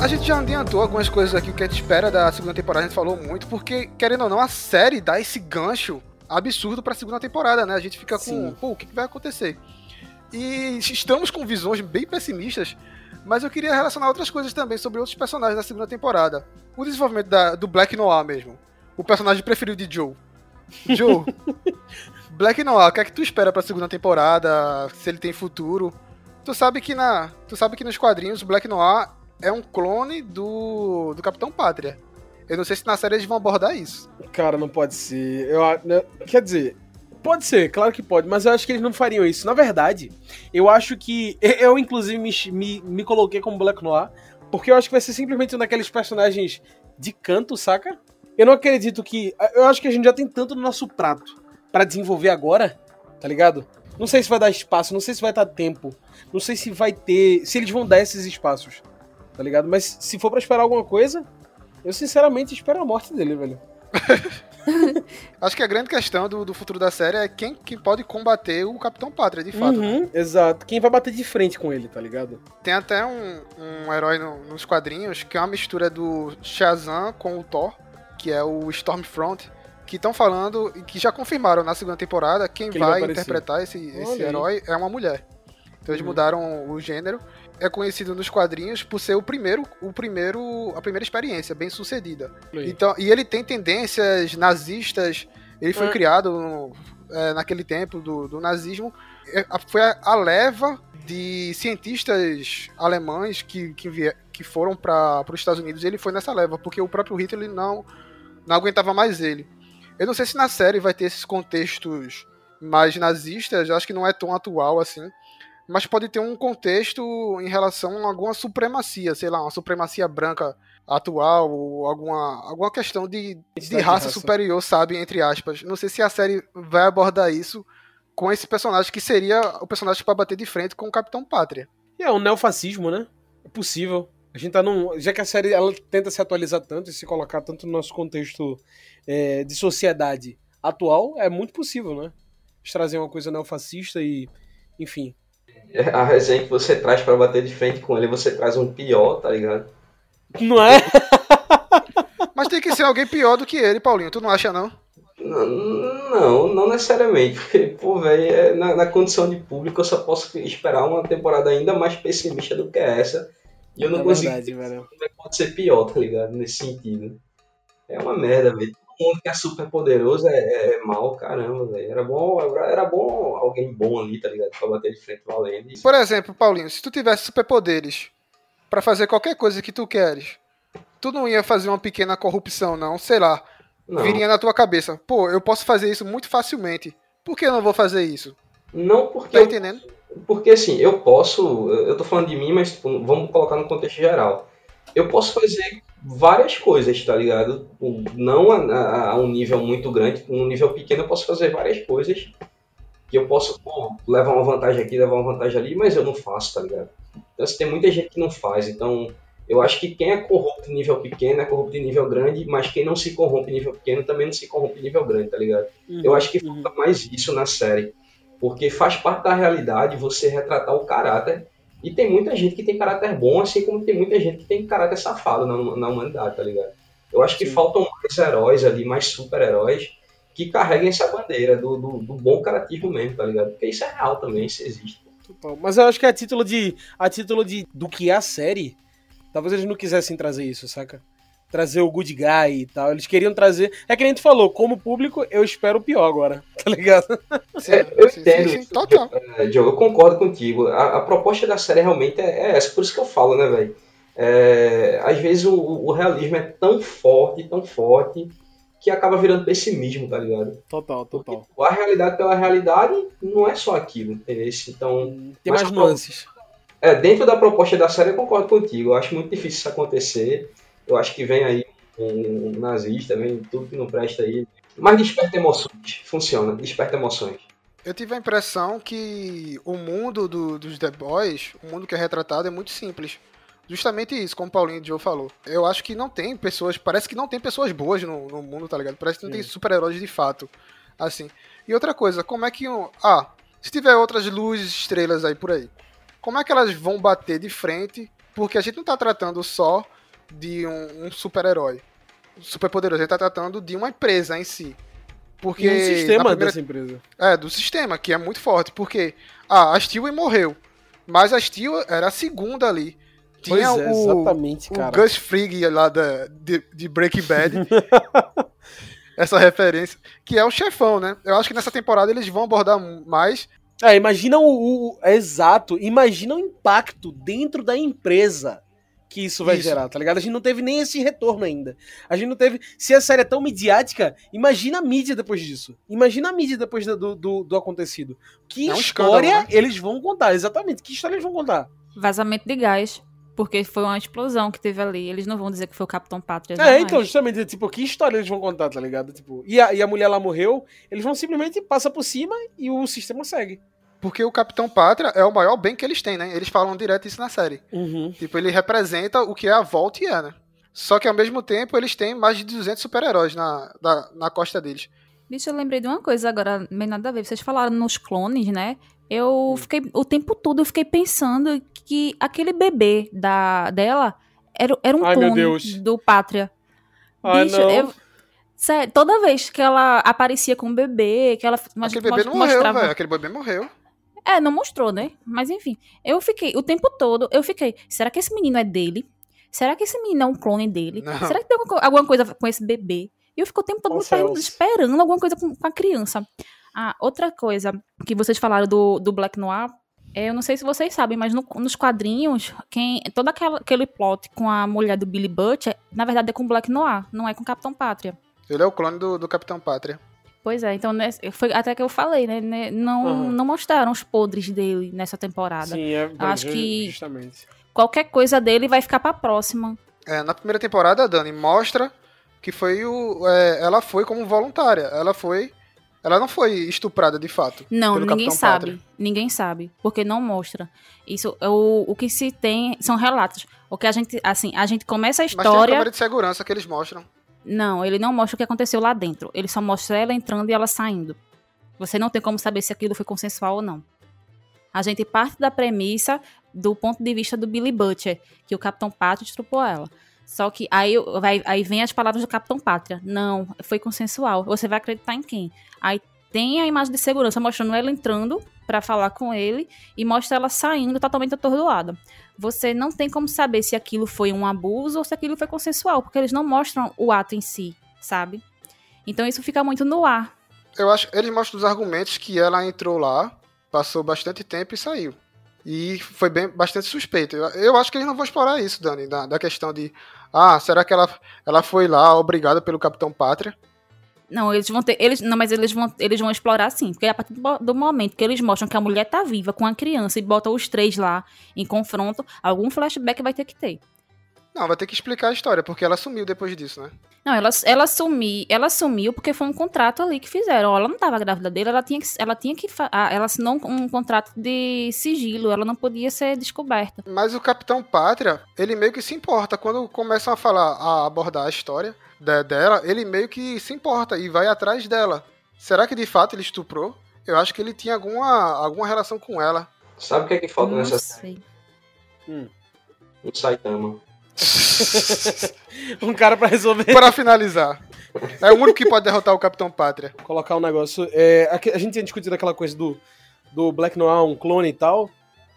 [0.00, 2.84] A gente já adiantou algumas coisas aqui, o que a gente espera da segunda temporada,
[2.84, 6.94] a gente falou muito, porque, querendo ou não, a série dá esse gancho absurdo pra
[6.94, 7.74] segunda temporada, né?
[7.74, 8.56] A gente fica com, Sim.
[8.60, 9.56] pô, o que vai acontecer?
[10.32, 12.76] E estamos com visões bem pessimistas,
[13.24, 16.44] mas eu queria relacionar outras coisas também sobre outros personagens da segunda temporada.
[16.76, 18.58] O desenvolvimento da- do Black Noir mesmo.
[18.96, 20.14] O personagem preferido de Joe.
[20.88, 21.24] Joe,
[22.32, 24.88] Black Noir, o que é que tu espera pra segunda temporada?
[24.94, 25.92] Se ele tem futuro?
[26.44, 29.08] Tu sabe que na, tu sabe que nos quadrinhos o Black Noir
[29.40, 31.98] é um clone do do Capitão Pátria.
[32.48, 34.10] Eu não sei se na série eles vão abordar isso.
[34.32, 35.48] Cara, não pode ser.
[35.48, 36.76] Eu, a- né, quer dizer,
[37.22, 39.46] pode ser, claro que pode, mas eu acho que eles não fariam isso.
[39.46, 40.10] Na verdade,
[40.52, 41.38] eu acho que.
[41.42, 44.10] Eu, inclusive, me, me, me coloquei como Black Noir,
[44.50, 46.60] porque eu acho que vai ser simplesmente um daqueles personagens
[46.98, 47.98] de canto, saca?
[48.42, 49.34] Eu não acredito que.
[49.54, 51.40] Eu acho que a gente já tem tanto no nosso prato
[51.70, 52.78] pra desenvolver agora,
[53.20, 53.66] tá ligado?
[53.98, 55.94] Não sei se vai dar espaço, não sei se vai dar tempo,
[56.32, 57.46] não sei se vai ter.
[57.46, 58.82] Se eles vão dar esses espaços,
[59.36, 59.68] tá ligado?
[59.68, 61.24] Mas se for pra esperar alguma coisa,
[61.84, 63.60] eu sinceramente espero a morte dele, velho.
[65.40, 68.64] Acho que a grande questão do, do futuro da série é quem, quem pode combater
[68.64, 69.78] o Capitão Pátria, de fato.
[69.78, 69.86] né?
[69.86, 70.64] Uhum, exato.
[70.66, 72.40] Quem vai bater de frente com ele, tá ligado?
[72.62, 73.40] Tem até um,
[73.86, 77.74] um herói no- nos quadrinhos que é uma mistura do Shazam com o Thor,
[78.22, 79.50] que é o Stormfront,
[79.84, 83.78] que estão falando e que já confirmaram na segunda temporada quem vai vai interpretar esse,
[83.88, 85.26] esse herói é uma mulher.
[85.82, 86.06] Então eles Uhum.
[86.06, 87.18] mudaram o gênero.
[87.58, 92.32] É conhecido nos quadrinhos por ser o primeiro, o primeiro, a primeira experiência bem sucedida.
[92.52, 95.26] Então, e ele tem tendências nazistas.
[95.60, 95.90] Ele foi É.
[95.90, 96.72] criado no-
[97.10, 98.92] é, naquele tempo do, do nazismo.
[99.34, 105.40] É, foi a, a leva de cientistas alemães que, que, vie- que foram para os
[105.40, 105.84] Estados Unidos.
[105.84, 107.84] Ele foi nessa leva, porque o próprio Hitler não,
[108.46, 109.46] não aguentava mais ele.
[109.98, 112.26] Eu não sei se na série vai ter esses contextos
[112.60, 115.10] mais nazistas, acho que não é tão atual assim.
[115.68, 120.56] Mas pode ter um contexto em relação a alguma supremacia, sei lá, uma supremacia branca
[120.86, 124.10] atual, ou alguma, alguma questão de, de raça, raça.
[124.10, 125.62] superior, sabe, entre aspas.
[125.62, 127.64] Não sei se a série vai abordar isso
[128.14, 131.68] com esse personagem que seria o personagem para bater de frente com o Capitão Pátria.
[131.98, 133.06] E é um neofascismo, né?
[133.44, 134.08] É possível.
[134.34, 134.98] A gente tá num.
[134.98, 137.92] Já que a série ela tenta se atualizar tanto e se colocar tanto no nosso
[137.92, 138.58] contexto
[139.06, 142.12] é, de sociedade atual, é muito possível, né?
[142.62, 144.28] Eles trazem uma coisa neofascista e.
[144.80, 145.14] Enfim.
[145.92, 149.20] A resenha que você traz pra bater de frente com ele, você traz um pior,
[149.20, 149.70] tá ligado?
[150.40, 150.78] Não é?
[152.34, 154.10] Mas tem que ser alguém pior do que ele, Paulinho.
[154.10, 154.72] Tu não acha, não?
[155.18, 157.38] Não, não, não necessariamente.
[157.38, 161.50] Porque, pô, velho, é, na, na condição de público eu só posso esperar uma temporada
[161.50, 163.30] ainda mais pessimista do que essa.
[163.76, 164.88] E eu não É consigo verdade, velho.
[164.88, 166.32] como é que pode ser pior, tá ligado?
[166.32, 167.20] Nesse sentido.
[167.88, 168.72] É uma merda, velho.
[168.98, 171.90] Todo mundo que é super poderoso é, é mal, caramba, velho.
[171.90, 174.50] Era bom, era, era bom alguém bom ali, tá ligado?
[174.58, 175.70] Pra bater de frente valendo.
[175.70, 178.10] E- Por exemplo, Paulinho, se tu tivesse superpoderes
[178.70, 180.36] pra fazer qualquer coisa que tu queres,
[181.00, 182.98] tu não ia fazer uma pequena corrupção, não?
[182.98, 183.42] Sei lá.
[183.88, 184.02] Não.
[184.02, 185.00] Viria na tua cabeça.
[185.06, 186.96] Pô, eu posso fazer isso muito facilmente.
[187.24, 188.36] Por que eu não vou fazer isso?
[188.72, 189.82] Não porque Tá eu entendendo?
[190.26, 193.96] Porque assim, eu posso, eu tô falando de mim, mas tipo, vamos colocar no contexto
[193.96, 194.48] geral.
[194.94, 197.68] Eu posso fazer várias coisas, tá ligado?
[198.14, 201.84] Não a, a- a um nível muito grande, um nível pequeno eu posso fazer várias
[201.86, 202.28] coisas
[203.10, 206.14] que eu posso pô, levar uma vantagem aqui, levar uma vantagem ali, mas eu não
[206.14, 206.88] faço, tá ligado?
[207.34, 209.08] Então assim, tem muita gente que não faz, então
[209.48, 212.68] eu acho que quem é corrupto em nível pequeno é corrupto em nível grande, mas
[212.70, 215.36] quem não se corrompe em nível pequeno também não se corrompe em nível grande, tá
[215.36, 215.66] ligado?
[216.02, 217.92] Eu acho que falta mais isso na série.
[218.42, 221.46] Porque faz parte da realidade você retratar o caráter.
[221.80, 224.66] E tem muita gente que tem caráter bom, assim como tem muita gente que tem
[224.66, 226.72] caráter safado na, na humanidade, tá ligado?
[227.12, 229.96] Eu acho que faltam mais heróis ali, mais super-heróis,
[230.34, 233.50] que carreguem essa bandeira do, do, do bom caratismo mesmo, tá ligado?
[233.50, 235.00] Porque isso é real também, isso existe.
[235.60, 236.74] Mas eu acho que a título de.
[236.98, 238.76] A título de do que é a série,
[239.32, 241.00] talvez eles não quisessem trazer isso, saca?
[241.52, 242.90] Trazer o good guy e tal.
[242.90, 243.70] Eles queriam trazer.
[243.86, 247.06] É que nem tu falou, como público, eu espero o pior agora, tá ligado?
[247.68, 248.48] É, eu entendo.
[248.48, 249.10] sim, total.
[249.36, 250.66] É, Diogo, eu concordo contigo.
[250.66, 253.46] A, a proposta da série realmente é, é essa, por isso que eu falo, né,
[253.48, 253.76] velho?
[254.16, 258.28] É, às vezes o, o realismo é tão forte, tão forte,
[258.82, 260.58] que acaba virando pessimismo, tá ligado?
[260.68, 261.46] Total, total.
[261.54, 264.48] Porque a realidade pela realidade não é só aquilo, entendeu?
[264.68, 265.32] Então.
[265.44, 266.26] Tem mais nuances.
[266.80, 268.90] É, dentro da proposta da série eu concordo contigo.
[268.90, 270.50] Eu acho muito difícil isso acontecer.
[270.86, 271.64] Eu acho que vem aí
[271.98, 274.46] um nazista, vem tudo que não presta aí.
[274.76, 276.00] Mas desperta emoções.
[276.04, 277.40] Funciona, desperta emoções.
[277.84, 281.98] Eu tive a impressão que o mundo do, dos The Boys, o mundo que é
[281.98, 283.18] retratado, é muito simples.
[283.68, 285.30] Justamente isso, como o Paulinho e Joe falou.
[285.46, 286.76] Eu acho que não tem pessoas.
[286.76, 288.96] Parece que não tem pessoas boas no, no mundo, tá ligado?
[288.96, 290.48] Parece que não tem super-heróis de fato.
[290.98, 291.28] Assim.
[291.66, 292.68] E outra coisa, como é que.
[292.68, 293.30] Um, ah,
[293.60, 295.68] se tiver outras luzes, estrelas aí por aí,
[296.20, 298.10] como é que elas vão bater de frente?
[298.34, 299.84] Porque a gente não tá tratando só
[300.38, 301.80] de um, um super-herói
[302.40, 304.74] super poderoso, a gente tá tratando de uma empresa em si.
[305.40, 305.66] Porque.
[305.66, 307.00] E o sistema primeira- dessa empresa.
[307.18, 308.72] É, do sistema, que é muito forte.
[308.72, 309.14] Porque.
[309.48, 310.56] Ah, a Stewie morreu.
[311.06, 312.96] Mas a Stewie era a segunda ali.
[313.42, 314.96] Tinha Pois é, o, exatamente, o cara.
[314.96, 317.54] Gus Fring lá da, de, de Breaking Bad.
[319.16, 319.98] essa referência.
[320.24, 321.16] Que é o chefão, né?
[321.24, 323.48] Eu acho que nessa temporada eles vão abordar mais.
[323.82, 324.44] É, imagina o,
[324.92, 328.62] o- é Exato, imagina o impacto dentro da empresa
[329.12, 329.64] que isso vai Isso.
[329.64, 330.16] gerar, tá ligado?
[330.16, 331.76] A gente não teve nem esse retorno ainda.
[332.08, 332.58] A gente não teve.
[332.78, 335.76] Se a série é tão midiática, imagina a mídia depois disso.
[335.86, 338.16] Imagina a mídia depois do, do, do acontecido.
[338.48, 339.56] Que É um história escândalo, né?
[339.56, 340.82] eles vão contar, exatamente.
[340.82, 341.68] Que história eles vão contar?
[341.94, 343.02] Vazamento de gás.
[343.36, 345.08] Porque foi uma explosão que teve ali.
[345.08, 346.56] Eles não vão dizer que foi o Capitão Pátria.
[346.58, 349.12] É, então, justamente, tipo, que história eles vão contar, tá ligado?
[349.12, 352.70] Tipo, e a, e a mulher lá morreu, eles vão simplesmente passar por cima e
[352.70, 353.60] o sistema segue.
[354.02, 356.34] Porque o Capitão Pátria é o maior bem que eles têm, né?
[356.36, 357.62] Eles falam direto isso na série.
[357.72, 358.12] Uhum.
[358.12, 360.34] Tipo, ele representa o que é a Volta e é, né?
[360.74, 364.60] Só que ao mesmo tempo eles têm mais de 200 super-heróis na, da- na costa
[364.60, 364.88] deles.
[365.30, 367.24] Bicho, eu lembrei de uma coisa agora, meio nada a ver.
[367.24, 368.76] Vocês falaram nos clones, né?
[368.80, 368.86] Hum.
[369.08, 374.14] Eu fiquei, o tempo todo eu fiquei pensando que aquele bebê da, dela
[374.58, 375.74] era, era um Ai, clone Deus.
[375.74, 376.50] do Pátria.
[377.22, 377.70] Ai, Bicho, não.
[377.70, 377.94] eu-
[378.56, 382.62] sério, toda vez que ela aparecia com o bebê, que ela Aquele bebê não morreu,
[382.62, 382.90] velho.
[382.90, 383.68] Aquele bebê morreu.
[384.24, 385.12] É, não mostrou, né?
[385.24, 389.04] Mas enfim, eu fiquei, o tempo todo, eu fiquei, será que esse menino é dele?
[389.50, 391.02] Será que esse menino é um clone dele?
[391.02, 391.18] Não.
[391.18, 393.10] Será que tem alguma co- alguma coisa com esse bebê?
[393.36, 393.94] E eu fico o tempo todo
[394.34, 396.26] me esperando alguma coisa com, com a criança.
[396.74, 397.72] Ah, outra coisa
[398.06, 399.68] que vocês falaram do, do Black Noir,
[400.14, 403.86] é, eu não sei se vocês sabem, mas no- nos quadrinhos, quem, todo aquela, aquele
[403.86, 407.34] plot com a mulher do Billy Butcher, na verdade é com Black Noir, não é
[407.34, 408.16] com Capitão Pátria.
[408.48, 409.98] Ele é o clone do, do Capitão Pátria.
[410.42, 412.40] Pois é, então né, foi até que eu falei, né?
[412.40, 413.32] né, Não, Aham.
[413.32, 415.66] não mostraram os podres dele nessa temporada.
[415.66, 416.04] Sim, é.
[416.18, 417.46] Eu acho que Justamente.
[417.72, 419.78] qualquer coisa dele vai ficar pra próxima.
[420.06, 421.92] É, na primeira temporada, a Dani mostra
[422.40, 423.24] que foi o.
[423.28, 424.82] é, ela foi como voluntária.
[424.92, 425.52] Ela foi.
[426.02, 427.64] Ela não foi estuprada de fato.
[427.70, 428.72] Não, pelo ninguém Capitão sabe.
[428.72, 428.80] Pátria.
[428.98, 430.68] Ninguém sabe, porque não mostra.
[431.06, 433.46] Isso, é o, o que se tem são relatos.
[433.70, 435.72] O que a gente, assim, a gente começa a Mas tem a história.
[435.74, 437.04] câmera de segurança que eles mostram.
[437.44, 439.30] Não, ele não mostra o que aconteceu lá dentro.
[439.34, 441.16] Ele só mostra ela entrando e ela saindo.
[441.78, 443.82] Você não tem como saber se aquilo foi consensual ou não.
[444.72, 446.20] A gente parte da premissa
[446.54, 449.88] do ponto de vista do Billy Butcher, que o Capitão Pátria estrupou ela.
[450.24, 453.00] Só que aí, vai, aí vem as palavras do Capitão Pátria.
[453.02, 454.44] Não, foi consensual.
[454.44, 455.50] Você vai acreditar em quem?
[455.80, 456.00] Aí
[456.30, 460.48] tem a imagem de segurança mostrando ela entrando pra falar com ele e mostra ela
[460.48, 461.96] saindo totalmente atordoada.
[462.38, 466.02] Você não tem como saber se aquilo foi um abuso ou se aquilo foi consensual,
[466.02, 468.42] porque eles não mostram o ato em si, sabe?
[469.06, 470.36] Então isso fica muito no ar.
[470.78, 471.08] Eu acho.
[471.12, 473.36] Eles mostram os argumentos que ela entrou lá,
[473.70, 475.14] passou bastante tempo e saiu.
[475.64, 477.36] E foi bem bastante suspeito.
[477.36, 479.92] Eu, eu acho que eles não vão explorar isso, Dani, da, da questão de.
[480.32, 481.08] Ah, será que ela,
[481.46, 483.56] ela foi lá obrigada pelo Capitão Pátria?
[484.32, 484.96] Não, eles vão ter.
[484.98, 486.92] Eles, não, mas eles vão, eles vão explorar sim.
[486.92, 489.74] Porque a partir do momento que eles mostram que a mulher tá viva com a
[489.74, 491.22] criança e botam os três lá
[491.54, 493.78] em confronto, algum flashback vai ter que ter.
[494.54, 496.90] Não, vai ter que explicar a história, porque ela sumiu depois disso, né?
[497.24, 500.76] Não, ela, ela, sumi, ela sumiu porque foi um contrato ali que fizeram.
[500.76, 502.06] Ela não estava grávida dele, ela tinha que.
[502.18, 506.10] Ela, tinha que fa- ah, ela assinou um, um contrato de sigilo, ela não podia
[506.10, 507.02] ser descoberta.
[507.06, 509.56] Mas o Capitão Pátria, ele meio que se importa.
[509.56, 514.18] Quando começam a falar, a abordar a história de- dela, ele meio que se importa
[514.18, 515.24] e vai atrás dela.
[515.56, 516.94] Será que de fato ele estuprou?
[517.24, 519.68] Eu acho que ele tinha alguma, alguma relação com ela.
[519.96, 521.40] Sabe o que é que falta Não nessa sei.
[522.28, 522.48] Um
[523.32, 524.00] Saitama.
[526.02, 526.92] um cara pra resolver.
[526.92, 527.80] Para finalizar,
[528.40, 530.14] é o único que pode derrotar o Capitão Pátria.
[530.22, 531.08] Colocar um negócio.
[531.12, 532.98] É, a gente tinha discutido aquela coisa do,
[533.52, 535.10] do Black Noir, um clone e tal.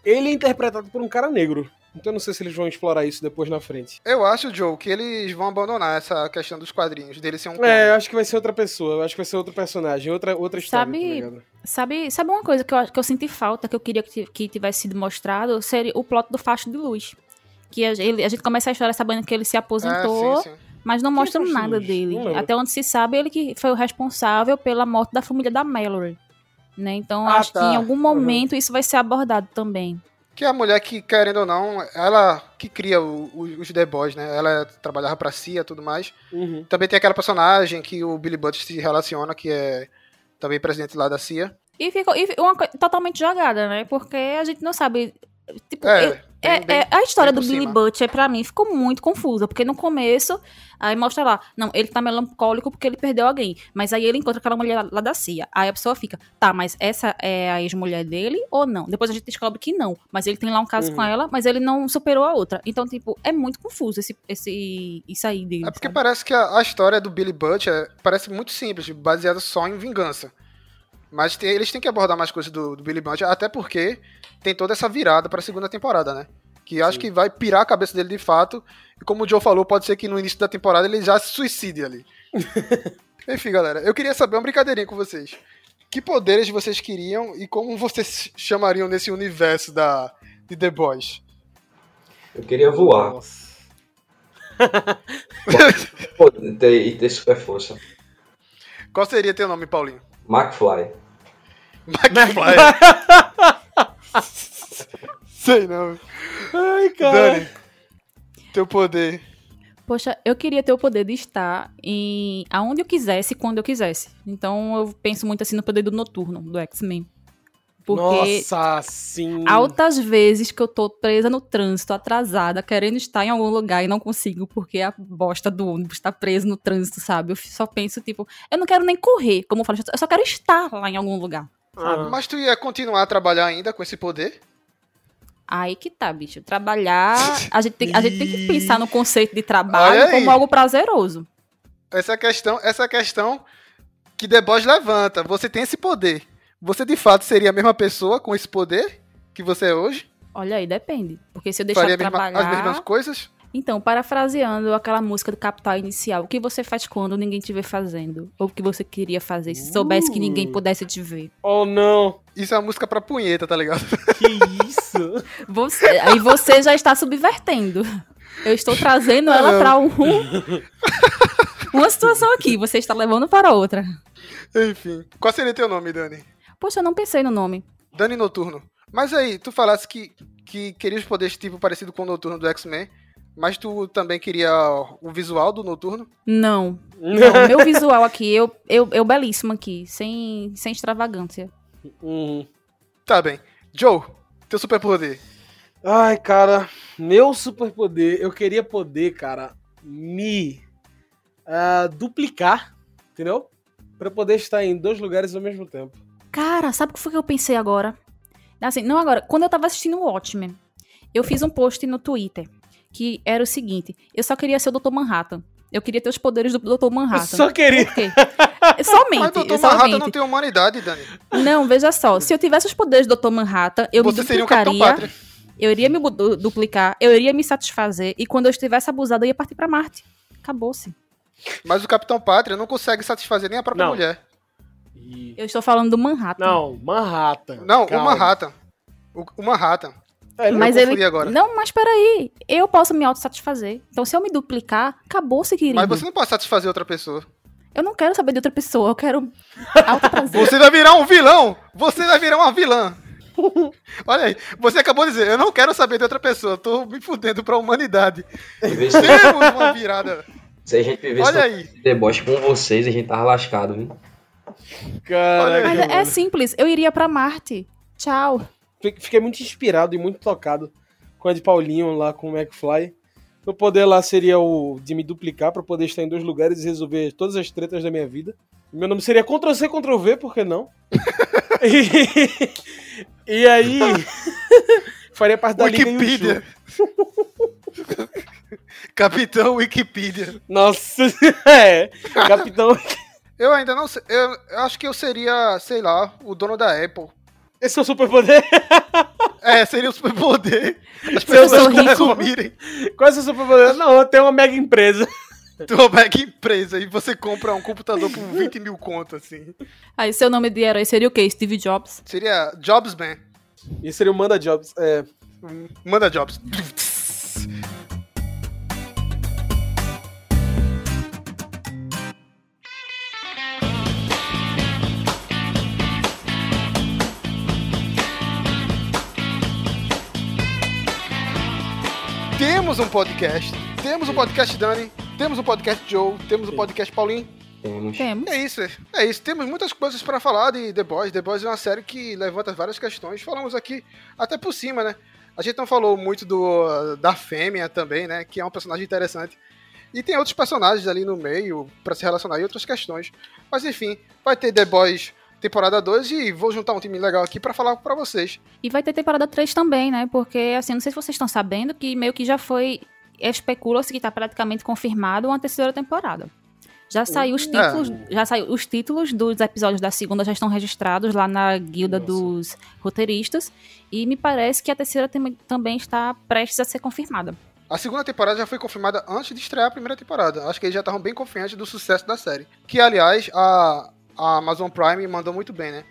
[0.04, 1.70] Ele é interpretado por um cara negro.
[1.96, 4.00] Então eu não sei se eles vão explorar isso depois na frente.
[4.04, 7.70] Eu acho, Joe, que eles vão abandonar essa questão dos quadrinhos, dele ser um clone.
[7.70, 10.12] É, eu acho que vai ser outra pessoa, eu acho que vai ser outro personagem,
[10.12, 13.66] outra, outra história, tá Sabe, sabe, sabe uma coisa que eu, que eu senti falta,
[13.66, 15.60] que eu queria que, que tivesse sido mostrado?
[15.62, 17.16] Seria o plot do facho de luz.
[17.70, 20.50] Que a, ele- a gente começa a história sabendo que ele se aposentou, É, sim,
[20.50, 20.56] sim.
[20.84, 22.16] Mas não mostra nada dele.
[22.36, 26.16] Até onde se sabe, ele que foi o responsável pela morte da família da Mallory.
[26.78, 26.92] Né?
[26.94, 27.60] Então, Ah, acho tá.
[27.60, 27.98] que em algum Uhum.
[27.98, 30.00] momento isso vai ser abordado também.
[30.34, 33.86] Que é a mulher que, querendo ou não, ela que cria o- o- os The
[33.86, 34.36] Boys, né?
[34.36, 36.12] Ela trabalhava pra CIA e tudo mais.
[36.30, 36.64] Uhum.
[36.68, 39.88] Também tem aquela personagem que o Billy Butcher se relaciona, que é
[40.38, 41.56] também presidente lá da CIA.
[41.80, 43.84] E ficou e uma coisa totalmente jogada, né?
[43.86, 45.14] Porque a gente não sabe.
[45.70, 47.66] Tipo, É, eu- é- bem- é- a história do Billy.
[47.66, 49.46] Butcher, pra mim, ficou muito confusa.
[49.48, 50.40] Porque no começo,
[50.78, 53.56] aí mostra lá, não, ele tá melancólico porque ele perdeu alguém.
[53.74, 55.48] Mas aí ele encontra aquela mulher lá da CIA.
[55.52, 58.84] Aí a pessoa fica, tá, mas essa é a ex-mulher dele ou não?
[58.86, 59.96] Depois a gente descobre que não.
[60.12, 60.96] Mas ele tem lá um caso Uhum.
[60.96, 62.60] com ela, mas ele não superou a outra.
[62.66, 65.66] Então, tipo, é muito confuso esse, esse, isso aí dele.
[65.66, 65.94] É porque sabe?
[65.94, 70.32] parece que a, a história do Billy Butcher parece muito simples, baseada só em vingança.
[71.16, 73.98] Mas tem- eles têm que abordar mais coisas do, do Billy Butcher, até porque
[74.42, 76.26] tem toda essa virada pra segunda temporada, né?
[76.62, 78.62] Que acho que vai pirar a cabeça dele de fato.
[79.00, 81.28] E como o Joe falou, pode ser que no início da temporada ele já se
[81.28, 82.04] suicide ali.
[83.26, 85.38] Enfim, galera, eu queria saber uma brincadeirinha com vocês.
[85.90, 90.12] Que poderes vocês queriam e como vocês chamariam nesse universo da,
[90.46, 91.22] de The Boys?
[92.34, 93.14] Eu queria voar.
[96.18, 97.74] Pô, e ter, e ter super força.
[98.92, 100.02] Qual seria teu nome, Paulinho?
[100.28, 101.05] McFly.
[101.88, 102.56] McFly.
[105.26, 105.98] Sei não.
[106.52, 107.48] Ai, Dani,
[108.52, 109.20] teu poder.
[109.86, 114.08] Poxa, eu queria ter o poder de estar em aonde eu quisesse, quando eu quisesse.
[114.26, 117.06] Então eu penso muito assim no poder do noturno, do X-Men.
[117.86, 119.44] Porque Nossa, sim.
[119.46, 123.86] altas vezes que eu tô presa no trânsito, atrasada, querendo estar em algum lugar e
[123.86, 127.30] não consigo, porque a bosta do ônibus tá preso no trânsito, sabe?
[127.30, 130.22] Eu só penso, tipo, eu não quero nem correr, como eu falo, eu só quero
[130.22, 131.48] estar lá em algum lugar.
[131.76, 132.10] Sabe?
[132.10, 134.40] Mas tu ia continuar a trabalhar ainda com esse poder?
[135.46, 136.42] Aí que tá, bicho.
[136.42, 137.16] Trabalhar.
[137.50, 141.26] A gente tem, a gente tem que pensar no conceito de trabalho como algo prazeroso.
[141.90, 143.44] Essa é questão, essa é questão
[144.16, 145.22] que Boys levanta.
[145.22, 146.22] Você tem esse poder.
[146.60, 149.00] Você de fato seria a mesma pessoa com esse poder
[149.32, 150.10] que você é hoje?
[150.34, 151.18] Olha aí, depende.
[151.32, 152.50] Porque se eu deixar Faria de mesma- trabalhar.
[152.50, 153.30] as mesmas coisas?
[153.56, 157.62] Então, parafraseando aquela música do Capital Inicial, o que você faz quando ninguém te vê
[157.62, 158.30] fazendo?
[158.38, 161.30] Ou o que você queria fazer, se soubesse que ninguém pudesse te ver?
[161.42, 162.20] Oh, não.
[162.36, 163.80] Isso é uma música pra punheta, tá ligado?
[164.18, 164.26] Que
[164.66, 165.24] isso?
[165.48, 167.82] Você, aí você já está subvertendo.
[168.44, 169.58] Eu estou trazendo ela Não.
[169.58, 169.88] para um,
[171.72, 173.84] uma situação aqui, você está levando para outra.
[174.54, 175.02] Enfim.
[175.18, 176.22] Qual seria teu nome, Dani?
[176.60, 177.64] Poxa, eu não pensei no nome.
[177.96, 178.62] Dani Noturno.
[178.92, 180.12] Mas aí, tu falasse que,
[180.44, 182.88] que queria os poderes tipo parecido com o Noturno do X-Men,
[183.36, 184.50] mas tu também queria
[185.02, 186.08] o visual do Noturno?
[186.24, 186.78] Não.
[186.98, 191.50] Não, meu visual aqui, eu, eu, eu belíssimo aqui, sem, sem extravagância.
[192.02, 192.46] Uhum.
[193.04, 193.38] Tá bem.
[193.70, 194.00] Joe,
[194.48, 195.20] teu superpoder.
[195.84, 196.68] Ai, cara,
[196.98, 200.62] meu superpoder, eu queria poder, cara, me
[201.46, 202.74] ah, duplicar,
[203.12, 203.50] entendeu?
[203.98, 205.96] Pra poder estar em dois lugares ao mesmo tempo.
[206.32, 207.96] Cara, sabe o que foi que eu pensei agora?
[208.60, 210.56] Assim, não agora, quando eu tava assistindo o Watchmen,
[211.12, 212.48] eu fiz um post no Twitter
[212.92, 214.90] que era o seguinte: eu só queria ser o Dr.
[214.90, 215.42] Manhattan.
[215.72, 216.90] Eu queria ter os poderes do Dr.
[216.92, 217.36] Manhattan.
[217.36, 217.84] só queria.
[217.86, 218.10] Por quê?
[218.84, 219.18] Somente.
[219.20, 219.38] Mas Dr.
[219.38, 219.98] eu Manhattan somente.
[219.98, 221.02] não tem humanidade, Dani.
[221.32, 222.20] Não, veja só.
[222.20, 223.30] Se eu tivesse os poderes do Dr.
[223.30, 225.08] Manhattan, eu Você me seria o Capitão duplicaria.
[225.08, 225.26] Pátria.
[225.58, 225.98] Eu iria me
[226.38, 230.04] duplicar, eu iria me satisfazer, e quando eu estivesse abusada, eu ia partir pra Marte.
[230.42, 230.94] Acabou-se.
[231.64, 233.92] Mas o Capitão Pátria não consegue satisfazer nem a própria Não.
[233.92, 234.20] mulher.
[235.36, 236.44] Eu estou falando do Manhattan.
[236.44, 237.56] Não, Manhattan.
[237.64, 238.02] Não, Calma.
[238.02, 238.52] o Manhattan.
[239.14, 239.94] O, o Manhattan.
[240.38, 241.02] É, Eu Mas ele.
[241.02, 241.30] agora.
[241.30, 242.30] Não, mas peraí.
[242.48, 243.80] Eu posso me autossatisfazer.
[243.90, 245.76] Então, se eu me duplicar, acabou-se, querido.
[245.76, 247.24] Mas você não pode satisfazer outra pessoa.
[247.74, 249.30] Eu não quero saber de outra pessoa, eu quero
[249.86, 250.40] alto prazer.
[250.40, 251.56] Você vai virar um vilão!
[251.74, 252.96] Você vai virar uma vilã!
[254.06, 256.86] Olha aí, você acabou de dizer, eu não quero saber de outra pessoa, eu tô
[256.86, 258.24] me fudendo pra humanidade.
[258.60, 258.94] Temos
[259.54, 260.24] uma virada.
[260.64, 261.64] Se a gente vivesse Olha aí.
[261.82, 263.90] deboche com vocês, a gente tava lascado, viu?
[265.04, 266.06] Caraca, Mas é mano.
[266.06, 267.68] simples, eu iria pra Marte.
[267.98, 268.40] Tchau.
[268.98, 270.72] Fiquei- muito inspirado e muito tocado
[271.18, 272.94] com a de Paulinho lá com o McFly.
[273.44, 276.66] Meu poder lá seria o de me duplicar pra poder estar em dois lugares e
[276.66, 278.34] resolver todas as tretas da minha vida.
[278.72, 280.68] Meu nome seria Ctrl-C, Ctrl-V, por que não?
[283.26, 283.78] e, e aí...
[285.14, 286.42] faria parte da Wikipedia.
[288.94, 290.40] Capitão Wikipedia.
[290.48, 291.02] Nossa,
[291.46, 291.88] é.
[292.26, 292.76] Capitão...
[293.38, 296.82] Eu ainda não sei, eu, eu acho que eu seria, sei lá, o dono da
[296.82, 297.08] Apple.
[297.66, 298.42] Esse é o superpoder?
[299.42, 300.76] É, seria o superpoder.
[301.04, 301.84] As Se eu pessoas sou rico.
[301.84, 302.52] consumirem.
[302.96, 303.74] Qual é o seu superpoder?
[303.74, 305.06] Não, eu tenho uma mega empresa.
[305.68, 309.54] Tua mega empresa e você compra um computador por 20 mil conto, assim.
[309.96, 311.30] Aí, seu nome de herói seria o quê?
[311.30, 312.02] Steve Jobs?
[312.04, 313.18] Seria Jobsman.
[313.84, 314.74] Esse seria o Manda Jobs.
[314.78, 315.04] É.
[315.84, 316.40] Manda Jobs.
[332.38, 333.50] Temos um podcast.
[333.82, 337.26] Temos um podcast Dani, temos um podcast Joe, temos um podcast Paulinho.
[337.62, 337.96] Temos.
[337.96, 338.30] Temos.
[338.30, 338.60] É isso,
[338.94, 339.22] é isso.
[339.22, 341.10] Temos muitas coisas para falar de The Boys.
[341.10, 343.22] The Boys é uma série que levanta várias questões.
[343.22, 343.82] Falamos aqui
[344.18, 344.94] até por cima, né?
[345.34, 348.24] A gente não falou muito do da Fêmea também, né?
[348.24, 349.38] Que é um personagem interessante.
[349.94, 353.12] E tem outros personagens ali no meio para se relacionar e outras questões.
[353.50, 357.38] Mas enfim, vai ter The Boys temporada 2 e vou juntar um time legal aqui
[357.38, 358.40] para falar para vocês.
[358.62, 360.08] E vai ter temporada 3 também, né?
[360.10, 362.80] Porque, assim, não sei se vocês estão sabendo que meio que já foi.
[363.18, 366.28] Especula-se que tá praticamente confirmado uma terceira temporada.
[366.88, 368.06] Já saiu os títulos, É.
[368.10, 372.56] já saiu os títulos dos episódios da segunda já estão registrados lá na guilda dos
[372.80, 373.50] roteiristas
[373.90, 377.34] e me parece que a terceira tem- também está prestes a ser confirmada.
[377.68, 380.46] A segunda temporada já foi confirmada antes de estrear a primeira temporada.
[380.46, 382.46] Acho que eles já estavam bem confiantes do sucesso da série.
[382.68, 385.84] Que, aliás, a, a Amazon Prime mandou muito bem, né?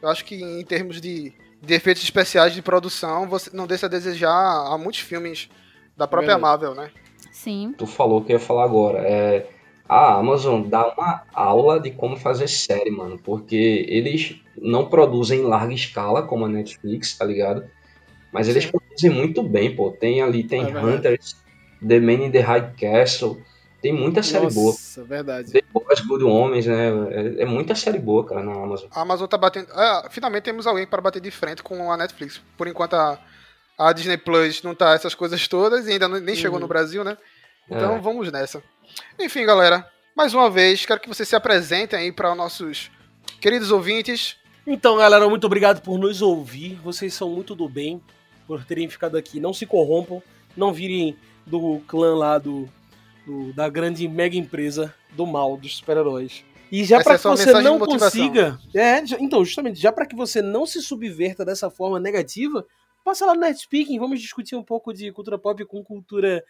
[0.00, 3.88] Eu acho que em termos de, de efeitos especiais de produção, você não deixa a
[3.88, 5.48] desejar a muitos filmes
[5.96, 6.42] da própria Verdade.
[6.42, 6.90] Marvel, né?
[7.30, 7.74] Sim.
[7.76, 8.98] Tu falou que eu ia falar agora.
[8.98, 9.46] É,
[9.88, 13.18] a Amazon dá uma aula de como fazer série, mano.
[13.22, 17.64] Porque eles não produzem em larga escala, como a Netflix, tá ligado?
[18.32, 19.90] Mas eles produzem muito bem, pô.
[19.90, 20.78] Tem ali, tem É.
[20.78, 21.36] Hunters,
[21.86, 23.40] The Man in the High Castle.
[23.82, 24.70] Tem muita série boa.
[24.70, 25.50] Nossa, verdade.
[25.50, 26.88] The Boys, Good Homens, né?
[27.10, 28.88] É, é muita série boa, cara, na Amazon.
[28.94, 29.66] A Amazon tá batendo.
[29.72, 32.40] Ah, finalmente temos alguém para bater de frente com a Netflix.
[32.56, 33.18] Por enquanto a,
[33.76, 36.62] a Disney Plus não tá essas coisas todas e ainda não- nem chegou Uhum.
[36.62, 37.18] no Brasil, né?
[37.68, 37.98] Então É.
[37.98, 38.62] vamos nessa.
[39.18, 39.84] Enfim, galera,
[40.16, 42.88] mais uma vez, quero que vocês se apresentem aí para nossos
[43.40, 44.36] queridos ouvintes.
[44.64, 46.78] Então, galera, muito obrigado por nos ouvir.
[46.84, 48.00] Vocês são muito do bem
[48.46, 49.40] por terem ficado aqui.
[49.40, 50.22] Não se corrompam,
[50.56, 52.68] não virem do clã lá do,
[53.26, 56.44] do- da grande mega empresa do mal dos super-heróis.
[56.70, 60.40] E já para é que você não consiga, é, então, justamente, já para que você
[60.40, 62.64] não se subverta dessa forma negativa,
[63.04, 66.42] passa lá no Net Speaking, vamos discutir um pouco de cultura pop com cultura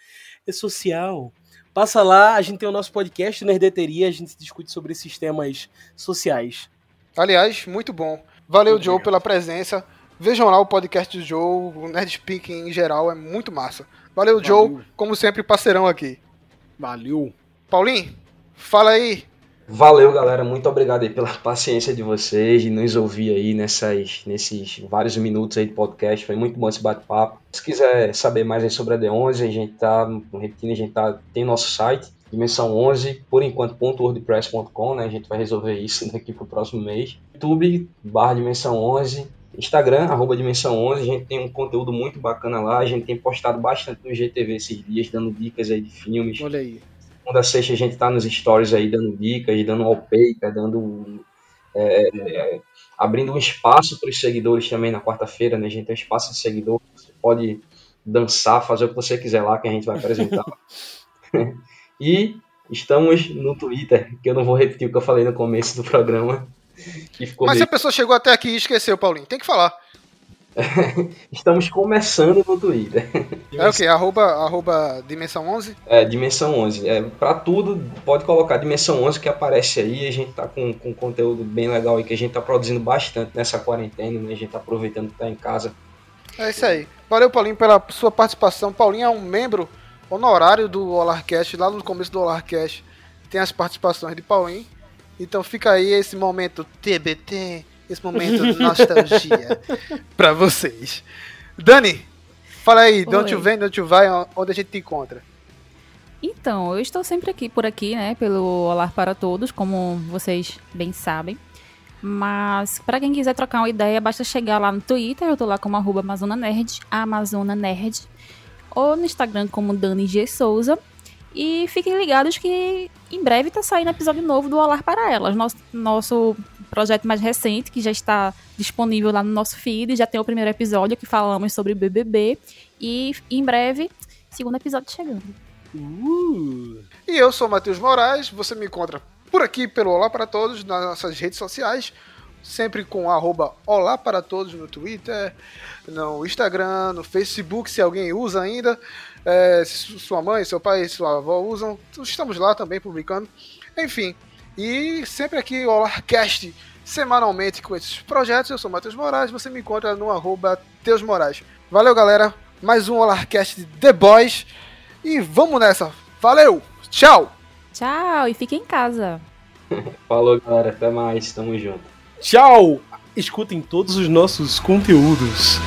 [0.53, 1.33] social.
[1.75, 5.69] Passa lá, a gente tem o nosso podcast Nerdeteria, a gente discute sobre esses temas
[5.97, 6.71] sociais.
[7.17, 8.23] Aliás, muito bom.
[8.49, 9.85] Valeu, Joe, pela presença.
[10.21, 13.87] Vejam lá o podcast do Joe, o Nerd Speaking em geral, é muito massa.
[14.15, 16.19] Valeu, Joe, como sempre, parceirão aqui.
[16.83, 17.33] Valeu.
[17.71, 18.13] Paulinho,
[18.55, 19.23] fala aí.
[19.69, 20.43] Valeu, galera.
[20.43, 25.59] Muito obrigado aí pela paciência de vocês, de nos ouvir aí nessas, nesses vários minutos
[25.59, 26.27] aí de podcast.
[26.27, 27.41] Foi muito bom esse bate-papo.
[27.53, 31.21] Se quiser saber mais aí sobre a D11, a gente tá, repetindo, a gente tá,
[31.33, 35.05] tem nosso site, dimensão 11, por enquanto, .wordpress.com, né?
[35.05, 37.17] A gente vai resolver isso daqui pro próximo mês.
[37.33, 39.29] YouTube, barra dimensão 11.
[39.57, 43.17] Instagram, arroba dimensão 11, a gente tem um conteúdo muito bacana lá, a gente tem
[43.17, 46.41] postado bastante no GTV esses dias, dando dicas aí de filmes.
[46.41, 46.81] Olha aí.
[47.19, 51.25] Segunda a sexta a gente tá nos stories aí dando dicas, dando wallpaper, dando.
[51.75, 52.61] é, é,
[52.99, 55.67] abrindo um espaço para os seguidores também na quarta-feira, né?
[55.67, 57.61] A gente tem um espaço de seguidor, você pode
[58.05, 60.45] dançar, fazer o que você quiser lá, que a gente vai apresentar.
[62.01, 62.37] e
[62.71, 65.89] estamos no Twitter, que eu não vou repetir o que eu falei no começo do
[65.89, 66.49] programa.
[67.13, 67.65] Que ficou Mas se meio...
[67.65, 69.73] a pessoa chegou até aqui e esqueceu, Paulinho, tem que falar.
[71.33, 73.09] Estamos começando no Twitter.
[73.53, 73.87] É o quê?
[73.87, 75.77] Arroba, arroba Dimensão 11?
[75.87, 76.89] É, Dimensão 11.
[76.89, 80.07] É, pra tudo, pode colocar Dimensão 11 que aparece aí.
[80.07, 83.33] A gente tá com, com conteúdo bem legal aí que a gente tá produzindo bastante
[83.35, 84.33] nessa quarentena, né?
[84.33, 85.73] A gente tá aproveitando que tá em casa.
[86.39, 86.87] É isso aí.
[87.09, 88.73] Valeu, Paulinho, pela sua participação.
[88.73, 89.69] Paulinho é um membro
[90.11, 92.85] honorário do Olarcast, lá no começo do Olarcast.
[93.31, 94.67] Tem as participações de Paulinho.
[95.19, 99.61] Então fica aí esse momento TBT, esse momento de nostalgia
[100.17, 101.05] pra vocês.
[101.57, 102.05] Dani,
[102.65, 105.23] fala aí, de onde vem, de onde tu vai, onde a gente te encontra.
[106.23, 110.93] Então, eu estou sempre aqui por aqui, né, pelo Olá para Todos, como vocês bem
[110.93, 111.37] sabem.
[112.01, 115.59] Mas para quem quiser trocar uma ideia, basta chegar lá no Twitter, eu tô lá
[115.59, 118.03] como arroba Amazona Nerd, Amazona Nerd,
[118.75, 120.27] ou no Instagram como Dani G.
[120.27, 120.79] Souza.
[121.35, 125.57] E fiquem ligados que em breve tá saindo episódio novo do Olá para Elas, nosso,
[125.73, 126.37] nosso
[126.71, 130.51] projeto mais recente, que já está disponível lá no nosso feed, já tem o primeiro
[130.51, 132.39] episódio que falamos sobre BBB,
[132.81, 133.91] e em breve,
[134.31, 135.23] segundo episódio chegando.
[137.09, 139.01] E eu sou Matheus Moraes, você me encontra
[139.31, 141.93] por aqui pelo Olá para Todos, nas nossas redes sociais,
[142.43, 145.35] sempre com arroba Olá para Todos no Twitter,
[145.89, 148.79] no Instagram, no Facebook, se alguém usa ainda,
[149.25, 153.29] é, se sua mãe, seu pai, sua avó usam, estamos lá também publicando,
[153.79, 154.15] enfim,
[154.57, 156.55] e sempre aqui o Olarcast,
[156.85, 161.03] semanalmente com esses projetos, eu sou o Matheus Moraes, você me encontra no arroba Teus
[161.03, 161.43] Moraes.
[161.71, 164.47] Valeu galera, mais um Olarcast de The Boys,
[165.05, 167.33] e vamos nessa, valeu, tchau!
[167.73, 169.21] Tchau e fique em casa.
[170.09, 170.71] Falou, galera.
[170.71, 171.33] Até mais.
[171.33, 171.81] Tamo junto.
[172.21, 172.81] Tchau!
[173.17, 175.59] Escutem todos os nossos conteúdos.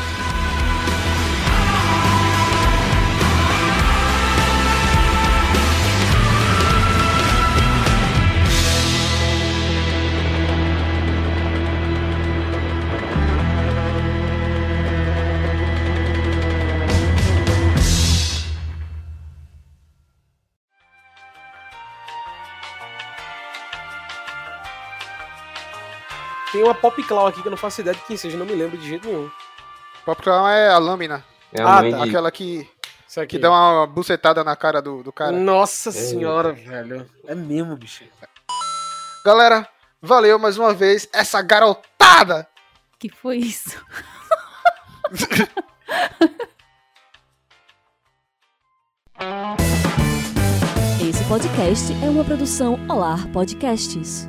[26.66, 28.78] Uma Pop Claw aqui que eu não faço ideia de quem seja, não me lembro
[28.78, 29.30] de jeito nenhum.
[30.06, 31.24] Pop Claw é a lâmina.
[31.54, 31.90] É a ah, tá.
[31.90, 32.70] de- Aquela que,
[33.08, 33.36] Isso aqui.
[33.36, 35.32] que dá uma bucetada na cara do, do cara.
[35.32, 37.10] Nossa senhora, velho.
[37.28, 38.04] É mesmo, bicho.
[39.26, 39.68] Galera,
[40.02, 42.48] valeu mais uma vez essa garotada.
[43.00, 43.84] Que foi isso?
[51.02, 54.28] Esse podcast é uma produção Olar Podcasts.